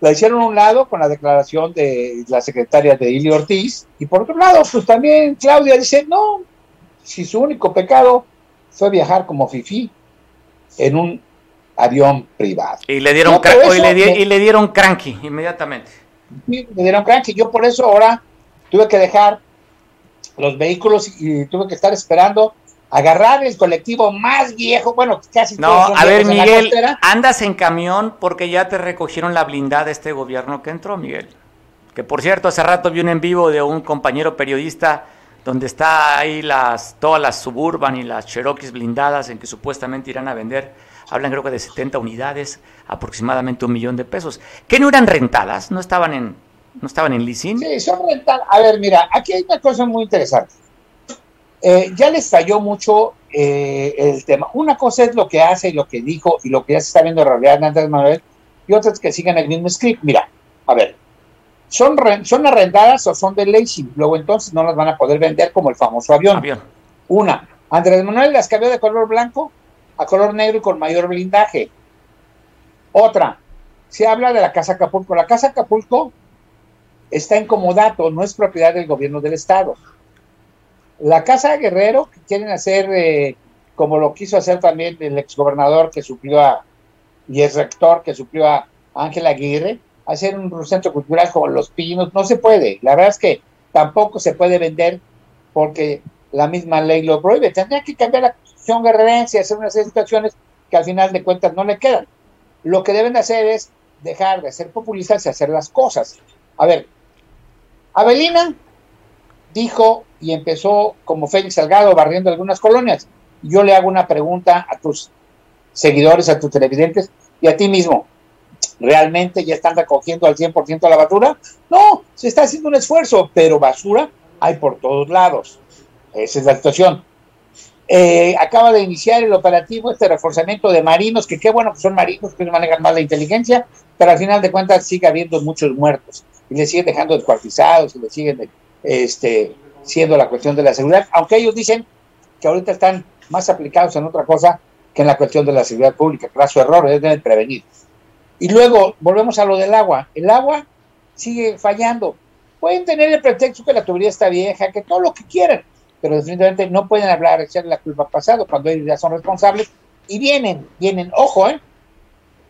la 0.00 0.12
hicieron 0.12 0.40
a 0.40 0.46
un 0.46 0.54
lado 0.54 0.88
con 0.88 1.00
la 1.00 1.08
declaración 1.08 1.72
de 1.72 2.24
la 2.28 2.40
secretaria 2.40 2.96
de 2.96 3.10
Ili 3.10 3.30
Ortiz, 3.30 3.86
y 3.98 4.06
por 4.06 4.22
otro 4.22 4.36
lado, 4.36 4.62
pues 4.70 4.86
también 4.86 5.34
Claudia 5.34 5.76
dice, 5.76 6.04
no, 6.08 6.42
si 7.02 7.24
su 7.24 7.40
único 7.40 7.72
pecado 7.72 8.24
fue 8.70 8.90
viajar 8.90 9.26
como 9.26 9.48
Fifi 9.48 9.90
en 10.78 10.96
un 10.96 11.20
avión 11.76 12.26
privado. 12.36 12.78
Y 12.86 13.00
le 13.00 13.14
dieron, 13.14 13.40
y, 13.44 13.80
le 13.80 14.20
y 14.20 14.24
le 14.24 14.38
dieron 14.38 14.68
cranky 14.68 15.18
inmediatamente. 15.22 15.90
le 16.46 16.66
dieron 16.74 17.04
cranky. 17.04 17.34
Yo 17.34 17.50
por 17.50 17.64
eso 17.64 17.84
ahora 17.84 18.22
tuve 18.70 18.88
que 18.88 18.98
dejar 18.98 19.40
los 20.36 20.56
vehículos 20.56 21.20
y 21.20 21.46
tuve 21.46 21.68
que 21.68 21.74
estar 21.74 21.92
esperando 21.92 22.54
agarrar 22.92 23.42
el 23.42 23.56
colectivo 23.56 24.12
más 24.12 24.54
viejo, 24.54 24.92
bueno, 24.94 25.20
casi 25.32 25.56
No, 25.56 25.72
a 25.72 26.04
ver, 26.04 26.26
Miguel, 26.26 26.70
andas 27.00 27.40
en 27.40 27.54
camión 27.54 28.16
porque 28.20 28.50
ya 28.50 28.68
te 28.68 28.76
recogieron 28.76 29.32
la 29.32 29.44
blindada 29.44 29.86
de 29.86 29.92
este 29.92 30.12
gobierno 30.12 30.62
que 30.62 30.70
entró, 30.70 30.98
Miguel. 30.98 31.28
Que 31.94 32.04
por 32.04 32.20
cierto, 32.20 32.48
hace 32.48 32.62
rato 32.62 32.90
vi 32.90 33.00
un 33.00 33.08
en 33.08 33.20
vivo 33.20 33.50
de 33.50 33.62
un 33.62 33.80
compañero 33.80 34.36
periodista 34.36 35.06
donde 35.42 35.66
está 35.66 36.18
ahí 36.18 36.42
las 36.42 36.96
todas 37.00 37.20
las 37.20 37.40
Suburban 37.40 37.96
y 37.96 38.02
las 38.02 38.26
Cherokees 38.26 38.72
blindadas 38.72 39.30
en 39.30 39.38
que 39.38 39.46
supuestamente 39.46 40.10
irán 40.10 40.28
a 40.28 40.34
vender. 40.34 40.72
Hablan 41.10 41.30
creo 41.30 41.42
que 41.42 41.50
de 41.50 41.58
70 41.58 41.98
unidades, 41.98 42.60
aproximadamente 42.86 43.64
un 43.64 43.72
millón 43.72 43.96
de 43.96 44.04
pesos. 44.04 44.40
¿Que 44.68 44.80
no 44.80 44.88
eran 44.88 45.06
rentadas? 45.06 45.70
¿No 45.70 45.80
estaban 45.80 46.14
en 46.14 46.36
¿No 46.80 46.86
estaban 46.86 47.12
en 47.12 47.24
leasing? 47.24 47.58
Sí, 47.58 47.80
son 47.80 48.00
rentadas. 48.08 48.46
A 48.50 48.58
ver, 48.60 48.80
mira, 48.80 49.08
aquí 49.12 49.32
hay 49.32 49.42
una 49.42 49.60
cosa 49.60 49.84
muy 49.84 50.04
interesante. 50.04 50.54
Eh, 51.60 51.92
ya 51.94 52.10
les 52.10 52.28
falló 52.28 52.60
mucho 52.60 53.14
eh, 53.32 53.94
el 53.96 54.24
tema. 54.24 54.48
Una 54.54 54.76
cosa 54.76 55.04
es 55.04 55.14
lo 55.14 55.28
que 55.28 55.40
hace 55.40 55.68
y 55.68 55.72
lo 55.72 55.86
que 55.86 56.00
dijo 56.00 56.38
y 56.42 56.48
lo 56.48 56.64
que 56.64 56.72
ya 56.72 56.80
se 56.80 56.88
está 56.88 57.02
viendo 57.02 57.22
en 57.22 57.28
realidad 57.28 57.62
Andrés 57.62 57.88
Manuel, 57.88 58.22
y 58.66 58.72
otra 58.72 58.90
es 58.90 58.98
que 58.98 59.12
sigan 59.12 59.38
el 59.38 59.48
mismo 59.48 59.68
script. 59.68 60.02
Mira, 60.02 60.28
a 60.66 60.74
ver, 60.74 60.96
¿son, 61.68 61.96
son 62.24 62.46
arrendadas 62.46 63.06
o 63.06 63.14
son 63.14 63.34
de 63.34 63.46
leasing? 63.46 63.92
Luego 63.94 64.16
entonces 64.16 64.52
no 64.54 64.64
las 64.64 64.74
van 64.74 64.88
a 64.88 64.96
poder 64.96 65.18
vender 65.18 65.52
como 65.52 65.70
el 65.70 65.76
famoso 65.76 66.14
avión. 66.14 66.38
avión. 66.38 66.60
Una, 67.08 67.48
Andrés 67.70 68.02
Manuel 68.02 68.32
las 68.32 68.48
cambió 68.48 68.70
de 68.70 68.80
color 68.80 69.06
blanco 69.06 69.52
a 69.96 70.06
color 70.06 70.34
negro 70.34 70.58
y 70.58 70.60
con 70.60 70.78
mayor 70.78 71.08
blindaje. 71.08 71.70
Otra, 72.92 73.38
se 73.88 74.06
habla 74.06 74.32
de 74.32 74.40
la 74.40 74.52
Casa 74.52 74.74
Acapulco. 74.74 75.14
La 75.14 75.26
Casa 75.26 75.48
Acapulco 75.48 76.12
está 77.10 77.36
en 77.36 77.46
comodato, 77.46 78.10
no 78.10 78.22
es 78.22 78.34
propiedad 78.34 78.74
del 78.74 78.86
gobierno 78.86 79.20
del 79.20 79.34
Estado. 79.34 79.76
La 80.98 81.24
Casa 81.24 81.56
Guerrero, 81.56 82.08
que 82.10 82.20
quieren 82.20 82.48
hacer, 82.48 82.90
eh, 82.92 83.36
como 83.74 83.98
lo 83.98 84.14
quiso 84.14 84.36
hacer 84.36 84.60
también 84.60 84.96
el 85.00 85.18
exgobernador 85.18 85.90
que 85.90 86.02
suplió 86.02 86.40
a, 86.40 86.64
y 87.28 87.42
el 87.42 87.52
rector 87.52 88.02
que 88.02 88.14
suplió 88.14 88.46
a 88.46 88.66
Ángel 88.94 89.26
Aguirre, 89.26 89.78
hacer 90.06 90.38
un 90.38 90.66
centro 90.66 90.92
cultural 90.92 91.30
como 91.32 91.48
Los 91.48 91.70
Pinos, 91.70 92.12
no 92.14 92.24
se 92.24 92.36
puede. 92.36 92.78
La 92.82 92.94
verdad 92.94 93.10
es 93.10 93.18
que 93.18 93.42
tampoco 93.72 94.18
se 94.18 94.34
puede 94.34 94.58
vender 94.58 95.00
porque 95.52 96.02
la 96.32 96.48
misma 96.48 96.80
ley 96.80 97.02
lo 97.02 97.20
prohíbe. 97.20 97.50
Tendría 97.50 97.82
que 97.82 97.94
cambiar 97.94 98.22
la 98.22 98.36
constitución 98.62 98.82
guerrerense 98.82 99.40
hacer 99.40 99.58
unas 99.58 99.74
situaciones 99.74 100.34
que 100.70 100.76
al 100.76 100.84
final 100.84 101.12
de 101.12 101.22
cuentas 101.22 101.54
no 101.54 101.64
le 101.64 101.78
quedan. 101.78 102.06
Lo 102.62 102.82
que 102.82 102.92
deben 102.92 103.16
hacer 103.16 103.46
es 103.46 103.70
dejar 104.02 104.42
de 104.42 104.52
ser 104.52 104.70
populistas 104.70 105.26
y 105.26 105.28
hacer 105.28 105.48
las 105.48 105.68
cosas. 105.68 106.18
A 106.56 106.66
ver, 106.66 106.86
Avelina 107.94 108.54
dijo 109.52 110.04
y 110.20 110.32
empezó 110.32 110.94
como 111.04 111.26
Félix 111.26 111.54
Salgado 111.54 111.94
barriendo 111.94 112.30
algunas 112.30 112.60
colonias. 112.60 113.08
Yo 113.42 113.62
le 113.62 113.74
hago 113.74 113.88
una 113.88 114.06
pregunta 114.06 114.66
a 114.68 114.78
tus 114.78 115.10
seguidores, 115.72 116.28
a 116.28 116.38
tus 116.38 116.50
televidentes 116.50 117.10
y 117.40 117.48
a 117.48 117.56
ti 117.56 117.68
mismo. 117.68 118.06
¿Realmente 118.78 119.44
ya 119.44 119.54
están 119.54 119.76
recogiendo 119.76 120.26
al 120.26 120.36
100% 120.36 120.88
la 120.88 120.96
basura? 120.96 121.36
No, 121.68 122.04
se 122.14 122.28
está 122.28 122.42
haciendo 122.42 122.68
un 122.68 122.76
esfuerzo, 122.76 123.30
pero 123.34 123.58
basura 123.58 124.08
hay 124.40 124.56
por 124.56 124.78
todos 124.78 125.08
lados. 125.08 125.58
Esa 126.14 126.38
es 126.38 126.44
la 126.44 126.56
situación. 126.56 127.04
Eh, 127.94 128.34
acaba 128.40 128.72
de 128.72 128.80
iniciar 128.80 129.22
el 129.22 129.34
operativo, 129.34 129.92
este 129.92 130.08
reforzamiento 130.08 130.72
de 130.72 130.82
marinos, 130.82 131.26
que 131.26 131.38
qué 131.38 131.50
bueno 131.50 131.74
que 131.74 131.78
son 131.78 131.94
marinos, 131.94 132.32
que 132.32 132.46
manejan 132.46 132.80
más 132.80 132.94
la 132.94 133.02
inteligencia, 133.02 133.66
pero 133.98 134.12
al 134.12 134.18
final 134.18 134.40
de 134.40 134.50
cuentas 134.50 134.86
sigue 134.86 135.06
habiendo 135.06 135.42
muchos 135.42 135.72
muertos 135.72 136.24
y 136.48 136.54
le 136.54 136.64
siguen 136.66 136.86
dejando 136.86 137.14
descuartizados 137.14 137.94
y 137.94 137.98
le 137.98 138.08
siguen 138.08 138.48
este, 138.82 139.54
siendo 139.82 140.16
la 140.16 140.30
cuestión 140.30 140.56
de 140.56 140.62
la 140.62 140.72
seguridad, 140.72 141.06
aunque 141.12 141.36
ellos 141.36 141.54
dicen 141.54 141.84
que 142.40 142.48
ahorita 142.48 142.72
están 142.72 143.04
más 143.28 143.50
aplicados 143.50 143.94
en 143.94 144.04
otra 144.04 144.24
cosa 144.24 144.58
que 144.94 145.02
en 145.02 145.08
la 145.08 145.18
cuestión 145.18 145.44
de 145.44 145.52
la 145.52 145.62
seguridad 145.62 145.94
pública, 145.94 146.30
que 146.34 146.48
su 146.48 146.60
error, 146.60 146.88
es 146.88 147.02
de 147.02 147.18
prevenir. 147.18 147.62
Y 148.38 148.48
luego 148.48 148.96
volvemos 149.00 149.38
a 149.38 149.44
lo 149.44 149.58
del 149.58 149.74
agua. 149.74 150.08
El 150.14 150.30
agua 150.30 150.66
sigue 151.14 151.58
fallando. 151.58 152.16
Pueden 152.58 152.86
tener 152.86 153.12
el 153.12 153.20
pretexto 153.20 153.66
que 153.66 153.74
la 153.74 153.84
tubería 153.84 154.08
está 154.08 154.30
vieja, 154.30 154.72
que 154.72 154.80
todo 154.80 155.00
lo 155.00 155.12
que 155.12 155.24
quieran, 155.24 155.62
pero 156.02 156.16
definitivamente 156.16 156.68
no 156.68 156.88
pueden 156.88 157.08
hablar, 157.08 157.40
echarle 157.40 157.70
la 157.70 157.78
culpa 157.78 158.02
al 158.02 158.10
pasado 158.10 158.44
cuando 158.46 158.68
ellos 158.68 158.86
ya 158.86 158.96
son 158.98 159.12
responsables 159.12 159.70
y 160.08 160.18
vienen, 160.18 160.66
vienen, 160.78 161.10
ojo, 161.16 161.48
¿eh? 161.48 161.60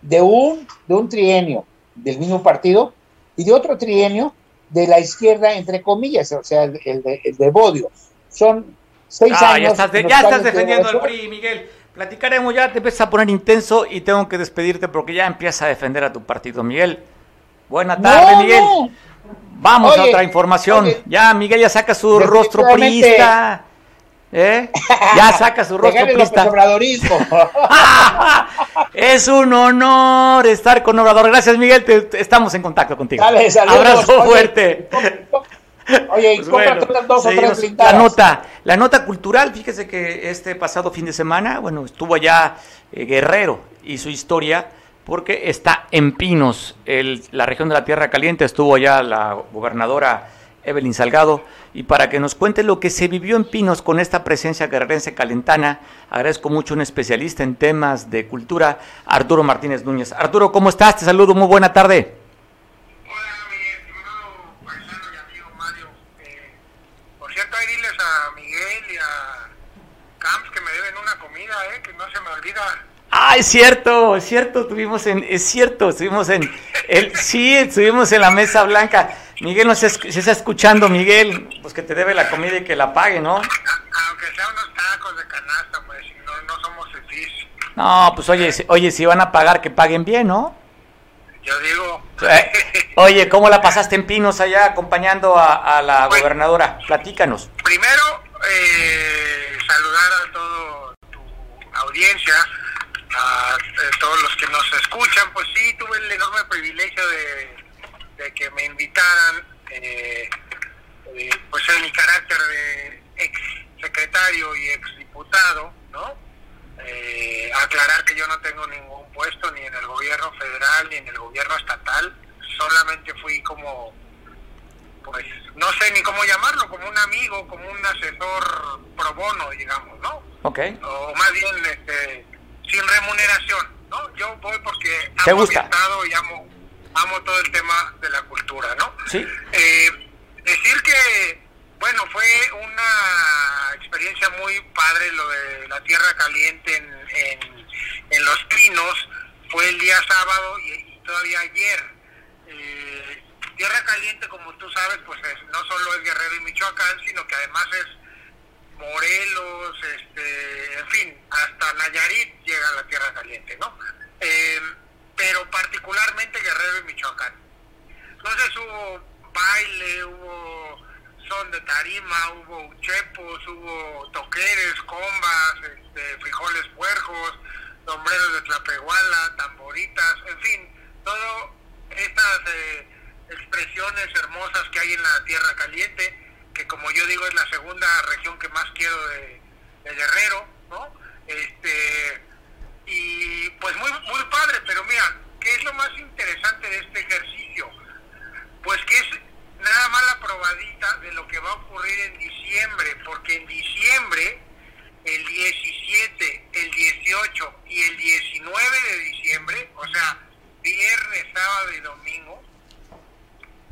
de 0.00 0.20
un, 0.22 0.66
de 0.88 0.94
un 0.94 1.08
trienio 1.08 1.64
del 1.94 2.18
mismo 2.18 2.42
partido 2.42 2.94
y 3.36 3.44
de 3.44 3.52
otro 3.52 3.76
trienio 3.76 4.34
de 4.70 4.86
la 4.86 4.98
izquierda, 4.98 5.52
entre 5.52 5.82
comillas, 5.82 6.32
o 6.32 6.42
sea, 6.42 6.64
el, 6.64 6.72
de, 6.72 7.20
el 7.24 7.36
de 7.36 7.50
Bodio. 7.50 7.90
Son 8.30 8.74
seis 9.06 9.34
ah, 9.38 9.54
años. 9.54 9.76
Ya 9.76 9.84
estás, 9.84 10.02
ya 10.08 10.20
estás 10.20 10.44
defendiendo 10.44 10.88
al 10.88 11.00
PRI, 11.00 11.28
Miguel. 11.28 11.68
Platicaremos, 11.92 12.54
ya 12.54 12.72
te 12.72 12.78
empiezas 12.78 13.02
a 13.02 13.10
poner 13.10 13.28
intenso 13.28 13.84
y 13.88 14.00
tengo 14.00 14.26
que 14.26 14.38
despedirte 14.38 14.88
porque 14.88 15.12
ya 15.12 15.26
empieza 15.26 15.66
a 15.66 15.68
defender 15.68 16.02
a 16.04 16.12
tu 16.12 16.22
partido, 16.22 16.62
Miguel. 16.62 17.00
Buena 17.68 18.00
tarde, 18.00 18.42
Miguel. 18.42 18.64
Vamos 19.62 19.96
a 19.96 20.02
otra 20.02 20.24
información. 20.24 20.88
Ya, 21.06 21.32
Miguel 21.34 21.60
ya 21.60 21.68
saca 21.68 21.94
su 21.94 22.18
rostro 22.18 22.64
priista. 22.74 23.64
¿Eh? 24.34 24.70
Ya 25.14 25.32
saca 25.32 25.64
su 25.64 25.78
rostro 25.78 26.04
priista. 26.06 26.50
es 28.94 29.28
un 29.28 29.52
honor 29.52 30.46
estar 30.46 30.82
con 30.82 30.98
Obrador. 30.98 31.28
Gracias, 31.28 31.56
Miguel. 31.58 31.84
Te, 31.84 32.08
estamos 32.18 32.52
en 32.54 32.62
contacto 32.62 32.96
contigo. 32.96 33.22
Dale, 33.22 33.48
Abrazo 33.68 34.24
fuerte. 34.24 34.88
Oye, 36.10 36.42
pues 36.48 37.06
dos 37.08 37.26
o 37.26 37.28
tres 37.28 37.72
La 37.76 37.92
nota, 37.92 38.42
la 38.64 38.76
nota 38.76 39.04
cultural, 39.04 39.52
fíjese 39.52 39.88
que 39.88 40.30
este 40.30 40.54
pasado 40.54 40.92
fin 40.92 41.04
de 41.04 41.12
semana, 41.12 41.58
bueno, 41.58 41.84
estuvo 41.84 42.14
allá 42.14 42.54
eh, 42.92 43.04
Guerrero 43.04 43.60
y 43.82 43.98
su 43.98 44.08
historia, 44.08 44.68
porque 45.04 45.50
está 45.50 45.86
en 45.90 46.12
Pinos, 46.12 46.76
el, 46.84 47.24
la 47.32 47.46
región 47.46 47.68
de 47.68 47.74
la 47.74 47.84
Tierra 47.84 48.10
Caliente, 48.10 48.44
estuvo 48.44 48.74
allá 48.74 49.02
la 49.02 49.34
gobernadora 49.52 50.28
Evelyn 50.64 50.94
Salgado, 50.94 51.44
y 51.74 51.84
para 51.84 52.08
que 52.08 52.20
nos 52.20 52.34
cuente 52.34 52.62
lo 52.62 52.78
que 52.78 52.90
se 52.90 53.08
vivió 53.08 53.36
en 53.36 53.44
Pinos 53.44 53.82
con 53.82 53.98
esta 53.98 54.22
presencia 54.24 54.68
guerrerense 54.68 55.14
calentana, 55.14 55.80
agradezco 56.10 56.50
mucho 56.50 56.74
a 56.74 56.76
un 56.76 56.82
especialista 56.82 57.42
en 57.42 57.56
temas 57.56 58.10
de 58.10 58.26
cultura, 58.26 58.78
Arturo 59.06 59.42
Martínez 59.42 59.84
Núñez. 59.84 60.12
Arturo, 60.12 60.52
¿cómo 60.52 60.68
estás? 60.68 60.96
Te 60.96 61.04
saludo, 61.04 61.34
muy 61.34 61.48
buena 61.48 61.72
tarde. 61.72 62.22
Ah, 73.14 73.36
es 73.36 73.46
cierto, 73.46 74.16
es 74.16 74.24
cierto, 74.24 74.62
estuvimos 74.62 75.06
en, 75.06 75.22
es 75.28 75.44
cierto, 75.44 75.90
estuvimos 75.90 76.30
en, 76.30 76.50
el, 76.88 77.14
sí, 77.14 77.54
estuvimos 77.54 78.10
en 78.10 78.22
la 78.22 78.30
mesa 78.30 78.62
blanca. 78.62 79.14
Miguel, 79.42 79.66
no 79.66 79.74
se, 79.74 79.88
está 79.88 80.32
escuchando, 80.32 80.88
Miguel, 80.88 81.60
pues 81.60 81.74
que 81.74 81.82
te 81.82 81.94
debe 81.94 82.14
la 82.14 82.30
comida 82.30 82.56
y 82.56 82.64
que 82.64 82.74
la 82.74 82.94
pague, 82.94 83.20
¿no? 83.20 83.34
Aunque 83.34 84.26
sea 84.34 84.48
unos 84.48 84.72
tacos 84.74 85.14
de 85.18 85.26
canasta, 85.28 85.82
pues, 85.86 86.00
no, 86.24 86.42
no 86.42 86.62
somos 86.62 86.90
felices. 86.90 87.48
No, 87.76 88.12
pues 88.16 88.30
oye, 88.30 88.50
oye, 88.68 88.90
si 88.90 89.04
van 89.04 89.20
a 89.20 89.30
pagar, 89.30 89.60
que 89.60 89.68
paguen 89.68 90.06
bien, 90.06 90.28
¿no? 90.28 90.56
Yo 91.42 91.58
digo. 91.58 92.02
Eh, 92.22 92.50
oye, 92.96 93.28
¿cómo 93.28 93.50
la 93.50 93.60
pasaste 93.60 93.94
en 93.94 94.06
Pinos 94.06 94.40
allá 94.40 94.64
acompañando 94.64 95.36
a, 95.36 95.82
la 95.82 96.08
pues, 96.08 96.22
gobernadora? 96.22 96.78
Platícanos. 96.86 97.50
Primero, 97.62 98.22
eh, 98.50 99.58
saludar 99.66 100.12
a 100.12 100.32
toda 100.32 100.94
tu 101.10 101.20
audiencia 101.74 102.34
a 103.14 103.56
eh, 103.60 103.90
todos 103.98 104.22
los 104.22 104.36
que 104.36 104.46
nos 104.46 104.72
escuchan, 104.74 105.32
pues 105.32 105.46
sí, 105.54 105.74
tuve 105.74 105.96
el 105.98 106.12
enorme 106.12 106.44
privilegio 106.48 107.02
de, 107.08 108.32
que 108.34 108.50
me 108.52 108.64
invitaran, 108.64 109.44
eh, 109.70 110.30
eh, 111.14 111.30
pues 111.50 111.68
en 111.70 111.82
mi 111.82 111.90
carácter 111.90 112.38
de 112.38 113.02
ex 113.16 113.40
secretario 113.80 114.54
y 114.54 114.68
ex 114.70 114.96
diputado, 114.96 115.72
¿no? 115.90 116.22
aclarar 117.54 118.04
que 118.04 118.14
yo 118.16 118.26
no 118.26 118.40
tengo 118.40 118.66
ningún 118.66 119.12
puesto 119.12 119.50
ni 119.52 119.60
en 119.60 119.74
el 119.74 119.86
gobierno 119.86 120.32
federal 120.32 120.88
ni 120.88 120.96
en 120.96 121.06
el 121.06 121.18
gobierno 121.18 121.56
estatal, 121.56 122.12
solamente 122.58 123.14
fui 123.20 123.40
como, 123.42 123.94
pues, 125.04 125.24
no 125.54 125.70
sé 125.74 125.92
ni 125.92 126.02
cómo 126.02 126.24
llamarlo, 126.24 126.68
como 126.68 126.88
un 126.88 126.98
amigo, 126.98 127.46
como 127.46 127.68
un 127.70 127.86
asesor 127.86 128.80
pro 128.96 129.14
bono, 129.14 129.50
digamos, 129.50 129.98
¿no? 130.00 130.22
Ok. 130.42 130.58
O 130.82 131.14
más 131.14 131.32
bien, 131.32 131.64
este 131.66 132.26
sin 132.72 132.88
remuneración, 132.88 133.68
¿no? 133.90 134.16
Yo 134.16 134.34
voy 134.36 134.58
porque 134.64 135.12
amo 135.26 135.40
gusta? 135.40 135.60
Estado 135.60 136.06
y 136.06 136.12
amo, 136.14 136.48
amo 136.94 137.22
todo 137.22 137.38
el 137.40 137.52
tema 137.52 137.94
de 138.00 138.10
la 138.10 138.22
cultura, 138.22 138.74
¿no? 138.76 138.96
Sí. 139.08 139.24
Eh, 139.52 139.90
decir 140.42 140.82
que, 140.82 141.42
bueno, 141.78 142.02
fue 142.10 142.24
una 142.52 143.74
experiencia 143.74 144.30
muy 144.40 144.58
padre 144.74 145.12
lo 145.12 145.28
de 145.28 145.68
la 145.68 145.80
Tierra 145.82 146.16
Caliente 146.16 146.76
en, 146.76 147.52
en, 148.10 148.24
Los 148.24 148.44
Pinos, 148.44 149.08
fue 149.50 149.68
el 149.68 149.78
día 149.78 149.96
sábado 150.08 150.58
y, 150.60 150.98
todavía 151.04 151.40
ayer. 151.40 151.84
Eh, 152.46 153.22
Tierra 153.56 153.84
Caliente, 153.84 154.28
como 154.28 154.52
tú 154.54 154.70
sabes, 154.70 154.98
pues 155.04 155.18
no 155.52 155.64
solo 155.66 155.94
es 155.94 156.04
Guerrero 156.04 156.36
y 156.36 156.40
Michoacán, 156.40 157.00
sino 157.04 157.26
que 157.26 157.34
además 157.34 157.66
es 157.80 158.01
Morelos, 158.82 159.76
este, 159.96 160.78
en 160.78 160.88
fin, 160.88 161.18
hasta 161.30 161.72
Nayarit 161.74 162.44
llega 162.44 162.68
a 162.68 162.74
la 162.74 162.86
Tierra 162.88 163.14
Caliente, 163.14 163.56
¿no? 163.60 163.78
Em, 164.18 164.74
pero 165.16 165.48
particularmente 165.50 166.40
Guerrero 166.40 166.78
y 166.80 166.82
Michoacán. 166.84 167.32
Entonces 168.10 168.56
hubo 168.56 169.00
baile, 169.32 170.04
hubo 170.04 170.86
son 171.28 171.50
de 171.52 171.60
tarima, 171.60 172.30
hubo 172.32 172.66
uchepos, 172.68 173.46
hubo 173.46 174.10
toqueres, 174.12 174.74
combas, 174.86 175.54
este, 175.62 176.18
frijoles 176.18 176.66
puercos, 176.74 177.34
sombreros 177.86 178.32
de 178.34 178.40
tlapehuala, 178.42 179.36
tamboritas, 179.36 180.14
en 180.26 180.40
fin, 180.40 180.68
todas 181.04 181.50
estas 181.90 182.40
eh, 182.48 182.86
expresiones 183.30 184.08
hermosas 184.16 184.68
que 184.72 184.80
hay 184.80 184.92
en 184.92 185.02
la 185.02 185.24
Tierra 185.24 185.54
Caliente 185.54 186.31
que 186.54 186.66
como 186.66 186.90
yo 186.90 187.06
digo 187.06 187.26
es 187.26 187.34
la 187.34 187.48
segunda 187.48 187.86
región 188.10 188.38
que 188.38 188.48
más 188.50 188.66
quiero 188.74 189.08
de, 189.08 189.40
Guerrero, 189.84 190.46
¿no? 190.70 190.94
Este, 191.26 192.22
y 192.86 193.50
pues 193.50 193.76
muy, 193.76 193.90
muy 193.90 194.24
padre, 194.30 194.58
pero 194.66 194.84
mira, 194.84 195.16
¿qué 195.40 195.54
es 195.54 195.64
lo 195.64 195.72
más 195.74 195.90
interesante 195.98 196.68
de 196.68 196.78
este 196.78 197.00
ejercicio? 197.00 197.68
Pues 198.62 198.80
que 198.84 198.96
es 198.96 199.06
nada 199.60 199.88
más 199.88 200.06
la 200.06 200.20
probadita 200.20 200.96
de 200.98 201.12
lo 201.12 201.26
que 201.26 201.38
va 201.40 201.50
a 201.50 201.54
ocurrir 201.54 202.00
en 202.00 202.18
diciembre, 202.18 202.96
porque 203.04 203.36
en 203.36 203.46
diciembre, 203.46 204.40
el 205.04 205.26
17, 205.26 206.48
el 206.52 206.70
18 206.70 207.54
y 207.66 207.82
el 207.82 207.96
19 207.96 208.80
de 208.82 208.98
diciembre, 208.98 209.70
o 209.74 209.86
sea, 209.88 210.18
viernes, 210.62 211.26
sábado 211.34 211.72
y 211.72 211.80
domingo, 211.80 212.42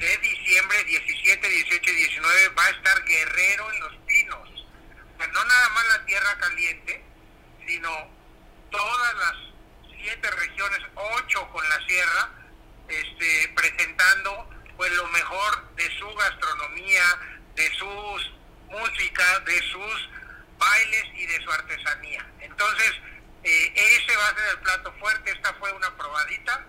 de 0.00 0.16
diciembre 0.16 0.82
17, 0.84 1.46
18 1.46 1.90
y 1.90 1.94
19 1.94 2.48
va 2.58 2.64
a 2.64 2.70
estar 2.70 3.04
Guerrero 3.04 3.70
en 3.70 3.80
los 3.80 3.96
Pinos. 4.06 4.48
O 5.18 5.26
no 5.26 5.44
nada 5.44 5.68
más 5.68 5.86
la 5.88 6.06
Tierra 6.06 6.38
Caliente, 6.38 7.04
sino 7.66 7.90
todas 8.70 9.14
las 9.14 9.34
siete 10.00 10.30
regiones, 10.30 10.80
ocho 10.94 11.46
con 11.52 11.68
la 11.68 11.86
Sierra, 11.86 12.30
este, 12.88 13.52
presentando 13.54 14.48
pues 14.78 14.90
lo 14.92 15.06
mejor 15.08 15.74
de 15.74 15.98
su 15.98 16.08
gastronomía, 16.14 17.04
de 17.54 17.70
sus 17.74 18.32
música, 18.70 19.40
de 19.40 19.60
sus 19.70 20.08
bailes 20.56 21.04
y 21.14 21.26
de 21.26 21.44
su 21.44 21.52
artesanía. 21.52 22.26
Entonces, 22.40 22.92
eh, 23.44 23.72
ese 23.74 24.16
va 24.16 24.28
a 24.28 24.34
ser 24.34 24.48
el 24.52 24.58
plato 24.60 24.94
fuerte, 24.98 25.30
esta 25.30 25.52
fue 25.54 25.70
una 25.72 25.94
probadita 25.94 26.64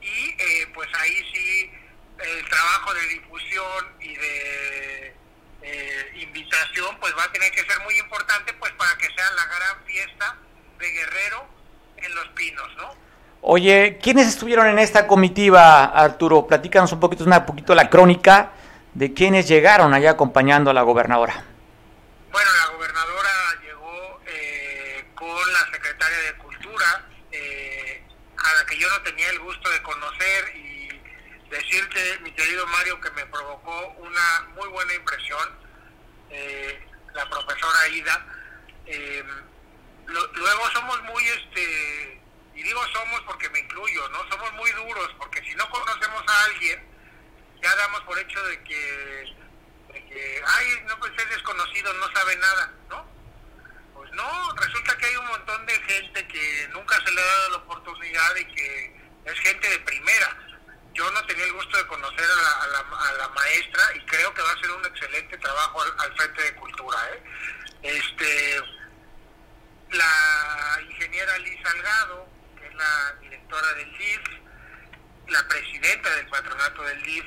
y 0.00 0.36
eh, 0.38 0.70
pues 0.72 0.88
ahí 0.94 1.32
sí 1.34 1.81
el 2.22 2.48
trabajo 2.48 2.94
de 2.94 3.06
difusión 3.08 3.86
y 4.00 4.14
de 4.16 5.16
eh, 5.62 6.12
invitación 6.16 6.96
pues 7.00 7.14
va 7.16 7.24
a 7.24 7.32
tener 7.32 7.50
que 7.52 7.64
ser 7.64 7.80
muy 7.84 7.98
importante 7.98 8.52
pues 8.54 8.72
para 8.72 8.96
que 8.98 9.06
sea 9.06 9.30
la 9.36 9.46
gran 9.46 9.84
fiesta 9.86 10.36
de 10.78 10.90
Guerrero 10.90 11.46
en 11.96 12.14
Los 12.14 12.28
Pinos, 12.28 12.68
¿no? 12.76 12.94
Oye, 13.44 13.98
¿quiénes 14.00 14.28
estuvieron 14.28 14.68
en 14.68 14.78
esta 14.78 15.06
comitiva, 15.06 15.84
Arturo? 15.84 16.46
Platícanos 16.46 16.92
un 16.92 17.00
poquito, 17.00 17.24
una 17.24 17.44
poquito 17.44 17.74
la 17.74 17.90
crónica 17.90 18.52
de 18.94 19.12
quiénes 19.12 19.48
llegaron 19.48 19.94
allá 19.94 20.12
acompañando 20.12 20.70
a 20.70 20.74
la 20.74 20.82
gobernadora. 20.82 21.44
Bueno, 22.30 22.50
la 22.56 22.76
gobernadora 22.76 23.30
llegó 23.64 24.20
eh, 24.26 25.04
con 25.14 25.52
la 25.52 25.72
secretaria 25.72 26.18
de 26.18 26.34
Cultura, 26.34 27.04
eh, 27.32 28.02
a 28.36 28.54
la 28.54 28.66
que 28.66 28.78
yo 28.78 28.88
no 28.88 29.02
tenía 29.02 29.28
el 29.30 29.40
gusto 29.40 29.68
de 29.70 29.82
conocer 29.82 30.56
decirte, 31.52 32.18
mi 32.20 32.32
querido 32.32 32.66
Mario, 32.66 32.98
que 33.00 33.10
me 33.10 33.26
provocó 33.26 33.88
una 33.98 34.40
muy 34.54 34.68
buena 34.68 34.94
impresión, 34.94 35.48
eh, 36.30 36.88
la 37.14 37.28
profesora 37.28 37.88
Ida, 37.88 38.26
eh, 38.86 39.22
luego 40.06 40.70
somos 40.72 41.02
muy, 41.02 41.22
este, 41.28 42.20
y 42.54 42.62
digo 42.62 42.80
somos 42.88 43.20
porque 43.26 43.50
me 43.50 43.60
incluyo, 43.60 44.08
¿no? 44.08 44.26
Somos 44.30 44.50
muy 44.54 44.70
duros, 44.72 45.14
porque 45.18 45.42
si 45.42 45.54
no 45.54 45.68
conocemos 45.68 46.24
a 46.26 46.44
alguien, 46.44 46.82
ya 47.62 47.76
damos 47.76 48.00
por 48.02 48.18
hecho 48.18 48.42
de 48.44 48.62
que, 48.64 49.34
de 49.92 50.08
que 50.08 50.42
ay, 50.46 50.66
no, 50.86 50.98
pues 50.98 51.12
es 51.18 51.28
desconocido, 51.28 51.92
no 51.94 52.10
sabe 52.14 52.34
nada, 52.36 52.72
¿no? 52.88 53.06
Pues 53.94 54.10
no, 54.12 54.54
resulta 54.54 54.96
que 54.96 55.06
hay 55.06 55.16
un 55.16 55.26
montón 55.26 55.66
de 55.66 55.74
gente 55.74 56.26
que 56.28 56.68
nunca 56.72 56.98
se 57.04 57.10
le 57.10 57.20
ha 57.20 57.24
dado 57.24 57.50
la 57.50 57.56
oportunidad 57.58 58.36
y 58.36 58.44
que 58.46 58.96
es 59.26 59.38
gente 59.40 59.68
de 59.68 59.78
primera. 59.80 60.51
Yo 60.94 61.10
no 61.10 61.24
tenía 61.26 61.44
el 61.44 61.52
gusto 61.52 61.76
de 61.76 61.86
conocer 61.86 62.24
a 62.24 62.66
la, 62.66 62.78
a 63.08 63.12
la, 63.12 63.28
maestra 63.28 63.82
y 63.94 64.00
creo 64.00 64.32
que 64.34 64.42
va 64.42 64.50
a 64.52 64.60
ser 64.60 64.70
un 64.70 64.84
excelente 64.84 65.38
trabajo 65.38 65.82
al, 65.82 66.16
frente 66.16 66.42
de 66.42 66.54
cultura. 66.54 66.98
¿eh? 67.12 67.22
Este, 67.82 68.60
la 69.90 70.80
ingeniera 70.88 71.38
Liz 71.38 71.58
Salgado, 71.62 72.28
que 72.58 72.66
es 72.66 72.74
la 72.74 73.14
directora 73.20 73.72
del 73.74 73.98
DIF, 73.98 74.20
la 75.28 75.48
presidenta 75.48 76.10
del 76.16 76.26
patronato 76.28 76.82
del 76.82 77.02
DIF, 77.02 77.24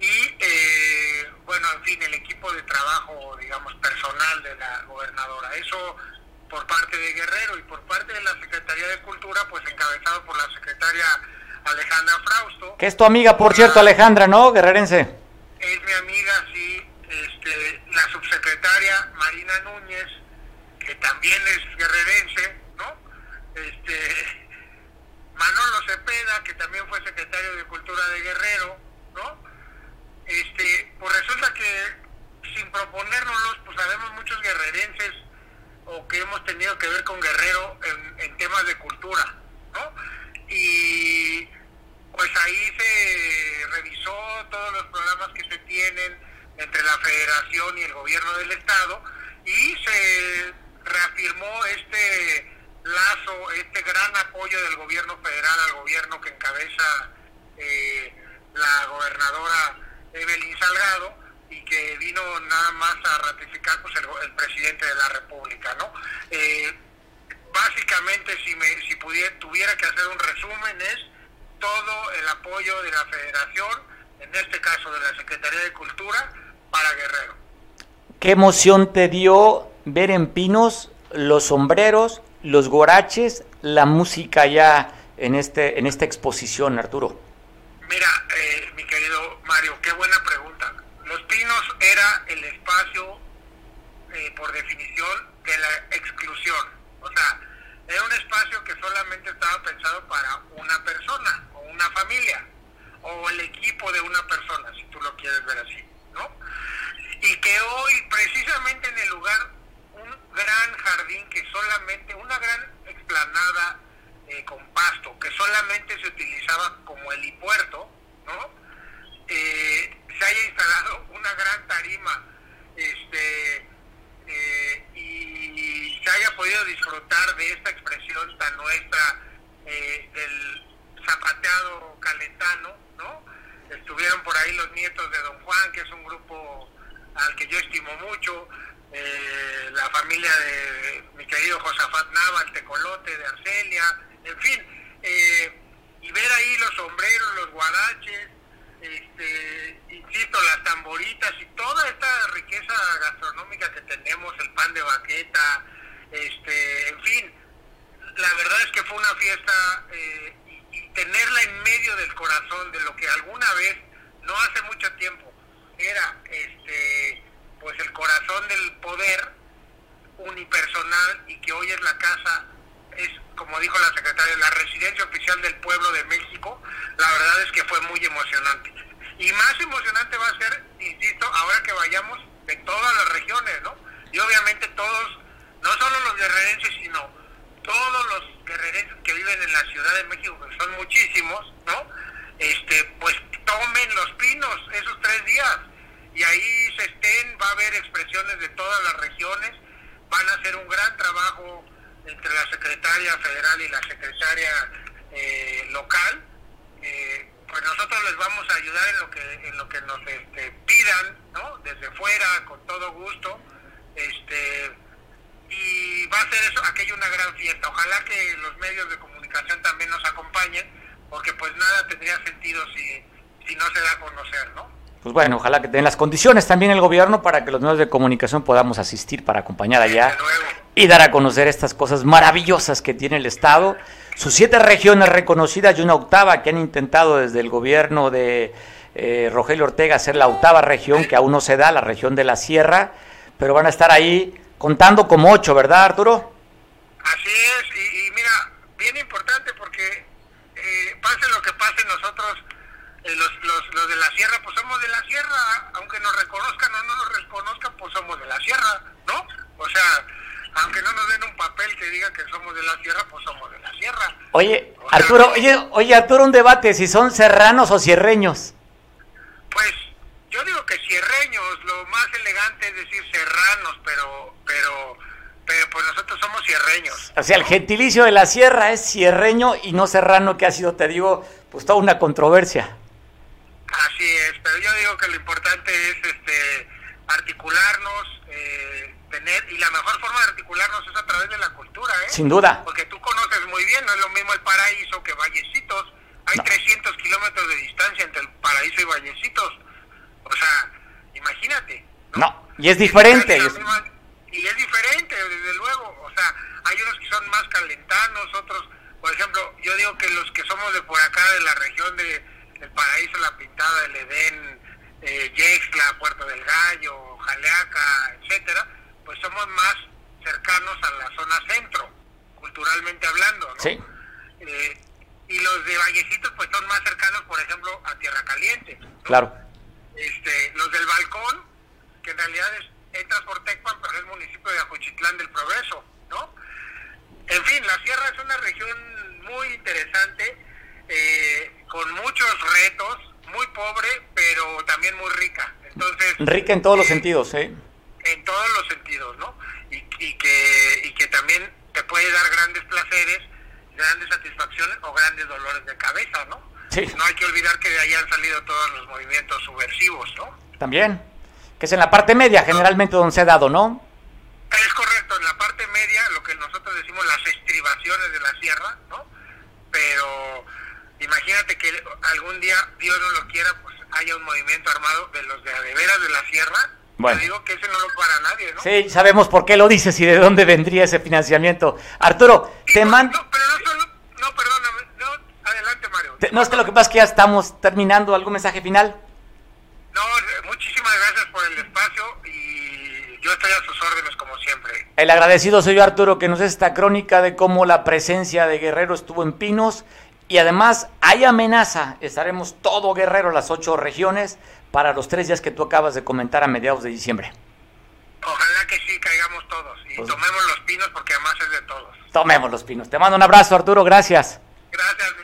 y 0.00 0.36
eh, 0.40 1.32
bueno, 1.44 1.68
en 1.72 1.84
fin, 1.84 2.02
el 2.02 2.14
equipo 2.14 2.52
de 2.52 2.62
trabajo, 2.62 3.36
digamos, 3.40 3.74
personal 3.74 4.42
de 4.42 4.56
la 4.56 4.82
gobernadora. 4.82 5.54
Eso 5.56 5.96
por 6.48 6.66
parte 6.66 6.96
de 6.96 7.12
Guerrero 7.12 7.58
y 7.58 7.62
por 7.62 7.80
parte 7.82 8.12
de 8.12 8.22
la 8.22 8.32
Secretaría 8.40 8.88
de 8.88 9.02
Cultura, 9.02 9.46
pues 9.48 9.62
encabezado 9.70 10.24
por 10.24 10.36
la 10.36 10.52
secretaria 10.54 11.04
Alejandra 11.64 12.14
Frausto. 12.24 12.76
Que 12.76 12.86
es 12.86 12.96
tu 12.96 13.04
amiga, 13.04 13.36
por 13.36 13.54
cierto, 13.54 13.80
Alejandra, 13.80 14.26
¿no? 14.26 14.52
Guerrerense. 14.52 15.00
Es 15.60 15.82
mi 15.82 15.92
amiga, 15.92 16.32
sí. 16.52 16.86
Este, 17.08 17.82
la 17.92 18.02
subsecretaria 18.08 19.12
Marina 19.14 19.60
Núñez, 19.60 20.06
que 20.80 20.94
también 20.96 21.40
es 21.46 21.78
guerrerense, 21.78 22.56
¿no? 22.76 22.96
Este, 23.54 24.44
Manolo 25.34 25.82
Cepeda, 25.86 26.42
que 26.44 26.54
también 26.54 26.86
fue 26.88 27.02
secretario 27.04 27.56
de 27.56 27.64
Cultura 27.64 28.06
de 28.08 28.20
Guerrero, 28.20 28.76
¿no? 29.14 29.38
Este, 30.26 30.94
pues 30.98 31.16
resulta 31.20 31.52
que 31.54 32.04
sin 32.54 32.70
proponérnoslos, 32.70 33.58
pues 33.64 33.76
sabemos 33.76 34.12
muchos 34.12 34.40
guerrerenses 34.40 35.12
o 35.86 36.06
que 36.08 36.20
hemos 36.20 36.44
tenido 36.44 36.76
que 36.78 36.88
ver 36.88 37.04
con 37.04 37.20
Guerrero 37.20 37.78
en, 37.84 38.20
en 38.20 38.36
temas 38.36 38.66
de 38.66 38.76
cultura, 38.76 39.34
¿no? 39.72 39.92
Y 40.48 41.48
pues 42.16 42.30
ahí 42.44 42.72
se 42.78 43.66
revisó 43.72 44.46
todos 44.50 44.72
los 44.72 44.84
programas 44.84 45.28
que 45.34 45.48
se 45.48 45.58
tienen 45.58 46.18
entre 46.58 46.82
la 46.82 46.98
federación 46.98 47.78
y 47.78 47.82
el 47.82 47.92
gobierno 47.92 48.32
del 48.38 48.52
estado 48.52 49.02
y 49.44 49.76
se 49.84 50.54
reafirmó 50.84 51.64
este 51.66 52.54
lazo, 52.84 53.50
este 53.52 53.82
gran 53.82 54.16
apoyo 54.16 54.62
del 54.62 54.76
gobierno 54.76 55.18
federal 55.22 55.58
al 55.68 55.72
gobierno 55.74 56.20
que 56.20 56.28
encabeza 56.30 57.10
eh, 57.56 58.14
la 58.54 58.86
gobernadora 58.86 59.78
Evelyn 60.12 60.58
Salgado 60.58 61.14
y 61.50 61.64
que 61.64 61.96
vino 61.98 62.40
nada 62.40 62.70
más 62.72 62.96
a 63.04 63.18
ratificar 63.18 63.80
pues 63.82 63.94
el, 63.96 64.32
presidente 64.34 64.86
de 64.86 64.94
la 64.94 65.08
República, 65.08 65.74
¿no? 65.74 65.92
Eh, 66.30 66.72
básicamente 67.54 68.32
si 68.44 68.54
me 68.56 68.66
si 68.86 68.96
pudiera 68.96 69.30
tuviera 69.38 69.74
que 69.76 69.86
hacer 69.86 70.06
un 70.12 70.18
resumen 70.18 70.80
es 70.82 70.98
todo 71.60 72.12
el 72.20 72.28
apoyo 72.28 72.82
de 72.82 72.90
la 72.90 73.04
Federación, 73.06 73.82
en 74.20 74.34
este 74.34 74.60
caso 74.60 74.92
de 74.92 75.00
la 75.00 75.16
Secretaría 75.16 75.60
de 75.60 75.72
Cultura, 75.72 76.30
para 76.70 76.92
Guerrero. 76.92 77.34
¿Qué 78.20 78.32
emoción 78.32 78.92
te 78.92 79.08
dio 79.08 79.70
ver 79.84 80.10
en 80.10 80.26
Pinos 80.26 80.90
los 81.12 81.44
sombreros, 81.44 82.20
los 82.42 82.68
goraches, 82.68 83.44
la 83.62 83.86
música 83.86 84.46
ya 84.46 84.92
en 85.16 85.34
este 85.36 85.78
en 85.78 85.86
esta 85.86 86.04
exposición, 86.04 86.78
Arturo? 86.78 87.20
Mira, 87.88 88.08
eh, 88.36 88.72
mi 88.76 88.84
querido 88.84 89.40
Mario, 89.44 89.74
qué 89.80 89.92
buena 89.92 90.16
pregunta. 90.24 90.74
Los 91.04 91.22
Pinos 91.22 91.76
era 91.80 92.24
el 92.26 92.42
espacio, 92.44 93.18
eh, 94.12 94.34
por 94.36 94.52
definición, 94.52 95.34
de 95.44 95.58
la 95.58 95.96
exclusión. 95.96 96.83
O 97.04 97.12
sea, 97.12 97.40
era 97.86 98.02
un 98.02 98.12
espacio 98.12 98.64
que 98.64 98.74
solamente 98.80 99.30
estaba 99.30 99.62
pensado 99.62 100.08
para 100.08 100.40
una 100.56 100.84
persona 100.84 101.48
o 101.52 101.60
una 101.60 101.90
familia 101.90 102.46
o 103.02 103.28
el 103.28 103.40
equipo 103.40 103.92
de 103.92 104.00
una 104.00 104.26
persona, 104.26 104.72
si 104.74 104.84
tú 104.84 105.00
lo 105.02 105.14
quieres 105.16 105.44
ver 105.44 105.58
así, 105.58 105.84
¿no? 106.14 106.30
Y 107.20 107.36
que 107.36 107.60
hoy, 107.60 108.02
precisamente 108.10 108.88
en 108.88 108.98
el 108.98 109.08
lugar, 109.10 109.50
un 109.92 110.34
gran 110.34 110.72
jardín 110.78 111.28
que 111.28 111.44
solamente, 111.50 112.14
una 112.14 112.38
gran 112.38 112.72
explanada 112.86 113.78
eh, 114.28 114.44
con 114.46 114.66
pasto, 114.68 115.18
que 115.18 115.30
solamente 115.32 116.00
se 116.00 116.08
utilizaba 116.08 116.78
como 116.86 117.12
helipuerto, 117.12 117.90
¿no? 118.24 118.50
Eh, 119.28 119.96
se 120.18 120.24
haya 120.24 120.46
instalado 120.46 121.06
una 121.10 121.34
gran 121.34 121.66
tarima, 121.66 122.24
este, 122.76 123.68
eh, 124.26 124.86
y 124.94 125.93
se 126.04 126.10
haya 126.10 126.36
podido 126.36 126.64
disfrutar 126.66 127.36
de 127.36 127.52
esta 127.52 127.70
expresión 127.70 128.38
tan 128.38 128.56
nuestra 128.56 129.20
del 129.64 130.62
zapateado 131.06 131.98
calentano, 132.00 132.76
¿no? 132.98 133.24
Estuvieron 133.70 134.22
por 134.22 134.36
ahí 134.36 134.52
los 134.56 134.70
nietos 134.72 135.10
de 135.10 135.18
Don 135.18 135.42
Juan, 135.42 135.72
que 135.72 135.80
es 135.80 135.90
un 135.90 136.04
grupo 136.04 136.70
al 137.14 137.34
que 137.36 137.46
yo 137.46 137.58
estimo 137.58 137.90
mucho, 137.96 138.48
la 139.72 139.90
familia 139.90 140.30
de 140.36 141.04
mi 141.16 141.26
querido 141.26 141.58
Josafat 141.60 142.12
Nava, 142.12 142.42
el 142.42 142.52
tecolote 142.52 143.16
de 143.16 143.26
Arcelia, 143.26 143.98
en 144.24 144.40
fin, 144.40 144.66
eh, 145.02 145.60
y 146.00 146.12
ver 146.12 146.32
ahí 146.32 146.56
los 146.58 146.74
sombreros, 146.74 147.34
los 147.36 147.50
guaraches, 147.50 148.28
este, 148.80 149.80
insisto, 149.88 150.42
las 150.42 150.62
tamboritas 150.62 151.32
y 151.40 151.46
toda 151.56 151.88
esta 151.88 152.26
riqueza 152.28 152.74
gastronómica 153.00 153.72
que 153.72 153.80
tenemos, 153.82 154.34
el 154.40 154.52
pan 154.52 154.74
de 154.74 154.82
baqueta, 154.82 155.64
este, 156.14 156.88
en 156.88 157.02
fin, 157.02 157.34
la 158.16 158.34
verdad 158.34 158.62
es 158.62 158.70
que 158.72 158.82
fue 158.84 158.96
una 158.98 159.14
fiesta 159.16 159.84
eh, 159.92 160.36
y, 160.72 160.88
tenerla 160.94 161.42
en 161.42 161.62
medio 161.62 161.96
del 161.96 162.14
corazón 162.14 162.72
de 162.72 162.80
lo 162.80 162.94
que 162.96 163.08
alguna 163.08 163.52
vez, 163.54 163.76
no 164.22 164.34
hace 164.36 164.62
mucho 164.62 164.92
tiempo, 164.92 165.32
era 165.78 166.16
este, 166.30 167.22
pues 167.60 167.78
el 167.80 167.92
corazón 167.92 168.48
del 168.48 168.72
poder 168.76 169.32
unipersonal 170.18 171.24
y 171.26 171.40
que 171.40 171.52
hoy 171.52 171.70
es 171.70 171.80
la 171.80 171.98
casa 171.98 172.44
es, 172.96 173.10
como 173.36 173.58
dijo 173.58 173.76
la 173.78 173.88
secretaria, 173.88 174.36
la 174.36 174.50
residencia 174.50 175.04
oficial 175.04 175.40
del 175.42 175.54
pueblo 175.56 175.90
de 175.92 176.04
México, 176.04 176.62
la 176.96 177.10
verdad 177.10 177.42
es 177.42 177.52
que 177.52 177.64
fue 177.64 177.80
muy 177.82 178.04
emocionante. 178.04 178.72
Y 179.18 179.32
más 179.32 179.60
emocionante 179.60 180.16
va 180.16 180.28
a 180.28 180.38
ser, 180.38 180.64
insisto, 180.80 181.26
ahora 181.26 181.62
que 181.62 181.72
vayamos 181.72 182.20
de 182.46 182.56
todas 182.56 182.94
las 182.96 183.08
regiones, 183.10 183.62
¿no? 183.62 183.76
Y 184.12 184.18
obviamente 184.18 184.68
todos, 184.68 185.18
no 185.64 185.72
solo 185.72 186.00
los 186.00 186.16
guerrerenses, 186.16 186.74
sino 186.82 187.10
todos 187.62 188.06
los 188.06 188.44
guerrerenses 188.44 188.96
que 189.02 189.14
viven 189.14 189.42
en 189.42 189.52
la 189.52 189.60
Ciudad 189.72 189.94
de 189.94 190.04
México, 190.04 190.38
que 190.46 190.56
son 190.58 190.70
muchísimos, 190.72 191.52
¿no? 191.66 191.88
Este, 192.38 192.84
pues 193.00 193.16
tomen 193.46 193.94
los 193.94 194.10
pinos 194.12 194.60
esos 194.72 195.00
tres 195.00 195.24
días 195.24 195.58
y 196.14 196.22
ahí 196.22 196.76
se 196.76 196.84
estén, 196.84 197.38
va 197.40 197.48
a 197.48 197.52
haber 197.52 197.74
expresiones 197.76 198.38
de 198.40 198.48
todas 198.50 198.84
las 198.84 198.96
regiones, 198.98 199.52
van 200.10 200.28
a 200.28 200.34
hacer 200.34 200.54
un 200.54 200.68
gran 200.68 200.96
trabajo 200.98 201.64
entre 202.06 202.34
la 202.34 202.50
secretaria 202.50 203.16
federal 203.18 203.60
y 203.62 203.68
la 203.68 203.82
secretaria 203.82 204.70
eh, 205.12 205.66
local, 205.70 206.22
eh, 206.82 207.32
pues 207.48 207.62
nosotros 207.62 208.04
les 208.04 208.16
vamos 208.16 208.44
a 208.50 208.54
ayudar 208.56 208.88
en 208.88 208.98
lo 208.98 209.10
que 209.10 209.48
en 209.48 209.56
lo 209.56 209.68
que 209.68 209.80
nos 209.82 210.00
este, 210.06 210.52
pidan, 210.66 211.18
¿no? 211.32 211.56
Desde 211.58 211.90
fuera, 211.92 212.44
con 212.44 212.66
todo 212.66 212.92
gusto, 212.92 213.40
este 213.96 214.83
y 215.56 216.06
va 216.06 216.20
a 216.20 216.30
ser 216.30 216.52
eso 216.52 216.62
aquello 216.64 216.94
una 216.94 217.08
gran 217.08 217.34
fiesta. 217.36 217.68
Ojalá 217.68 218.04
que 218.04 218.36
los 218.38 218.56
medios 218.58 218.88
de 218.90 218.98
comunicación 218.98 219.62
también 219.62 219.90
nos 219.90 220.04
acompañen, 220.04 220.66
porque 221.10 221.32
pues 221.34 221.54
nada 221.56 221.86
tendría 221.88 222.16
sentido 222.24 222.62
si 222.74 223.04
si 223.46 223.54
no 223.56 223.64
se 223.74 223.80
da 223.80 223.92
a 223.92 224.00
conocer, 224.00 224.50
¿no? 224.54 224.66
Pues 225.02 225.12
bueno, 225.12 225.36
ojalá 225.36 225.60
que 225.60 225.68
den 225.68 225.84
las 225.84 225.96
condiciones 225.96 226.46
también 226.46 226.70
el 226.70 226.80
gobierno 226.80 227.20
para 227.20 227.44
que 227.44 227.50
los 227.50 227.60
medios 227.60 227.78
de 227.78 227.88
comunicación 227.88 228.42
podamos 228.42 228.78
asistir 228.78 229.22
para 229.22 229.40
acompañar 229.40 229.82
allá 229.82 230.16
y 230.74 230.86
dar 230.86 231.02
a 231.02 231.10
conocer 231.10 231.46
estas 231.46 231.74
cosas 231.74 232.04
maravillosas 232.04 232.80
que 232.80 232.94
tiene 232.94 233.18
el 233.18 233.26
Estado. 233.26 233.76
Sus 234.16 234.32
siete 234.32 234.58
regiones 234.58 235.10
reconocidas 235.10 235.78
y 235.78 235.82
una 235.82 235.94
octava 235.94 236.42
que 236.42 236.50
han 236.50 236.58
intentado 236.58 237.18
desde 237.18 237.40
el 237.40 237.50
gobierno 237.50 238.10
de 238.10 238.54
eh, 238.94 239.28
Rogelio 239.30 239.64
Ortega 239.64 239.96
hacer 239.96 240.16
la 240.16 240.26
octava 240.26 240.62
región 240.62 241.04
que 241.04 241.16
aún 241.16 241.32
no 241.32 241.42
se 241.42 241.58
da, 241.58 241.70
la 241.70 241.82
región 241.82 242.14
de 242.14 242.24
la 242.24 242.36
Sierra, 242.36 242.92
pero 243.36 243.52
van 243.52 243.66
a 243.66 243.68
estar 243.70 243.90
ahí 243.90 244.40
contando 244.58 245.06
como 245.06 245.32
ocho, 245.32 245.54
¿verdad 245.54 245.84
Arturo? 245.84 246.32
Así 247.02 247.28
es, 247.28 247.76
y, 247.76 248.10
mira, 248.12 248.52
bien 248.78 248.96
importante 248.96 249.52
porque 249.54 250.06
eh, 250.56 250.96
pase 251.02 251.28
lo 251.30 251.42
que 251.42 251.52
pase 251.52 251.84
nosotros 251.84 252.38
eh, 253.04 253.14
los, 253.16 253.30
los, 253.42 253.74
los 253.74 253.88
de 253.88 253.96
la 253.96 254.10
sierra, 254.12 254.40
pues 254.42 254.56
somos 254.58 254.80
de 254.80 254.88
la 254.88 255.02
sierra, 255.02 255.70
aunque 255.74 256.00
nos 256.00 256.16
reconozcan 256.16 256.74
o 256.74 256.82
no 256.84 256.96
nos 256.96 257.16
reconozcan, 257.16 257.72
pues 257.76 257.92
somos 257.92 258.18
de 258.18 258.26
la 258.26 258.40
sierra, 258.40 258.82
¿no? 259.06 259.26
O 259.58 259.68
sea, 259.68 260.06
aunque 260.54 260.80
no 260.82 260.92
nos 260.92 261.08
den 261.08 261.24
un 261.24 261.36
papel 261.36 261.76
que 261.76 261.90
diga 261.90 262.10
que 262.12 262.22
somos 262.30 262.54
de 262.54 262.62
la 262.62 262.76
sierra, 262.78 263.04
pues 263.10 263.24
somos 263.24 263.50
de 263.50 263.58
la 263.58 263.72
sierra. 263.72 264.16
Oye, 264.32 264.74
Arturo, 264.90 265.30
oye, 265.32 265.68
oye, 265.72 265.94
Arturo, 265.94 266.24
un 266.24 266.32
debate, 266.32 266.74
si 266.74 266.86
son 266.86 267.10
serranos 267.10 267.70
o 267.70 267.78
cierreños. 267.78 268.54
Pues 269.50 269.72
yo 270.34 270.44
digo 270.44 270.66
que 270.66 270.76
cierreños, 270.78 271.64
lo 271.64 271.86
más 271.86 272.08
elegante 272.12 272.66
es 272.66 272.74
decir 272.74 273.04
serranos, 273.12 273.78
pero, 273.84 274.34
pero, 274.44 274.98
pero 275.46 275.70
pues 275.70 275.86
nosotros 275.86 276.18
somos 276.20 276.42
cierreños. 276.44 277.12
O 277.16 277.22
sea, 277.22 277.36
el 277.36 277.44
gentilicio 277.44 278.02
de 278.02 278.10
la 278.10 278.26
sierra 278.26 278.72
es 278.72 278.84
cierreño 278.84 279.54
y 279.62 279.72
no 279.72 279.86
serrano, 279.86 280.36
que 280.36 280.46
ha 280.46 280.50
sido, 280.50 280.74
te 280.74 280.88
digo, 280.88 281.24
pues 281.52 281.64
toda 281.64 281.78
una 281.78 282.00
controversia. 282.00 282.76
Así 283.86 284.04
es, 284.04 284.34
pero 284.42 284.58
yo 284.58 284.72
digo 284.74 284.96
que 284.96 285.08
lo 285.08 285.14
importante 285.14 285.90
es 285.90 285.96
este 286.04 286.68
articularnos, 287.06 288.22
eh, 288.28 288.94
tener, 289.10 289.52
y 289.52 289.58
la 289.58 289.70
mejor 289.70 290.00
forma 290.00 290.18
de 290.20 290.26
articularnos 290.30 290.82
es 290.88 290.96
a 291.00 291.06
través 291.06 291.30
de 291.30 291.38
la 291.38 291.50
cultura, 291.50 291.94
¿eh? 292.06 292.08
Sin 292.08 292.28
duda. 292.28 292.62
Porque 292.64 292.84
tú 292.86 293.00
conoces 293.00 293.46
muy 293.46 293.64
bien, 293.66 293.86
no 293.86 293.92
es 293.92 294.00
lo 294.00 294.08
mismo 294.08 294.32
el 294.32 294.40
paraíso 294.40 295.00
que 295.04 295.12
Vallecitos. 295.12 295.92
Hay 296.26 296.38
300 296.38 296.96
kilómetros 296.96 297.48
de 297.48 297.56
distancia 297.56 298.04
entre 298.04 298.22
el 298.22 298.28
paraíso 298.40 298.80
y 298.80 298.84
Vallecitos. 298.84 299.63
O 300.24 300.32
sea, 300.32 300.70
imagínate. 301.14 301.84
No, 302.14 302.48
y 302.58 302.68
es 302.68 302.78
diferente. 302.78 303.36
y 303.36 304.46
es 304.46 304.56
diferente, 304.56 305.14
desde 305.14 305.54
luego. 305.54 306.02
O 306.02 306.10
sea, 306.14 306.34
hay 306.64 306.80
unos 306.82 306.98
que 306.98 307.08
son 307.08 307.28
más 307.30 307.42
calentanos, 307.44 308.34
otros, 308.34 308.68
por 309.00 309.12
ejemplo, 309.12 309.54
yo 309.62 309.76
digo 309.76 309.96
que 309.98 310.08
los 310.10 310.30
que 310.32 310.42
somos 310.44 310.72
de 310.72 310.82
por 310.82 311.00
acá, 311.00 311.22
de 311.32 311.40
la 311.40 311.54
región 311.54 311.96
de 311.96 312.24
el 312.60 312.70
paraíso, 312.70 313.18
la 313.18 313.36
pintada, 313.36 313.84
el 313.86 313.96
Edén, 313.96 314.60
eh, 315.02 315.32
Yexla, 315.36 315.98
Puerto 315.98 316.24
del 316.26 316.42
Gallo, 316.44 317.18
Jaleaca, 317.18 318.16
etcétera, 318.22 318.66
pues 319.04 319.18
somos 319.20 319.46
más 319.48 319.76
cercanos 320.24 320.76
a 320.82 320.90
la 320.92 321.16
zona 321.16 321.42
centro, 321.48 321.90
culturalmente 322.36 323.06
hablando, 323.06 323.54
¿no? 323.54 323.60
Sí. 323.60 323.78
Eh, 324.40 324.80
y 325.28 325.38
los 325.40 325.64
de 325.64 325.76
Vallecitos 325.76 326.32
pues 326.36 326.48
son 326.52 326.66
más 326.66 326.80
cercanos, 326.84 327.22
por 327.22 327.40
ejemplo, 327.40 327.82
a 327.84 327.94
Tierra 327.98 328.22
Caliente. 328.24 328.78
Claro. 329.02 329.43
Este, 329.96 330.52
los 330.54 330.70
del 330.72 330.86
Balcón, 330.86 331.44
que 332.02 332.10
en 332.10 332.18
realidad 332.18 332.48
es, 332.58 333.00
entras 333.00 333.20
por 333.22 333.42
Tecpan, 333.44 333.80
pero 333.80 333.94
es 333.94 334.00
el 334.00 334.06
municipio 334.06 334.52
de 334.52 334.58
Ajuchitlán 334.58 335.18
del 335.18 335.30
Progreso, 335.30 335.84
¿no? 336.10 336.34
En 337.28 337.44
fin, 337.44 337.66
la 337.66 337.82
sierra 337.84 338.08
es 338.08 338.18
una 338.22 338.36
región 338.38 339.22
muy 339.22 339.48
interesante, 339.48 340.36
eh, 340.88 341.64
con 341.68 341.90
muchos 341.94 342.52
retos, 342.62 342.98
muy 343.32 343.46
pobre, 343.48 343.88
pero 344.14 344.64
también 344.64 344.96
muy 344.96 345.10
rica. 345.14 345.54
Entonces, 345.64 346.14
rica 346.18 346.52
en 346.52 346.62
todos 346.62 346.78
los 346.78 346.86
sentidos, 346.86 347.32
¿eh? 347.34 347.50
En 348.04 348.24
todos 348.24 348.48
los 348.56 348.68
sentidos, 348.68 349.16
¿no? 349.18 349.38
Y, 349.70 349.76
y, 349.98 350.18
que, 350.18 350.82
y 350.84 350.94
que 350.94 351.06
también 351.08 351.52
te 351.72 351.82
puede 351.84 352.10
dar 352.12 352.30
grandes 352.30 352.62
placeres, 352.64 353.20
grandes 353.74 354.08
satisfacciones 354.08 354.76
o 354.82 354.92
grandes 354.92 355.26
dolores 355.26 355.64
de 355.66 355.76
cabeza, 355.76 356.24
¿no? 356.26 356.53
Sí. 356.74 356.92
No 356.96 357.04
hay 357.04 357.14
que 357.14 357.24
olvidar 357.24 357.58
que 357.60 357.70
de 357.70 357.78
ahí 357.78 357.94
han 357.94 358.08
salido 358.08 358.42
todos 358.42 358.70
los 358.72 358.88
movimientos 358.88 359.42
subversivos, 359.44 360.12
¿no? 360.16 360.36
También. 360.58 361.00
Que 361.58 361.66
es 361.66 361.72
en 361.72 361.78
la 361.78 361.90
parte 361.90 362.14
media 362.14 362.42
generalmente 362.42 362.96
donde 362.96 363.12
se 363.12 363.20
ha 363.20 363.24
dado, 363.24 363.48
¿no? 363.48 363.80
Es 364.50 364.74
correcto, 364.74 365.16
en 365.18 365.24
la 365.24 365.38
parte 365.38 365.66
media, 365.68 366.02
lo 366.10 366.22
que 366.22 366.34
nosotros 366.34 366.74
decimos 366.76 367.04
las 367.06 367.26
estribaciones 367.26 368.12
de 368.12 368.20
la 368.20 368.40
sierra, 368.40 368.76
¿no? 368.88 369.04
Pero 369.70 370.44
imagínate 371.00 371.56
que 371.58 371.82
algún 372.12 372.40
día, 372.40 372.56
Dios 372.78 372.96
no 373.00 373.20
lo 373.20 373.28
quiera, 373.28 373.50
pues 373.62 373.74
haya 373.92 374.16
un 374.16 374.24
movimiento 374.24 374.70
armado 374.70 375.08
de 375.12 375.22
los 375.22 375.42
de 375.44 375.52
veras 375.52 376.00
de 376.02 376.08
la 376.08 376.24
sierra. 376.30 376.70
Bueno. 376.98 377.18
Te 377.18 377.24
digo 377.24 377.44
que 377.44 377.52
ese 377.54 377.66
no 377.66 377.78
lo 377.78 377.88
para 377.94 378.20
nadie, 378.20 378.52
¿no? 378.54 378.62
Sí, 378.62 378.88
sabemos 378.88 379.28
por 379.28 379.44
qué 379.44 379.56
lo 379.56 379.68
dices 379.68 379.98
y 380.00 380.06
de 380.06 380.18
dónde 380.18 380.44
vendría 380.54 380.84
ese 380.84 381.00
financiamiento. 381.00 381.76
Arturo, 381.98 382.52
te 382.72 382.84
no, 382.84 382.90
mando... 382.90 383.18
No, 383.18 383.30
pero 383.30 383.44
no 383.46 383.58
solo... 383.58 383.86
No, 384.20 384.34
perdóname. 384.34 384.82
No, 384.98 385.50
adelante, 385.50 385.83
Mario. 385.94 386.16
no, 386.32 386.42
es 386.42 386.48
que 386.48 386.56
lo 386.56 386.64
que 386.64 386.72
pasa 386.72 386.82
es 386.82 386.92
que 386.92 386.98
ya 386.98 387.04
estamos 387.04 387.60
terminando. 387.60 388.14
¿Algún 388.14 388.34
mensaje 388.34 388.60
final? 388.60 388.94
No, 389.94 390.02
muchísimas 390.46 390.92
gracias 390.98 391.26
por 391.26 391.44
el 391.46 391.58
espacio 391.58 392.04
y 392.24 393.20
yo 393.20 393.32
estoy 393.32 393.50
a 393.52 393.64
sus 393.64 393.80
órdenes 393.82 394.16
como 394.16 394.36
siempre. 394.38 394.86
El 394.96 395.10
agradecido 395.10 395.62
soy 395.62 395.76
yo, 395.76 395.84
Arturo, 395.84 396.18
que 396.18 396.28
nos 396.28 396.40
es 396.40 396.52
esta 396.52 396.74
crónica 396.74 397.22
de 397.22 397.36
cómo 397.36 397.64
la 397.64 397.84
presencia 397.84 398.46
de 398.46 398.58
Guerrero 398.58 398.94
estuvo 398.94 399.22
en 399.22 399.32
Pinos 399.32 399.84
y 400.26 400.38
además 400.38 400.88
hay 401.00 401.24
amenaza, 401.24 401.96
estaremos 402.00 402.60
todo 402.60 402.92
Guerrero, 402.94 403.30
las 403.30 403.50
ocho 403.50 403.76
regiones, 403.76 404.38
para 404.72 404.92
los 404.92 405.06
tres 405.06 405.28
días 405.28 405.40
que 405.40 405.52
tú 405.52 405.62
acabas 405.62 405.94
de 405.94 406.02
comentar 406.02 406.42
a 406.42 406.48
mediados 406.48 406.82
de 406.82 406.90
diciembre. 406.90 407.32
Ojalá 408.24 408.66
que 408.66 408.76
sí, 408.78 408.98
caigamos 408.98 409.46
todos 409.48 409.78
y 409.88 409.96
pues, 409.96 410.08
tomemos 410.08 410.46
los 410.48 410.60
pinos 410.60 410.88
porque 410.92 411.14
además 411.14 411.34
es 411.40 411.50
de 411.50 411.62
todos. 411.62 411.96
Tomemos 412.12 412.50
los 412.50 412.64
pinos. 412.64 412.90
Te 412.90 412.98
mando 412.98 413.16
un 413.16 413.22
abrazo, 413.22 413.54
Arturo, 413.54 413.84
gracias. 413.84 414.40
Gracias, 414.72 415.14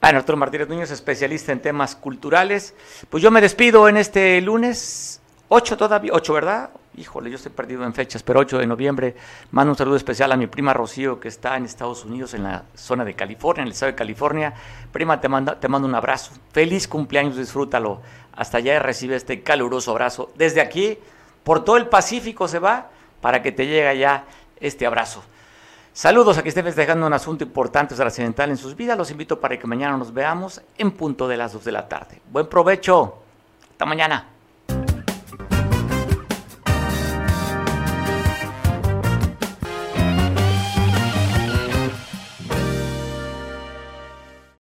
Mario. 0.00 0.14
Bueno, 0.14 0.18
Arturo 0.18 0.38
Martínez 0.38 0.68
Núñez, 0.68 0.90
especialista 0.90 1.52
en 1.52 1.60
temas 1.60 1.94
culturales. 1.94 2.74
Pues 3.08 3.22
yo 3.22 3.30
me 3.30 3.40
despido 3.40 3.88
en 3.88 3.96
este 3.96 4.40
lunes, 4.40 5.20
8 5.48 5.76
todavía, 5.76 6.12
8, 6.14 6.32
¿verdad? 6.32 6.70
Híjole, 6.96 7.30
yo 7.30 7.36
estoy 7.36 7.52
perdido 7.52 7.84
en 7.84 7.94
fechas, 7.94 8.22
pero 8.22 8.40
8 8.40 8.58
de 8.58 8.66
noviembre. 8.66 9.14
Mando 9.52 9.72
un 9.72 9.76
saludo 9.76 9.96
especial 9.96 10.32
a 10.32 10.36
mi 10.36 10.46
prima 10.46 10.72
Rocío, 10.72 11.20
que 11.20 11.28
está 11.28 11.56
en 11.56 11.64
Estados 11.64 12.04
Unidos, 12.04 12.34
en 12.34 12.44
la 12.44 12.64
zona 12.74 13.04
de 13.04 13.14
California, 13.14 13.62
en 13.62 13.68
el 13.68 13.72
estado 13.72 13.92
de 13.92 13.96
California. 13.96 14.54
Prima, 14.90 15.20
te, 15.20 15.28
manda, 15.28 15.60
te 15.60 15.68
mando 15.68 15.86
un 15.86 15.94
abrazo. 15.94 16.32
Feliz 16.52 16.88
cumpleaños, 16.88 17.36
disfrútalo. 17.36 18.00
Hasta 18.34 18.58
allá 18.58 18.78
recibe 18.80 19.16
este 19.16 19.42
caluroso 19.42 19.90
abrazo. 19.90 20.32
Desde 20.34 20.60
aquí, 20.60 20.98
por 21.44 21.62
todo 21.64 21.76
el 21.76 21.86
Pacífico 21.88 22.48
se 22.48 22.58
va, 22.58 22.88
para 23.20 23.42
que 23.42 23.52
te 23.52 23.66
llegue 23.66 23.98
ya 23.98 24.24
este 24.60 24.86
abrazo. 24.86 25.22
Saludos 25.92 26.38
a 26.38 26.42
que 26.42 26.50
estén 26.50 26.64
festejando 26.64 27.06
un 27.06 27.12
asunto 27.12 27.42
importante, 27.42 27.94
trascendental 27.94 28.50
en 28.50 28.56
sus 28.56 28.76
vidas. 28.76 28.96
Los 28.96 29.10
invito 29.10 29.40
para 29.40 29.58
que 29.58 29.66
mañana 29.66 29.96
nos 29.96 30.14
veamos 30.14 30.62
en 30.78 30.92
punto 30.92 31.26
de 31.26 31.36
las 31.36 31.52
2 31.52 31.64
de 31.64 31.72
la 31.72 31.88
tarde. 31.88 32.22
Buen 32.30 32.48
provecho. 32.48 33.16
Hasta 33.72 33.86
mañana. 33.86 34.39